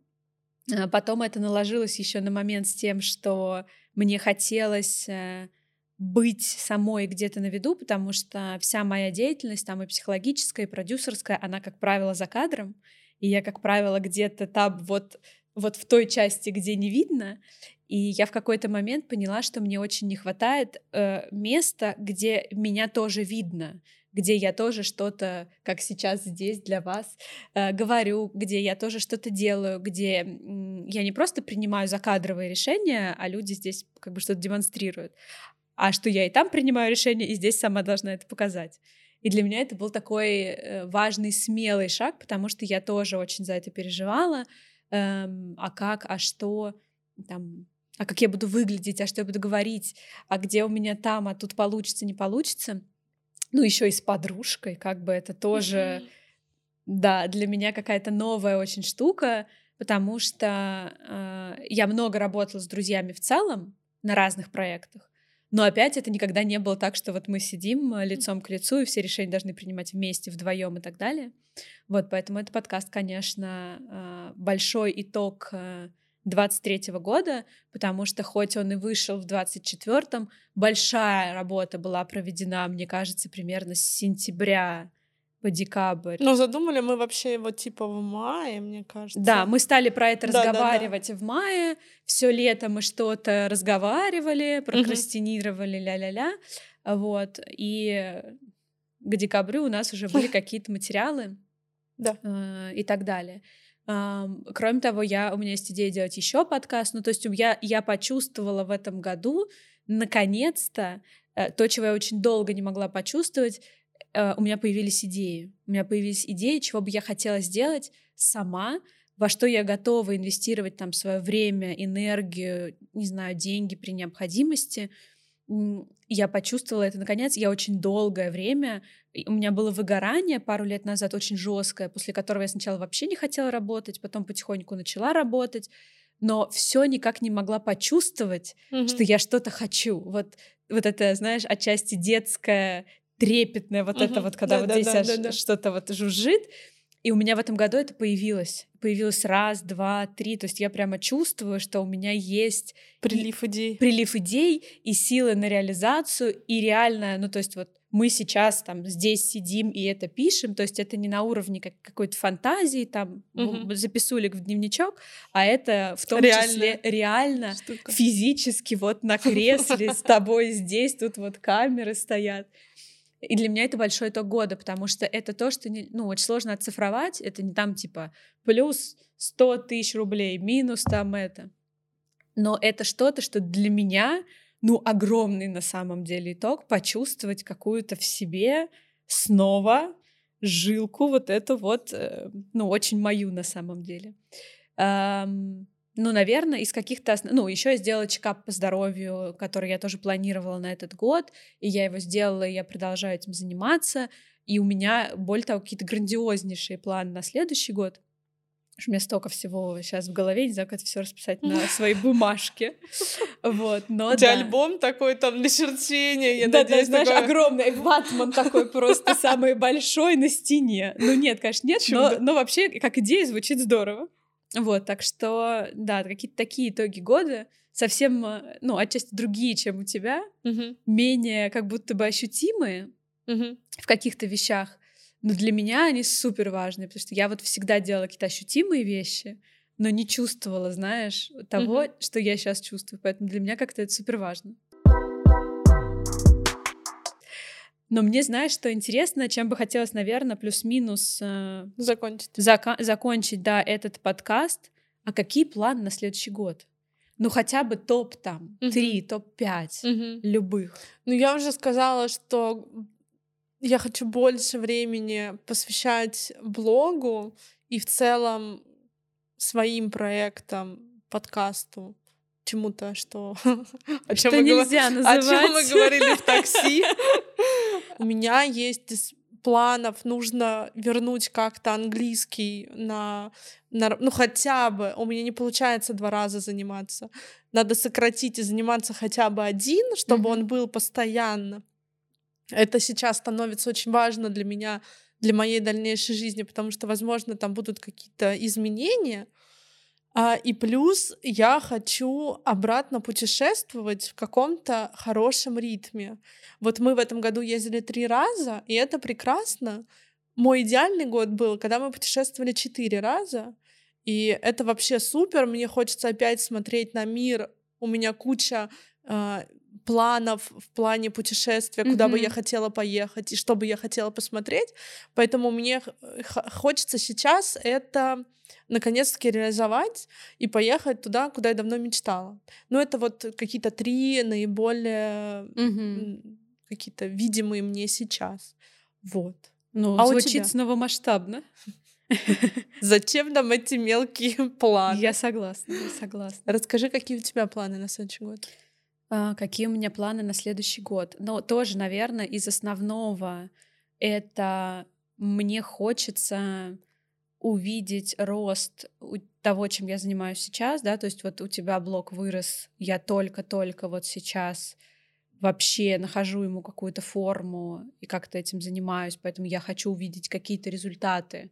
А 0.72 0.88
потом 0.88 1.24
это 1.24 1.40
наложилось 1.40 1.98
еще 1.98 2.22
на 2.22 2.30
момент 2.30 2.68
с 2.68 2.76
тем, 2.76 3.02
что 3.02 3.66
мне 3.96 4.20
хотелось 4.20 5.10
э, 5.10 5.50
быть 5.98 6.46
самой 6.46 7.08
где-то 7.08 7.40
на 7.40 7.50
виду, 7.50 7.74
потому 7.74 8.12
что 8.12 8.58
вся 8.62 8.84
моя 8.84 9.10
деятельность, 9.10 9.66
там 9.66 9.82
и 9.82 9.88
психологическая, 9.88 10.68
и 10.68 10.70
продюсерская, 10.70 11.40
она, 11.42 11.62
как 11.62 11.80
правило, 11.80 12.14
за 12.14 12.28
кадром, 12.28 12.76
и 13.20 13.28
я, 13.28 13.42
как 13.42 13.62
правило, 13.62 14.00
где-то 14.00 14.46
там 14.46 14.78
вот, 14.84 15.20
вот 15.56 15.78
в 15.78 15.86
той 15.86 16.06
части, 16.06 16.50
где 16.50 16.76
не 16.76 16.92
видно, 16.92 17.40
и 17.88 17.98
я 17.98 18.26
в 18.26 18.32
какой-то 18.32 18.70
момент 18.70 19.08
поняла, 19.08 19.42
что 19.42 19.62
мне 19.62 19.80
очень 19.80 20.08
не 20.08 20.18
хватает 20.18 20.82
э, 20.92 21.28
места, 21.32 21.96
где 21.98 22.48
меня 22.52 22.88
тоже 22.90 23.24
видно, 23.24 23.82
где 24.14 24.36
я 24.36 24.54
тоже 24.54 24.84
что-то, 24.84 25.48
как 25.64 25.82
сейчас 25.82 26.24
здесь 26.24 26.62
для 26.62 26.82
вас, 26.82 27.18
э, 27.54 27.72
говорю, 27.72 28.32
где 28.34 28.62
я 28.62 28.76
тоже 28.76 29.00
что-то 29.00 29.30
делаю, 29.30 29.80
где 29.80 30.24
э, 30.24 30.26
я 30.88 31.04
не 31.04 31.12
просто 31.12 31.42
принимаю 31.42 31.88
закадровые 31.88 32.50
решения, 32.50 33.16
а 33.18 33.28
люди 33.28 33.54
здесь 33.54 33.86
как 34.00 34.14
бы 34.14 34.20
что-то 34.20 34.40
демонстрируют, 34.40 35.14
а 35.76 35.92
что 35.92 36.10
я 36.10 36.26
и 36.26 36.30
там 36.30 36.50
принимаю 36.50 36.90
решения, 36.90 37.28
и 37.28 37.36
здесь 37.36 37.60
сама 37.60 37.84
должна 37.84 38.14
это 38.14 38.26
показать. 38.28 38.80
И 39.22 39.30
для 39.30 39.44
меня 39.44 39.62
это 39.62 39.76
был 39.76 39.90
такой 39.90 40.32
э, 40.32 40.86
важный, 40.86 41.32
смелый 41.32 41.90
шаг, 41.90 42.20
потому 42.20 42.50
что 42.50 42.66
я 42.66 42.82
тоже 42.82 43.18
очень 43.18 43.46
за 43.46 43.54
это 43.54 43.72
переживала. 43.72 44.44
Эм, 44.90 45.56
а 45.58 45.70
как, 45.70 46.06
а 46.08 46.18
что, 46.18 46.74
там, 47.28 47.68
а 47.98 48.06
как 48.06 48.22
я 48.22 48.30
буду 48.30 48.48
выглядеть, 48.48 49.02
а 49.02 49.08
что 49.08 49.22
я 49.22 49.26
буду 49.26 49.40
говорить, 49.40 49.96
а 50.28 50.38
где 50.38 50.64
у 50.64 50.70
меня 50.70 50.96
там, 50.96 51.28
а 51.28 51.36
тут 51.36 51.56
получится, 51.56 52.06
не 52.06 52.14
получится 52.14 52.82
ну, 53.52 53.64
еще 53.64 53.88
и 53.88 53.92
с 53.92 54.02
подружкой, 54.02 54.76
как 54.76 55.04
бы 55.04 55.14
это 55.14 55.34
тоже, 55.34 56.04
да, 56.86 57.28
для 57.28 57.48
меня 57.48 57.74
какая-то 57.74 58.12
новая 58.12 58.58
очень 58.58 58.84
штука, 58.84 59.48
потому 59.78 60.20
что 60.20 60.94
э, 61.08 61.66
я 61.70 61.88
много 61.88 62.20
работала 62.20 62.60
с 62.60 62.68
друзьями 62.68 63.12
в 63.12 63.20
целом 63.20 63.76
на 64.04 64.16
разных 64.16 64.52
проектах, 64.52 65.10
но 65.52 65.64
опять 65.64 65.96
это 65.98 66.12
никогда 66.12 66.44
не 66.44 66.60
было 66.60 66.76
так, 66.76 66.96
что 66.96 67.14
вот 67.14 67.28
мы 67.28 67.40
сидим 67.40 67.94
э, 67.94 68.06
лицом 68.06 68.42
к 68.42 68.50
лицу, 68.50 68.80
и 68.80 68.86
все 68.86 69.02
решения 69.02 69.32
должны 69.32 69.54
принимать 69.54 69.94
вместе, 69.94 70.32
вдвоем 70.32 70.78
и 70.78 70.82
так 70.82 70.98
далее. 70.98 71.32
Вот, 71.88 72.10
поэтому 72.10 72.40
этот 72.40 72.52
подкаст, 72.52 72.90
конечно, 72.90 73.80
э, 73.80 74.34
большой 74.36 74.94
итог 74.98 75.50
э, 75.54 75.90
23 76.28 76.94
года, 77.00 77.46
потому 77.72 78.06
что 78.06 78.24
хоть 78.24 78.58
он 78.58 78.72
и 78.72 78.76
вышел 78.76 79.20
в 79.20 79.26
24-м, 79.26 80.30
большая 80.56 81.34
работа 81.34 81.78
была 81.78 82.04
проведена, 82.06 82.68
мне 82.68 82.86
кажется, 82.86 83.30
примерно 83.30 83.76
с 83.76 83.82
сентября 83.82 84.92
по 85.42 85.52
декабрь. 85.52 86.18
Но 86.20 86.36
задумали 86.36 86.80
мы 86.80 86.98
вообще 86.98 87.34
его 87.34 87.52
типа 87.52 87.88
в 87.88 88.02
мае, 88.02 88.60
мне 88.60 88.84
кажется. 88.84 89.20
Да, 89.20 89.46
мы 89.46 89.60
стали 89.60 89.90
про 89.90 90.10
это 90.10 90.32
да, 90.32 90.44
разговаривать 90.44 91.08
да, 91.08 91.14
да. 91.14 91.20
в 91.20 91.24
мае. 91.24 91.76
Все 92.06 92.32
лето 92.32 92.70
мы 92.70 92.82
что-то 92.82 93.48
разговаривали, 93.50 94.62
прокрастинировали, 94.66 95.78
ля-ля-ля. 95.78 96.34
Вот. 96.84 97.40
И 97.48 98.22
к 99.00 99.16
декабрю 99.16 99.64
у 99.64 99.70
нас 99.70 99.94
уже 99.94 100.10
были 100.10 100.28
какие-то 100.40 100.72
материалы 100.72 101.38
да. 101.98 102.18
Э, 102.24 102.74
и 102.74 102.84
так 102.84 103.04
далее. 103.04 103.42
Кроме 103.88 104.82
того, 104.82 105.02
я, 105.02 105.34
у 105.34 105.38
меня 105.38 105.52
есть 105.52 105.72
идея 105.72 105.90
делать 105.90 106.18
еще 106.18 106.46
подкаст. 106.46 106.94
Ну, 106.94 107.02
то 107.02 107.10
есть 107.10 107.26
я, 107.32 107.58
я 107.62 107.82
почувствовала 107.82 108.66
в 108.66 108.72
этом 108.72 109.00
году, 109.00 109.48
наконец-то, 109.88 111.02
э, 111.36 111.52
то, 111.52 111.70
чего 111.70 111.86
я 111.86 111.94
очень 111.94 112.22
долго 112.22 112.54
не 112.54 112.62
могла 112.62 112.90
почувствовать, 112.90 113.62
э, 114.14 114.34
у 114.36 114.42
меня 114.42 114.58
появились 114.58 115.06
идеи. 115.06 115.54
У 115.68 115.72
меня 115.72 115.86
появились 115.86 116.26
идеи, 116.26 116.60
чего 116.60 116.82
бы 116.82 116.90
я 116.90 117.00
хотела 117.00 117.40
сделать 117.40 117.94
сама, 118.16 118.82
во 119.16 119.30
что 119.30 119.48
я 119.48 119.64
готова 119.64 120.18
инвестировать 120.18 120.76
там 120.76 120.92
свое 120.92 121.22
время, 121.22 121.72
энергию, 121.72 122.76
не 122.94 123.06
знаю, 123.06 123.36
деньги 123.36 123.76
при 123.76 123.92
необходимости— 123.92 124.90
я 126.10 126.28
почувствовала 126.28 126.84
это 126.84 127.00
наконец. 127.00 127.38
Я 127.38 127.50
очень 127.50 127.80
долгое 127.80 128.32
время, 128.32 128.84
у 129.26 129.32
меня 129.32 129.52
было 129.52 129.72
выгорание 129.72 130.40
пару 130.40 130.64
лет 130.64 130.86
назад 130.86 131.14
очень 131.14 131.38
жесткое, 131.38 131.90
после 131.90 132.14
которого 132.14 132.44
я 132.44 132.48
сначала 132.48 132.78
вообще 132.78 133.08
не 133.08 133.16
хотела 133.16 133.52
работать, 133.52 134.02
потом 134.02 134.26
потихоньку 134.26 134.76
начала 134.76 135.14
работать, 135.14 135.70
но 136.20 136.50
все 136.50 136.84
никак 136.86 137.22
не 137.22 137.30
могла 137.30 137.60
почувствовать, 137.60 138.56
mm-hmm. 138.72 138.88
что 138.88 139.04
я 139.04 139.20
что-то 139.20 139.50
хочу. 139.50 140.00
Вот, 140.00 140.36
вот 140.70 140.86
это, 140.86 141.16
знаешь, 141.16 141.46
отчасти 141.46 141.96
детское, 141.96 142.86
трепетное, 143.18 143.84
вот 143.84 143.98
mm-hmm. 143.98 144.12
это 144.12 144.22
вот, 144.22 144.36
когда 144.36 144.56
да, 144.56 144.62
вот 144.62 144.70
да, 144.70 144.82
здесь 144.82 145.08
да, 145.08 145.18
да, 145.18 145.32
что-то 145.32 145.72
вот 145.72 145.90
жужжит. 145.90 146.44
И 147.08 147.12
у 147.12 147.16
меня 147.16 147.38
в 147.38 147.40
этом 147.40 147.56
году 147.56 147.78
это 147.78 147.94
появилось. 147.94 148.68
Появилось 148.82 149.24
раз, 149.24 149.62
два, 149.62 150.08
три. 150.08 150.36
То 150.36 150.44
есть 150.44 150.60
я 150.60 150.70
прямо 150.70 151.00
чувствую, 151.00 151.62
что 151.62 151.80
у 151.80 151.86
меня 151.86 152.12
есть... 152.12 152.76
Прилив 153.00 153.46
идей. 153.46 153.78
Прилив 153.78 154.14
идей 154.14 154.62
и 154.84 154.92
силы 154.92 155.34
на 155.36 155.48
реализацию. 155.48 156.36
И 156.48 156.60
реально, 156.60 157.18
ну 157.18 157.30
то 157.30 157.38
есть 157.38 157.56
вот 157.56 157.70
мы 157.92 158.10
сейчас 158.10 158.62
там 158.62 158.86
здесь 158.86 159.30
сидим 159.30 159.70
и 159.70 159.84
это 159.84 160.10
пишем, 160.10 160.54
то 160.54 160.64
есть 160.64 160.80
это 160.80 160.98
не 160.98 161.08
на 161.08 161.24
уровне 161.24 161.62
как, 161.62 161.82
какой-то 161.82 162.18
фантазии, 162.18 162.84
там 162.84 163.24
угу. 163.34 163.74
записулик 163.74 164.36
в 164.36 164.42
дневничок, 164.42 165.00
а 165.32 165.46
это 165.46 165.96
в 165.98 166.06
том 166.06 166.20
реально. 166.20 166.48
числе 166.48 166.80
реально, 166.84 167.56
Штука. 167.56 167.90
физически 167.90 168.76
вот 168.76 169.04
на 169.04 169.18
кресле 169.18 169.94
с 169.94 170.02
тобой 170.02 170.52
здесь, 170.52 170.96
тут 170.96 171.16
вот 171.16 171.38
камеры 171.38 171.94
стоят. 171.94 172.48
И 173.22 173.36
для 173.36 173.50
меня 173.50 173.64
это 173.64 173.78
большой 173.78 174.10
итог 174.10 174.28
года, 174.28 174.56
потому 174.56 174.88
что 174.88 175.06
это 175.06 175.34
то, 175.34 175.50
что 175.50 175.70
не, 175.70 175.88
ну, 175.92 176.08
очень 176.08 176.26
сложно 176.26 176.54
оцифровать. 176.54 177.20
Это 177.20 177.42
не 177.44 177.54
там 177.54 177.74
типа 177.74 178.14
плюс 178.44 178.96
100 179.18 179.58
тысяч 179.58 179.96
рублей, 179.96 180.38
минус 180.38 180.84
там 180.84 181.16
это. 181.16 181.50
Но 182.36 182.58
это 182.62 182.84
что-то, 182.84 183.22
что 183.22 183.40
для 183.40 183.70
меня, 183.70 184.24
ну, 184.62 184.82
огромный 184.86 185.48
на 185.48 185.62
самом 185.62 186.04
деле 186.04 186.34
итог, 186.34 186.68
почувствовать 186.68 187.44
какую-то 187.44 187.96
в 187.96 188.04
себе 188.04 188.68
снова 189.08 189.96
жилку 190.42 191.08
вот 191.08 191.32
эту 191.32 191.58
вот, 191.58 191.92
э, 191.94 192.30
ну, 192.54 192.70
очень 192.70 193.00
мою 193.00 193.32
на 193.32 193.44
самом 193.44 193.82
деле. 193.82 194.14
Ну, 195.98 196.12
наверное, 196.12 196.60
из 196.60 196.72
каких-то... 196.72 197.16
Ну, 197.24 197.48
еще 197.48 197.72
я 197.72 197.78
сделала 197.78 198.08
чекап 198.08 198.46
по 198.46 198.52
здоровью, 198.52 199.36
который 199.38 199.70
я 199.70 199.80
тоже 199.80 199.98
планировала 199.98 200.60
на 200.60 200.72
этот 200.72 200.96
год, 200.96 201.34
и 201.60 201.68
я 201.68 201.86
его 201.86 201.98
сделала, 201.98 202.48
и 202.48 202.54
я 202.54 202.64
продолжаю 202.64 203.16
этим 203.16 203.34
заниматься, 203.34 204.10
и 204.46 204.60
у 204.60 204.64
меня, 204.64 205.12
более 205.18 205.44
того, 205.44 205.60
какие-то 205.60 205.86
грандиознейшие 205.86 206.78
планы 206.78 207.12
на 207.12 207.24
следующий 207.24 207.74
год. 207.74 208.00
У 208.86 208.92
меня 208.92 209.00
столько 209.00 209.28
всего 209.28 209.82
сейчас 209.82 210.08
в 210.08 210.14
голове, 210.14 210.46
не 210.46 210.54
знаю, 210.54 210.68
как 210.68 210.76
это 210.76 210.86
все 210.86 211.00
расписать 211.00 211.42
на 211.42 211.60
своей 211.68 211.96
бумажке. 211.96 212.78
Вот, 213.42 213.86
но 213.88 214.12
У 214.12 214.16
тебя 214.16 214.34
альбом 214.34 214.78
такой 214.78 215.16
там 215.16 215.40
для 215.40 215.50
черчения, 215.50 216.36
я 216.36 216.48
да, 216.48 216.60
надеюсь. 216.60 216.88
Да, 216.88 217.04
знаешь, 217.04 217.24
огромный 217.24 217.72
ватман 217.72 218.32
такой 218.32 218.70
просто 218.70 219.16
самый 219.20 219.56
большой 219.56 220.16
на 220.16 220.30
стене. 220.30 220.96
Ну 221.00 221.16
нет, 221.16 221.40
конечно, 221.40 221.68
нет, 221.68 221.82
но, 221.90 222.20
но 222.20 222.36
вообще 222.36 222.70
как 222.80 223.00
идея 223.00 223.26
звучит 223.26 223.60
здорово. 223.60 224.10
Вот, 224.56 224.86
так 224.86 225.02
что, 225.02 225.70
да, 225.74 226.04
какие-то 226.04 226.38
такие 226.38 226.70
итоги 226.70 227.00
года, 227.00 227.48
совсем, 227.72 228.26
э, 228.26 228.58
ну, 228.62 228.78
отчасти 228.78 229.14
другие, 229.14 229.56
чем 229.56 229.80
у 229.80 229.84
тебя, 229.84 230.24
угу. 230.44 230.78
менее 230.86 231.50
как 231.50 231.68
будто 231.68 231.94
бы 231.94 232.06
ощутимые 232.06 232.90
угу. 233.28 233.58
в 233.72 233.86
каких-то 233.86 234.26
вещах. 234.26 234.80
Но 235.22 235.34
для 235.34 235.52
меня 235.52 235.86
они 235.86 236.04
супер 236.04 236.50
важны, 236.50 236.88
потому 236.88 237.02
что 237.02 237.16
я 237.16 237.28
вот 237.28 237.42
всегда 237.42 237.80
делала 237.80 238.06
какие-то 238.06 238.28
ощутимые 238.28 238.84
вещи, 238.84 239.40
но 239.78 239.90
не 239.90 240.08
чувствовала, 240.08 240.72
знаешь, 240.72 241.32
того, 241.50 241.82
угу. 241.82 241.92
что 242.00 242.20
я 242.20 242.38
сейчас 242.38 242.62
чувствую. 242.62 243.00
Поэтому 243.04 243.30
для 243.30 243.40
меня 243.40 243.56
как-то 243.56 243.82
это 243.82 243.94
супер 243.94 244.18
важно. 244.18 244.56
Но 247.90 248.02
мне, 248.02 248.22
знаешь, 248.24 248.52
что 248.52 248.72
интересно, 248.72 249.30
чем 249.30 249.48
бы 249.50 249.56
хотелось, 249.56 249.94
наверное, 249.94 250.36
плюс-минус 250.36 251.20
э, 251.22 251.68
закончить. 251.78 252.38
Зака- 252.38 252.82
закончить, 252.84 253.42
да, 253.42 253.62
этот 253.62 254.00
подкаст. 254.00 254.72
А 255.04 255.14
какие 255.14 255.46
планы 255.46 255.84
на 255.84 255.90
следующий 255.90 256.32
год? 256.32 256.66
ну 257.18 257.30
хотя 257.30 257.64
бы 257.64 257.76
топ 257.76 258.16
там 258.16 258.58
три, 258.60 259.02
топ 259.02 259.36
пять 259.36 259.80
любых. 259.84 260.78
Ну 261.06 261.14
я 261.14 261.36
уже 261.36 261.52
сказала, 261.52 262.08
что 262.08 262.68
я 263.60 263.80
хочу 263.80 264.06
больше 264.06 264.60
времени 264.60 265.38
посвящать 265.46 266.32
блогу 266.44 267.36
и 267.70 267.80
в 267.80 267.86
целом 267.86 268.64
своим 269.38 269.92
проектам, 269.92 271.02
подкасту, 271.10 271.96
чему-то, 272.48 272.96
что... 272.96 273.36
о 274.08 274.16
чем 274.16 274.34
мы 274.34 274.42
нельзя 274.42 274.90
называть. 274.90 275.26
О 275.26 275.30
чем 275.30 275.54
мы 275.54 275.64
говорили 275.66 276.16
в 276.16 276.22
такси. 276.22 276.84
У 278.00 278.06
меня 278.06 278.42
есть 278.44 279.14
планов 279.44 280.04
нужно 280.04 280.72
вернуть 280.76 281.30
как-то 281.30 281.74
английский 281.74 282.68
на, 282.74 283.32
на, 283.72 283.96
ну 284.00 284.12
хотя 284.12 284.70
бы, 284.70 284.94
у 284.98 285.06
меня 285.06 285.24
не 285.24 285.32
получается 285.32 285.94
два 285.94 286.10
раза 286.10 286.42
заниматься, 286.42 287.10
надо 287.54 287.74
сократить 287.74 288.40
и 288.40 288.42
заниматься 288.42 288.94
хотя 288.94 289.30
бы 289.30 289.46
один, 289.46 289.96
чтобы 289.96 290.30
mm-hmm. 290.30 290.34
он 290.34 290.48
был 290.48 290.68
постоянно. 290.68 291.64
Это 292.52 292.80
сейчас 292.80 293.20
становится 293.20 293.70
очень 293.70 293.92
важно 293.92 294.30
для 294.30 294.44
меня, 294.44 294.82
для 295.22 295.34
моей 295.34 295.62
дальнейшей 295.62 296.16
жизни, 296.16 296.44
потому 296.44 296.72
что, 296.72 296.86
возможно, 296.88 297.36
там 297.36 297.54
будут 297.54 297.80
какие-то 297.80 298.36
изменения, 298.46 299.28
а, 300.20 300.36
и 300.36 300.52
плюс 300.52 301.16
я 301.22 301.60
хочу 301.60 302.42
обратно 302.44 303.00
путешествовать 303.02 304.08
в 304.08 304.16
каком-то 304.16 304.90
хорошем 304.96 305.60
ритме. 305.60 306.18
Вот 306.60 306.80
мы 306.80 306.96
в 306.96 306.98
этом 306.98 307.22
году 307.22 307.42
ездили 307.42 307.82
три 307.82 308.08
раза, 308.08 308.64
и 308.66 308.74
это 308.74 308.98
прекрасно. 308.98 309.86
Мой 310.36 310.64
идеальный 310.64 311.06
год 311.06 311.30
был, 311.30 311.60
когда 311.60 311.78
мы 311.78 311.92
путешествовали 311.92 312.52
четыре 312.52 313.00
раза. 313.00 313.54
И 314.06 314.36
это 314.42 314.64
вообще 314.64 315.00
супер. 315.00 315.46
Мне 315.46 315.68
хочется 315.68 316.08
опять 316.08 316.42
смотреть 316.42 316.96
на 316.96 317.06
мир. 317.06 317.52
У 317.80 317.86
меня 317.86 318.12
куча 318.12 318.70
э, 319.04 319.44
планов 319.86 320.52
в 320.52 320.70
плане 320.70 321.10
путешествия, 321.10 321.84
куда 321.84 322.06
mm-hmm. 322.06 322.12
бы 322.12 322.20
я 322.20 322.30
хотела 322.30 322.70
поехать 322.70 323.34
и 323.34 323.36
что 323.36 323.56
бы 323.56 323.66
я 323.66 323.78
хотела 323.78 324.10
посмотреть. 324.10 324.74
Поэтому 325.16 325.52
мне 325.52 325.82
хочется 326.52 326.98
сейчас 326.98 327.58
это 327.64 328.24
наконец-таки 328.70 329.32
реализовать 329.32 330.08
и 330.40 330.48
поехать 330.48 331.02
туда, 331.02 331.30
куда 331.30 331.50
я 331.50 331.56
давно 331.56 331.78
мечтала. 331.78 332.40
Но 332.70 332.82
это 332.82 332.98
вот 332.98 333.26
какие-то 333.38 333.72
три 333.72 334.24
наиболее 334.24 335.46
mm-hmm. 335.56 336.38
какие-то 336.70 337.06
видимые 337.06 337.62
мне 337.62 337.88
сейчас. 337.88 338.56
Вот. 339.04 339.36
Ну, 339.74 339.98
а 340.00 340.08
звучит 340.08 340.48
снова 340.48 340.76
масштабно. 340.76 341.44
Зачем 342.82 343.34
нам 343.34 343.52
эти 343.52 343.76
мелкие 343.76 344.50
планы? 344.60 345.00
Я 345.00 345.14
согласна, 345.14 345.74
я 345.74 345.90
согласна. 345.90 346.42
Расскажи, 346.46 346.90
какие 346.90 347.18
у 347.18 347.22
тебя 347.22 347.48
планы 347.48 347.78
на 347.78 347.88
следующий 347.88 348.24
год? 348.24 348.48
А, 349.10 349.36
какие 349.36 349.68
у 349.68 349.72
меня 349.72 349.90
планы 349.90 350.24
на 350.24 350.34
следующий 350.34 350.82
год? 350.82 351.16
Но 351.20 351.42
тоже, 351.42 351.78
наверное, 351.78 352.26
из 352.26 352.48
основного 352.48 353.50
это 354.00 354.86
мне 355.18 355.62
хочется 355.62 356.78
увидеть 357.40 358.16
рост 358.18 358.90
того, 359.42 359.68
чем 359.68 359.88
я 359.88 359.98
занимаюсь 359.98 360.40
сейчас, 360.40 360.82
да, 360.82 360.98
то 360.98 361.06
есть 361.06 361.24
вот 361.24 361.40
у 361.42 361.48
тебя 361.48 361.80
блог 361.80 362.12
вырос, 362.12 362.70
я 362.80 363.00
только-только 363.00 363.88
вот 363.88 364.06
сейчас 364.06 364.76
вообще 365.40 365.98
нахожу 366.00 366.42
ему 366.44 366.62
какую-то 366.62 367.02
форму 367.02 367.84
и 368.02 368.08
как-то 368.08 368.38
этим 368.38 368.60
занимаюсь, 368.60 369.18
поэтому 369.18 369.48
я 369.48 369.60
хочу 369.60 369.92
увидеть 369.92 370.30
какие-то 370.30 370.70
результаты 370.70 371.52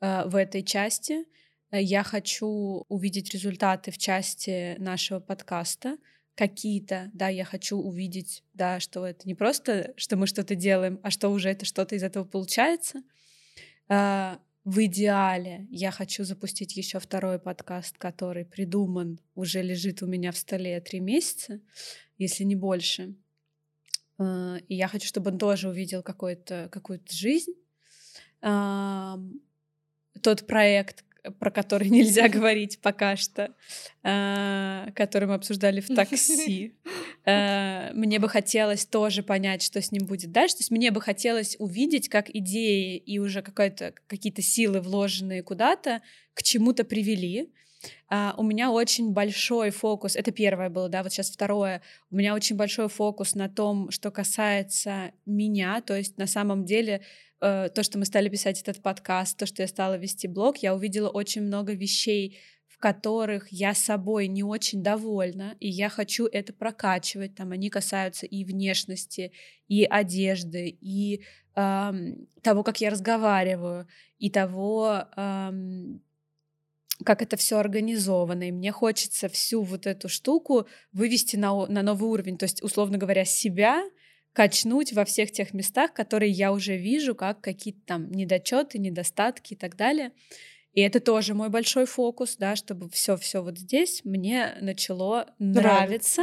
э, 0.00 0.24
в 0.26 0.36
этой 0.36 0.62
части. 0.62 1.24
Я 1.72 2.02
хочу 2.04 2.84
увидеть 2.88 3.32
результаты 3.32 3.90
в 3.90 3.98
части 3.98 4.76
нашего 4.78 5.18
подкаста, 5.18 5.96
какие-то, 6.36 7.10
да, 7.14 7.28
я 7.28 7.44
хочу 7.44 7.78
увидеть, 7.78 8.44
да, 8.52 8.78
что 8.78 9.06
это 9.06 9.26
не 9.26 9.34
просто, 9.34 9.94
что 9.96 10.16
мы 10.16 10.26
что-то 10.26 10.54
делаем, 10.54 11.00
а 11.02 11.10
что 11.10 11.30
уже 11.30 11.48
это 11.48 11.64
что-то 11.64 11.96
из 11.96 12.02
этого 12.02 12.24
получается. 12.24 13.02
А, 13.88 14.38
в 14.62 14.84
идеале 14.84 15.66
я 15.70 15.90
хочу 15.90 16.24
запустить 16.24 16.76
еще 16.76 17.00
второй 17.00 17.38
подкаст, 17.38 17.96
который 17.96 18.44
придуман, 18.44 19.18
уже 19.34 19.62
лежит 19.62 20.02
у 20.02 20.06
меня 20.06 20.30
в 20.30 20.36
столе 20.36 20.78
три 20.80 21.00
месяца, 21.00 21.58
если 22.18 22.44
не 22.44 22.54
больше. 22.54 23.14
А, 24.18 24.58
и 24.68 24.74
я 24.74 24.88
хочу, 24.88 25.06
чтобы 25.06 25.30
он 25.30 25.38
тоже 25.38 25.70
увидел 25.70 26.02
какую-то 26.02 26.70
жизнь. 27.08 27.54
Тот 30.22 30.46
проект, 30.46 31.05
про 31.38 31.50
который 31.50 31.88
нельзя 31.90 32.28
говорить 32.28 32.80
пока 32.80 33.16
что, 33.16 33.54
а, 34.02 34.90
который 34.94 35.28
мы 35.28 35.34
обсуждали 35.34 35.80
в 35.80 35.88
такси. 35.88 36.74
А, 37.28 37.90
мне 37.92 38.20
бы 38.20 38.28
хотелось 38.28 38.86
тоже 38.86 39.24
понять, 39.24 39.60
что 39.60 39.82
с 39.82 39.90
ним 39.90 40.06
будет 40.06 40.30
дальше. 40.30 40.54
То 40.54 40.60
есть 40.60 40.70
мне 40.70 40.92
бы 40.92 41.00
хотелось 41.00 41.56
увидеть, 41.58 42.08
как 42.08 42.30
идеи 42.30 42.96
и 42.98 43.18
уже 43.18 43.42
какие-то 43.42 44.42
силы, 44.42 44.80
вложенные 44.80 45.42
куда-то, 45.42 46.02
к 46.34 46.44
чему-то 46.44 46.84
привели. 46.84 47.52
Uh, 48.10 48.34
у 48.36 48.42
меня 48.42 48.70
очень 48.70 49.12
большой 49.12 49.70
фокус, 49.70 50.14
это 50.14 50.30
первое 50.30 50.70
было, 50.70 50.88
да, 50.88 51.02
вот 51.02 51.12
сейчас 51.12 51.30
второе, 51.30 51.82
у 52.10 52.16
меня 52.16 52.34
очень 52.34 52.56
большой 52.56 52.88
фокус 52.88 53.34
на 53.34 53.48
том, 53.48 53.90
что 53.90 54.10
касается 54.10 55.10
меня, 55.26 55.80
то 55.80 55.96
есть 55.96 56.16
на 56.16 56.26
самом 56.26 56.64
деле 56.64 57.02
Э, 57.40 57.68
то, 57.74 57.82
что 57.82 57.98
мы 57.98 58.04
стали 58.04 58.28
писать 58.28 58.60
этот 58.62 58.82
подкаст, 58.82 59.38
то, 59.38 59.46
что 59.46 59.62
я 59.62 59.68
стала 59.68 59.96
вести 59.98 60.26
блог, 60.26 60.58
я 60.58 60.74
увидела 60.74 61.08
очень 61.08 61.42
много 61.42 61.74
вещей, 61.74 62.38
в 62.66 62.78
которых 62.78 63.48
я 63.50 63.74
собой 63.74 64.26
не 64.26 64.42
очень 64.42 64.82
довольна, 64.82 65.56
и 65.60 65.68
я 65.68 65.88
хочу 65.88 66.26
это 66.26 66.52
прокачивать. 66.52 67.34
Там 67.34 67.52
они 67.52 67.70
касаются 67.70 68.26
и 68.26 68.44
внешности, 68.44 69.32
и 69.68 69.84
одежды, 69.84 70.76
и 70.80 71.22
эм, 71.54 72.26
того, 72.42 72.62
как 72.62 72.80
я 72.80 72.90
разговариваю, 72.90 73.86
и 74.18 74.30
того, 74.30 75.04
эм, 75.16 76.02
как 77.04 77.22
это 77.22 77.36
все 77.36 77.58
организовано. 77.58 78.48
И 78.48 78.52
мне 78.52 78.72
хочется 78.72 79.28
всю 79.28 79.62
вот 79.62 79.86
эту 79.86 80.08
штуку 80.08 80.66
вывести 80.92 81.36
на, 81.36 81.66
на 81.66 81.82
новый 81.82 82.08
уровень. 82.08 82.38
То 82.38 82.44
есть, 82.44 82.62
условно 82.62 82.98
говоря, 82.98 83.24
себя 83.24 83.84
качнуть 84.32 84.92
во 84.92 85.04
всех 85.04 85.32
тех 85.32 85.54
местах, 85.54 85.94
которые 85.94 86.30
я 86.30 86.52
уже 86.52 86.76
вижу, 86.76 87.14
как 87.14 87.40
какие-то 87.40 87.80
там 87.86 88.10
недочеты, 88.10 88.78
недостатки 88.78 89.54
и 89.54 89.56
так 89.56 89.76
далее. 89.76 90.12
И 90.74 90.82
это 90.82 91.00
тоже 91.00 91.32
мой 91.32 91.48
большой 91.48 91.86
фокус, 91.86 92.36
да, 92.36 92.54
чтобы 92.54 92.90
все-все 92.90 93.42
вот 93.42 93.58
здесь 93.58 94.02
мне 94.04 94.56
начало 94.60 95.34
нравиться. 95.38 96.22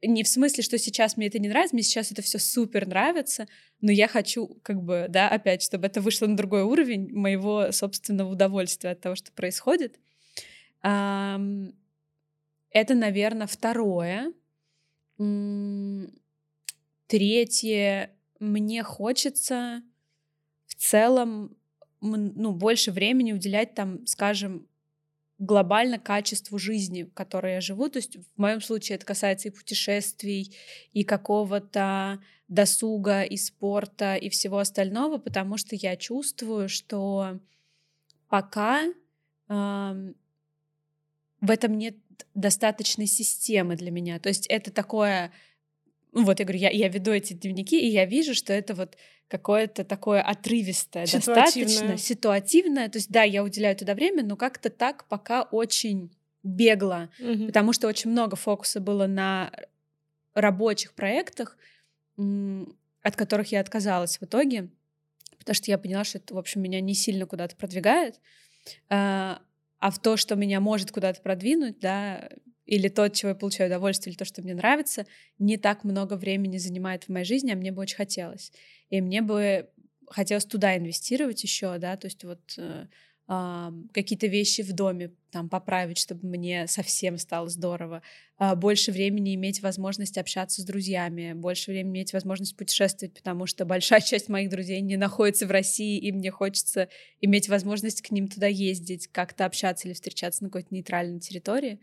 Не 0.00 0.22
в 0.22 0.28
смысле, 0.28 0.62
что 0.62 0.78
сейчас 0.78 1.16
мне 1.16 1.26
это 1.26 1.40
не 1.40 1.48
нравится, 1.48 1.74
мне 1.74 1.82
сейчас 1.82 2.12
это 2.12 2.22
все 2.22 2.38
супер 2.38 2.86
нравится, 2.86 3.48
но 3.80 3.90
я 3.90 4.06
хочу, 4.06 4.46
как 4.62 4.80
бы, 4.80 5.06
да, 5.08 5.28
опять, 5.28 5.62
чтобы 5.62 5.86
это 5.88 6.00
вышло 6.00 6.26
на 6.26 6.36
другой 6.36 6.62
уровень 6.62 7.12
моего 7.12 7.72
собственного 7.72 8.30
удовольствия 8.30 8.90
от 8.90 9.00
того, 9.00 9.16
что 9.16 9.32
происходит. 9.32 9.98
Это, 10.80 11.64
наверное, 12.72 13.48
второе. 13.48 14.32
Третье, 17.08 18.10
мне 18.38 18.82
хочется 18.84 19.82
в 20.66 20.76
целом 20.76 21.56
ну, 22.00 22.52
больше 22.52 22.92
времени 22.92 23.32
уделять 23.32 23.74
там, 23.74 24.06
скажем, 24.06 24.68
глобально 25.38 25.98
качеству 25.98 26.58
жизни, 26.58 27.04
в 27.04 27.12
которой 27.14 27.54
я 27.54 27.60
живу. 27.60 27.88
То 27.88 27.98
есть 27.98 28.16
в 28.16 28.40
моем 28.40 28.60
случае 28.60 28.96
это 28.96 29.06
касается 29.06 29.48
и 29.48 29.52
путешествий, 29.52 30.56
и 30.92 31.04
какого-то 31.04 32.20
досуга, 32.48 33.22
и 33.22 33.36
спорта, 33.36 34.16
и 34.16 34.28
всего 34.30 34.58
остального, 34.58 35.18
потому 35.18 35.56
что 35.56 35.76
я 35.76 35.96
чувствую, 35.96 36.68
что 36.68 37.38
пока 38.28 38.84
э, 38.84 40.12
в 41.40 41.50
этом 41.50 41.78
нет 41.78 41.96
достаточной 42.34 43.06
системы 43.06 43.76
для 43.76 43.90
меня. 43.90 44.18
То 44.18 44.28
есть 44.28 44.46
это 44.46 44.72
такое 44.72 45.30
ну, 46.12 46.24
вот 46.24 46.38
я 46.38 46.44
говорю, 46.44 46.60
я, 46.60 46.70
я 46.70 46.88
веду 46.88 47.12
эти 47.12 47.32
дневники, 47.34 47.80
и 47.80 47.86
я 47.86 48.04
вижу, 48.04 48.34
что 48.34 48.52
это 48.52 48.74
вот 48.74 48.96
какое-то 49.28 49.84
такое 49.84 50.22
отрывистое, 50.22 51.06
достаточно 51.06 51.96
ситуативное. 51.98 52.88
То 52.88 52.96
есть, 52.96 53.10
да, 53.10 53.22
я 53.22 53.44
уделяю 53.44 53.76
туда 53.76 53.94
время, 53.94 54.24
но 54.24 54.36
как-то 54.36 54.70
так 54.70 55.06
пока 55.08 55.42
очень 55.42 56.10
бегло, 56.42 57.10
угу. 57.20 57.46
потому 57.46 57.72
что 57.72 57.88
очень 57.88 58.10
много 58.10 58.36
фокуса 58.36 58.80
было 58.80 59.06
на 59.06 59.52
рабочих 60.34 60.94
проектах, 60.94 61.56
от 62.16 63.16
которых 63.16 63.52
я 63.52 63.60
отказалась 63.60 64.18
в 64.18 64.22
итоге, 64.22 64.68
потому 65.38 65.54
что 65.54 65.70
я 65.70 65.78
поняла, 65.78 66.04
что 66.04 66.18
это, 66.18 66.34
в 66.34 66.38
общем, 66.38 66.62
меня 66.62 66.80
не 66.80 66.94
сильно 66.94 67.26
куда-то 67.26 67.56
продвигает. 67.56 68.20
А, 68.88 69.40
а 69.78 69.90
в 69.90 69.98
то, 69.98 70.16
что 70.16 70.36
меня 70.36 70.60
может 70.60 70.90
куда-то 70.90 71.20
продвинуть, 71.22 71.78
да, 71.80 72.28
или 72.68 72.88
то, 72.88 73.04
от 73.04 73.14
чего 73.14 73.30
я 73.30 73.34
получаю 73.34 73.70
удовольствие, 73.70 74.12
или 74.12 74.18
то, 74.18 74.26
что 74.26 74.42
мне 74.42 74.54
нравится, 74.54 75.06
не 75.38 75.56
так 75.56 75.84
много 75.84 76.14
времени 76.14 76.58
занимает 76.58 77.04
в 77.04 77.08
моей 77.08 77.24
жизни, 77.24 77.50
а 77.50 77.56
мне 77.56 77.72
бы 77.72 77.80
очень 77.80 77.96
хотелось. 77.96 78.52
И 78.90 79.00
мне 79.00 79.22
бы 79.22 79.70
хотелось 80.10 80.44
туда 80.44 80.76
инвестировать 80.76 81.42
еще, 81.42 81.78
да, 81.78 81.96
то 81.96 82.06
есть 82.06 82.24
вот 82.24 82.40
э, 82.58 82.86
а, 83.26 83.72
какие-то 83.94 84.26
вещи 84.26 84.62
в 84.62 84.74
доме 84.74 85.12
там 85.30 85.48
поправить, 85.48 85.96
чтобы 85.96 86.28
мне 86.28 86.66
совсем 86.66 87.16
стало 87.16 87.48
здорово, 87.48 88.02
а, 88.36 88.54
больше 88.54 88.92
времени 88.92 89.34
иметь 89.34 89.62
возможность 89.62 90.18
общаться 90.18 90.60
с 90.60 90.64
друзьями, 90.66 91.32
больше 91.32 91.70
времени 91.70 92.00
иметь 92.00 92.12
возможность 92.12 92.54
путешествовать, 92.54 93.14
потому 93.14 93.46
что 93.46 93.64
большая 93.64 94.00
часть 94.02 94.28
моих 94.28 94.50
друзей 94.50 94.82
не 94.82 94.98
находится 94.98 95.46
в 95.46 95.50
России, 95.50 95.98
и 95.98 96.12
мне 96.12 96.30
хочется 96.30 96.90
иметь 97.22 97.48
возможность 97.48 98.02
к 98.02 98.10
ним 98.10 98.28
туда 98.28 98.46
ездить, 98.46 99.08
как-то 99.08 99.46
общаться 99.46 99.88
или 99.88 99.94
встречаться 99.94 100.44
на 100.44 100.50
какой-то 100.50 100.74
нейтральной 100.74 101.20
территории. 101.20 101.80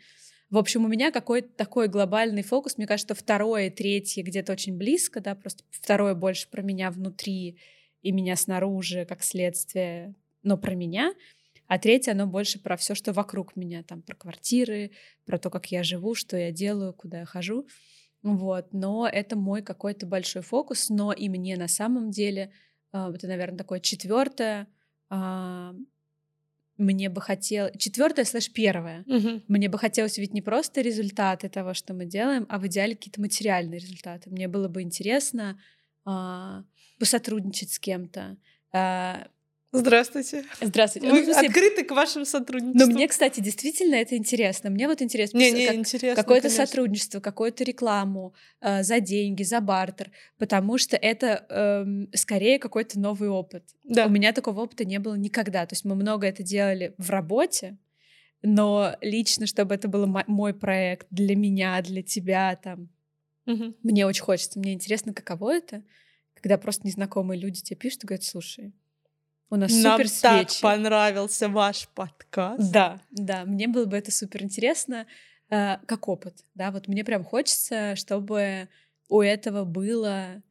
В 0.49 0.57
общем, 0.57 0.85
у 0.85 0.87
меня 0.87 1.11
какой-то 1.11 1.49
такой 1.49 1.87
глобальный 1.87 2.43
фокус. 2.43 2.77
Мне 2.77 2.87
кажется, 2.87 3.15
второе, 3.15 3.69
третье 3.69 4.23
где-то 4.23 4.53
очень 4.53 4.77
близко, 4.77 5.19
да, 5.19 5.35
просто 5.35 5.63
второе 5.71 6.13
больше 6.13 6.49
про 6.49 6.61
меня 6.61 6.91
внутри 6.91 7.57
и 8.01 8.11
меня 8.11 8.35
снаружи, 8.35 9.05
как 9.05 9.23
следствие, 9.23 10.15
но 10.43 10.57
про 10.57 10.75
меня— 10.75 11.13
а 11.67 11.79
третье, 11.79 12.11
оно 12.11 12.27
больше 12.27 12.59
про 12.59 12.77
все, 12.77 12.93
что 12.93 13.11
вокруг 13.11 13.55
меня, 13.55 13.83
там, 13.83 14.01
про 14.01 14.15
квартиры, 14.15 14.91
про 15.25 15.39
то, 15.39 15.49
как 15.49 15.71
я 15.71 15.83
живу, 15.83 16.13
что 16.13 16.37
я 16.37 16.51
делаю, 16.51 16.93
куда 16.93 17.21
я 17.21 17.25
хожу. 17.25 17.67
Вот, 18.21 18.71
но 18.71 19.07
это 19.07 19.35
мой 19.35 19.61
какой-то 19.61 20.05
большой 20.05 20.41
фокус, 20.41 20.89
но 20.89 21.11
и 21.11 21.29
мне 21.29 21.57
на 21.57 21.67
самом 21.67 22.11
деле, 22.11 22.51
а, 22.91 23.11
это, 23.13 23.27
наверное, 23.27 23.57
такое 23.57 23.79
четвертое, 23.79 24.67
а, 25.09 25.75
мне 26.77 27.09
бы 27.09 27.21
хотелось... 27.21 27.73
Четвертое 27.77 28.25
слэш 28.25 28.51
первое. 28.51 29.03
Угу. 29.07 29.43
Мне 29.47 29.69
бы 29.69 29.77
хотелось 29.77 30.17
увидеть 30.17 30.33
не 30.33 30.41
просто 30.41 30.81
результаты 30.81 31.49
того, 31.49 31.73
что 31.73 31.93
мы 31.93 32.05
делаем, 32.05 32.45
а 32.49 32.59
в 32.59 32.67
идеале 32.67 32.95
какие-то 32.95 33.21
материальные 33.21 33.79
результаты. 33.79 34.29
Мне 34.29 34.47
было 34.47 34.67
бы 34.67 34.81
интересно 34.81 35.59
а, 36.05 36.63
посотрудничать 36.99 37.71
с 37.71 37.79
кем-то, 37.79 38.37
а, 38.73 39.27
Здравствуйте. 39.79 40.45
Здравствуйте. 40.61 41.07
Мы 41.07 41.19
ну, 41.19 41.25
смысле... 41.25 41.47
открыты 41.47 41.83
к 41.83 41.91
вашим 41.91 42.25
сотрудничеству. 42.25 42.87
Но 42.87 42.93
мне, 42.93 43.07
кстати, 43.07 43.39
действительно 43.39 43.95
это 43.95 44.15
интересно. 44.15 44.69
Мне 44.69 44.87
вот 44.87 45.01
интересно, 45.01 45.37
не, 45.37 45.51
не, 45.51 45.67
как, 45.67 45.75
интересно 45.75 46.15
какое-то 46.15 46.49
сотрудничество, 46.49 47.19
какую-то 47.19 47.63
рекламу 47.63 48.33
э, 48.61 48.83
за 48.83 48.99
деньги, 48.99 49.43
за 49.43 49.61
бартер, 49.61 50.11
потому 50.37 50.77
что 50.77 50.95
это 50.95 51.45
э, 51.49 52.05
скорее 52.15 52.59
какой-то 52.59 52.99
новый 52.99 53.29
опыт. 53.29 53.63
Да. 53.83 54.05
У 54.05 54.09
меня 54.09 54.33
такого 54.33 54.61
опыта 54.61 54.85
не 54.85 54.99
было 54.99 55.15
никогда. 55.15 55.65
То 55.65 55.73
есть 55.73 55.85
мы 55.85 55.95
много 55.95 56.27
это 56.27 56.43
делали 56.43 56.93
в 56.97 57.09
работе, 57.09 57.77
но 58.41 58.95
лично, 59.01 59.47
чтобы 59.47 59.75
это 59.75 59.87
был 59.87 60.05
мой 60.27 60.53
проект 60.53 61.07
для 61.09 61.35
меня, 61.35 61.81
для 61.81 62.01
тебя, 62.01 62.55
там, 62.61 62.89
угу. 63.45 63.73
мне 63.83 64.05
очень 64.05 64.23
хочется. 64.23 64.59
Мне 64.59 64.73
интересно, 64.73 65.13
каково 65.13 65.55
это, 65.55 65.83
когда 66.35 66.57
просто 66.57 66.85
незнакомые 66.85 67.39
люди 67.39 67.61
тебе 67.61 67.77
пишут 67.77 68.03
и 68.03 68.07
говорят, 68.07 68.23
слушай, 68.23 68.73
у 69.49 69.55
нас 69.55 69.71
Нам 69.71 69.97
супер 69.97 70.09
так 70.21 70.49
свечи. 70.49 70.61
понравился 70.61 71.49
ваш 71.49 71.87
подкаст. 71.89 72.71
Да, 72.71 72.99
да, 73.11 73.45
мне 73.45 73.67
было 73.67 73.85
бы 73.85 73.97
это 73.97 74.11
супер 74.11 74.43
интересно, 74.43 75.05
э, 75.49 75.77
как 75.85 76.07
опыт, 76.07 76.43
да, 76.55 76.71
вот 76.71 76.87
мне 76.87 77.03
прям 77.03 77.23
хочется, 77.23 77.95
чтобы 77.95 78.69
у 79.09 79.21
этого 79.21 79.65
было 79.65 80.41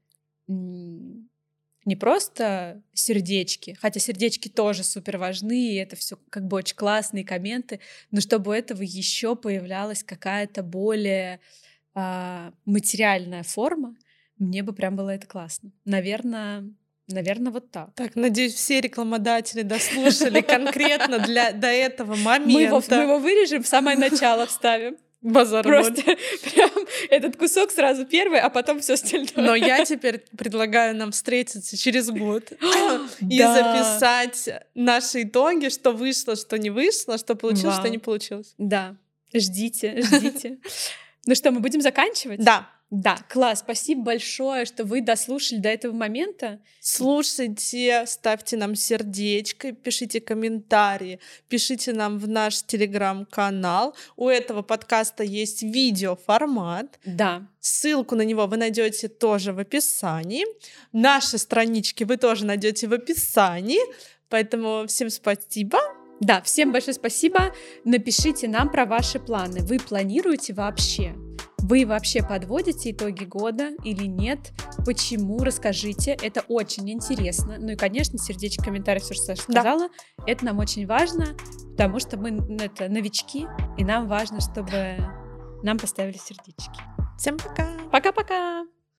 не 0.46 1.96
просто 1.96 2.82
сердечки, 2.92 3.76
хотя 3.80 4.00
сердечки 4.00 4.48
тоже 4.48 4.84
супер 4.84 5.18
важны, 5.18 5.72
и 5.72 5.76
это 5.76 5.96
все 5.96 6.16
как 6.30 6.46
бы 6.46 6.56
очень 6.56 6.76
классные 6.76 7.24
комменты, 7.24 7.80
но 8.10 8.20
чтобы 8.20 8.50
у 8.50 8.54
этого 8.54 8.82
еще 8.82 9.36
появлялась 9.36 10.02
какая-то 10.02 10.62
более 10.62 11.40
э, 11.94 12.52
материальная 12.64 13.42
форма, 13.42 13.96
мне 14.38 14.62
бы 14.62 14.72
прям 14.72 14.96
было 14.96 15.10
это 15.10 15.26
классно. 15.26 15.72
Наверное, 15.84 16.64
Наверное, 17.08 17.52
вот 17.52 17.70
так. 17.70 17.90
Так, 17.94 18.16
надеюсь, 18.16 18.54
все 18.54 18.80
рекламодатели 18.80 19.62
дослушали 19.62 20.40
конкретно 20.40 21.18
для 21.18 21.52
до 21.52 21.66
этого 21.66 22.14
момента. 22.16 22.52
Мы 22.52 22.62
его, 22.62 22.82
мы 22.88 22.96
его 22.96 23.18
вырежем, 23.18 23.62
в 23.62 23.66
самое 23.66 23.98
начало 23.98 24.46
вставим. 24.46 24.96
Базар 25.24 25.64
Просто 25.64 26.02
прям 26.02 26.70
этот 27.08 27.38
кусок 27.38 27.70
сразу 27.70 28.04
первый, 28.04 28.40
а 28.40 28.50
потом 28.50 28.80
все 28.80 28.92
остальное. 28.92 29.32
Но 29.36 29.54
я 29.54 29.82
теперь 29.82 30.18
предлагаю 30.36 30.94
нам 30.94 31.12
встретиться 31.12 31.78
через 31.78 32.10
год 32.10 32.52
и 33.20 33.38
записать 33.38 34.50
наши 34.74 35.22
итоги, 35.22 35.70
что 35.70 35.92
вышло, 35.92 36.36
что 36.36 36.58
не 36.58 36.68
вышло, 36.68 37.16
что 37.16 37.36
получилось, 37.36 37.76
что 37.76 37.88
не 37.88 37.96
получилось. 37.96 38.54
Да, 38.58 38.96
ждите, 39.32 40.02
ждите. 40.02 40.58
Ну 41.26 41.34
что, 41.34 41.50
мы 41.50 41.60
будем 41.60 41.80
заканчивать? 41.80 42.44
Да. 42.44 42.68
Да, 42.94 43.18
класс. 43.28 43.58
Спасибо 43.58 44.02
большое, 44.04 44.66
что 44.66 44.84
вы 44.84 45.00
дослушали 45.00 45.58
до 45.58 45.68
этого 45.68 45.92
момента. 45.92 46.60
Слушайте, 46.78 48.04
ставьте 48.06 48.56
нам 48.56 48.76
сердечко, 48.76 49.72
пишите 49.72 50.20
комментарии, 50.20 51.18
пишите 51.48 51.92
нам 51.92 52.20
в 52.20 52.28
наш 52.28 52.62
телеграм-канал. 52.62 53.96
У 54.16 54.28
этого 54.28 54.62
подкаста 54.62 55.24
есть 55.24 55.64
видеоформат. 55.64 57.00
Да. 57.04 57.48
Ссылку 57.58 58.14
на 58.14 58.22
него 58.22 58.46
вы 58.46 58.58
найдете 58.58 59.08
тоже 59.08 59.52
в 59.52 59.58
описании. 59.58 60.44
Наши 60.92 61.38
странички 61.38 62.04
вы 62.04 62.16
тоже 62.16 62.46
найдете 62.46 62.86
в 62.86 62.92
описании. 62.92 63.80
Поэтому 64.28 64.86
всем 64.86 65.10
спасибо. 65.10 65.80
Да, 66.20 66.40
всем 66.42 66.70
большое 66.70 66.94
спасибо. 66.94 67.52
Напишите 67.84 68.46
нам 68.46 68.70
про 68.70 68.86
ваши 68.86 69.18
планы. 69.18 69.62
Вы 69.62 69.80
планируете 69.80 70.54
вообще? 70.54 71.16
Вы 71.66 71.86
вообще 71.86 72.22
подводите 72.22 72.90
итоги 72.90 73.24
года 73.24 73.70
или 73.84 74.04
нет? 74.04 74.52
Почему? 74.84 75.38
Расскажите. 75.38 76.10
Это 76.10 76.42
очень 76.48 76.90
интересно. 76.90 77.56
Ну 77.58 77.70
и, 77.70 77.74
конечно, 77.74 78.18
сердечко 78.18 78.64
комментарий, 78.64 79.00
все, 79.00 79.14
что 79.14 79.24
Саша 79.24 79.42
сказала. 79.44 79.88
Да. 79.88 80.24
Это 80.26 80.44
нам 80.44 80.58
очень 80.58 80.86
важно, 80.86 81.34
потому 81.70 82.00
что 82.00 82.18
мы 82.18 82.36
это 82.60 82.90
новички, 82.90 83.46
и 83.78 83.84
нам 83.84 84.08
важно, 84.08 84.40
чтобы 84.42 84.98
нам 85.62 85.78
поставили 85.78 86.18
сердечки. 86.18 86.82
Всем 87.16 87.38
пока! 87.38 87.66
Пока-пока! 87.90 88.66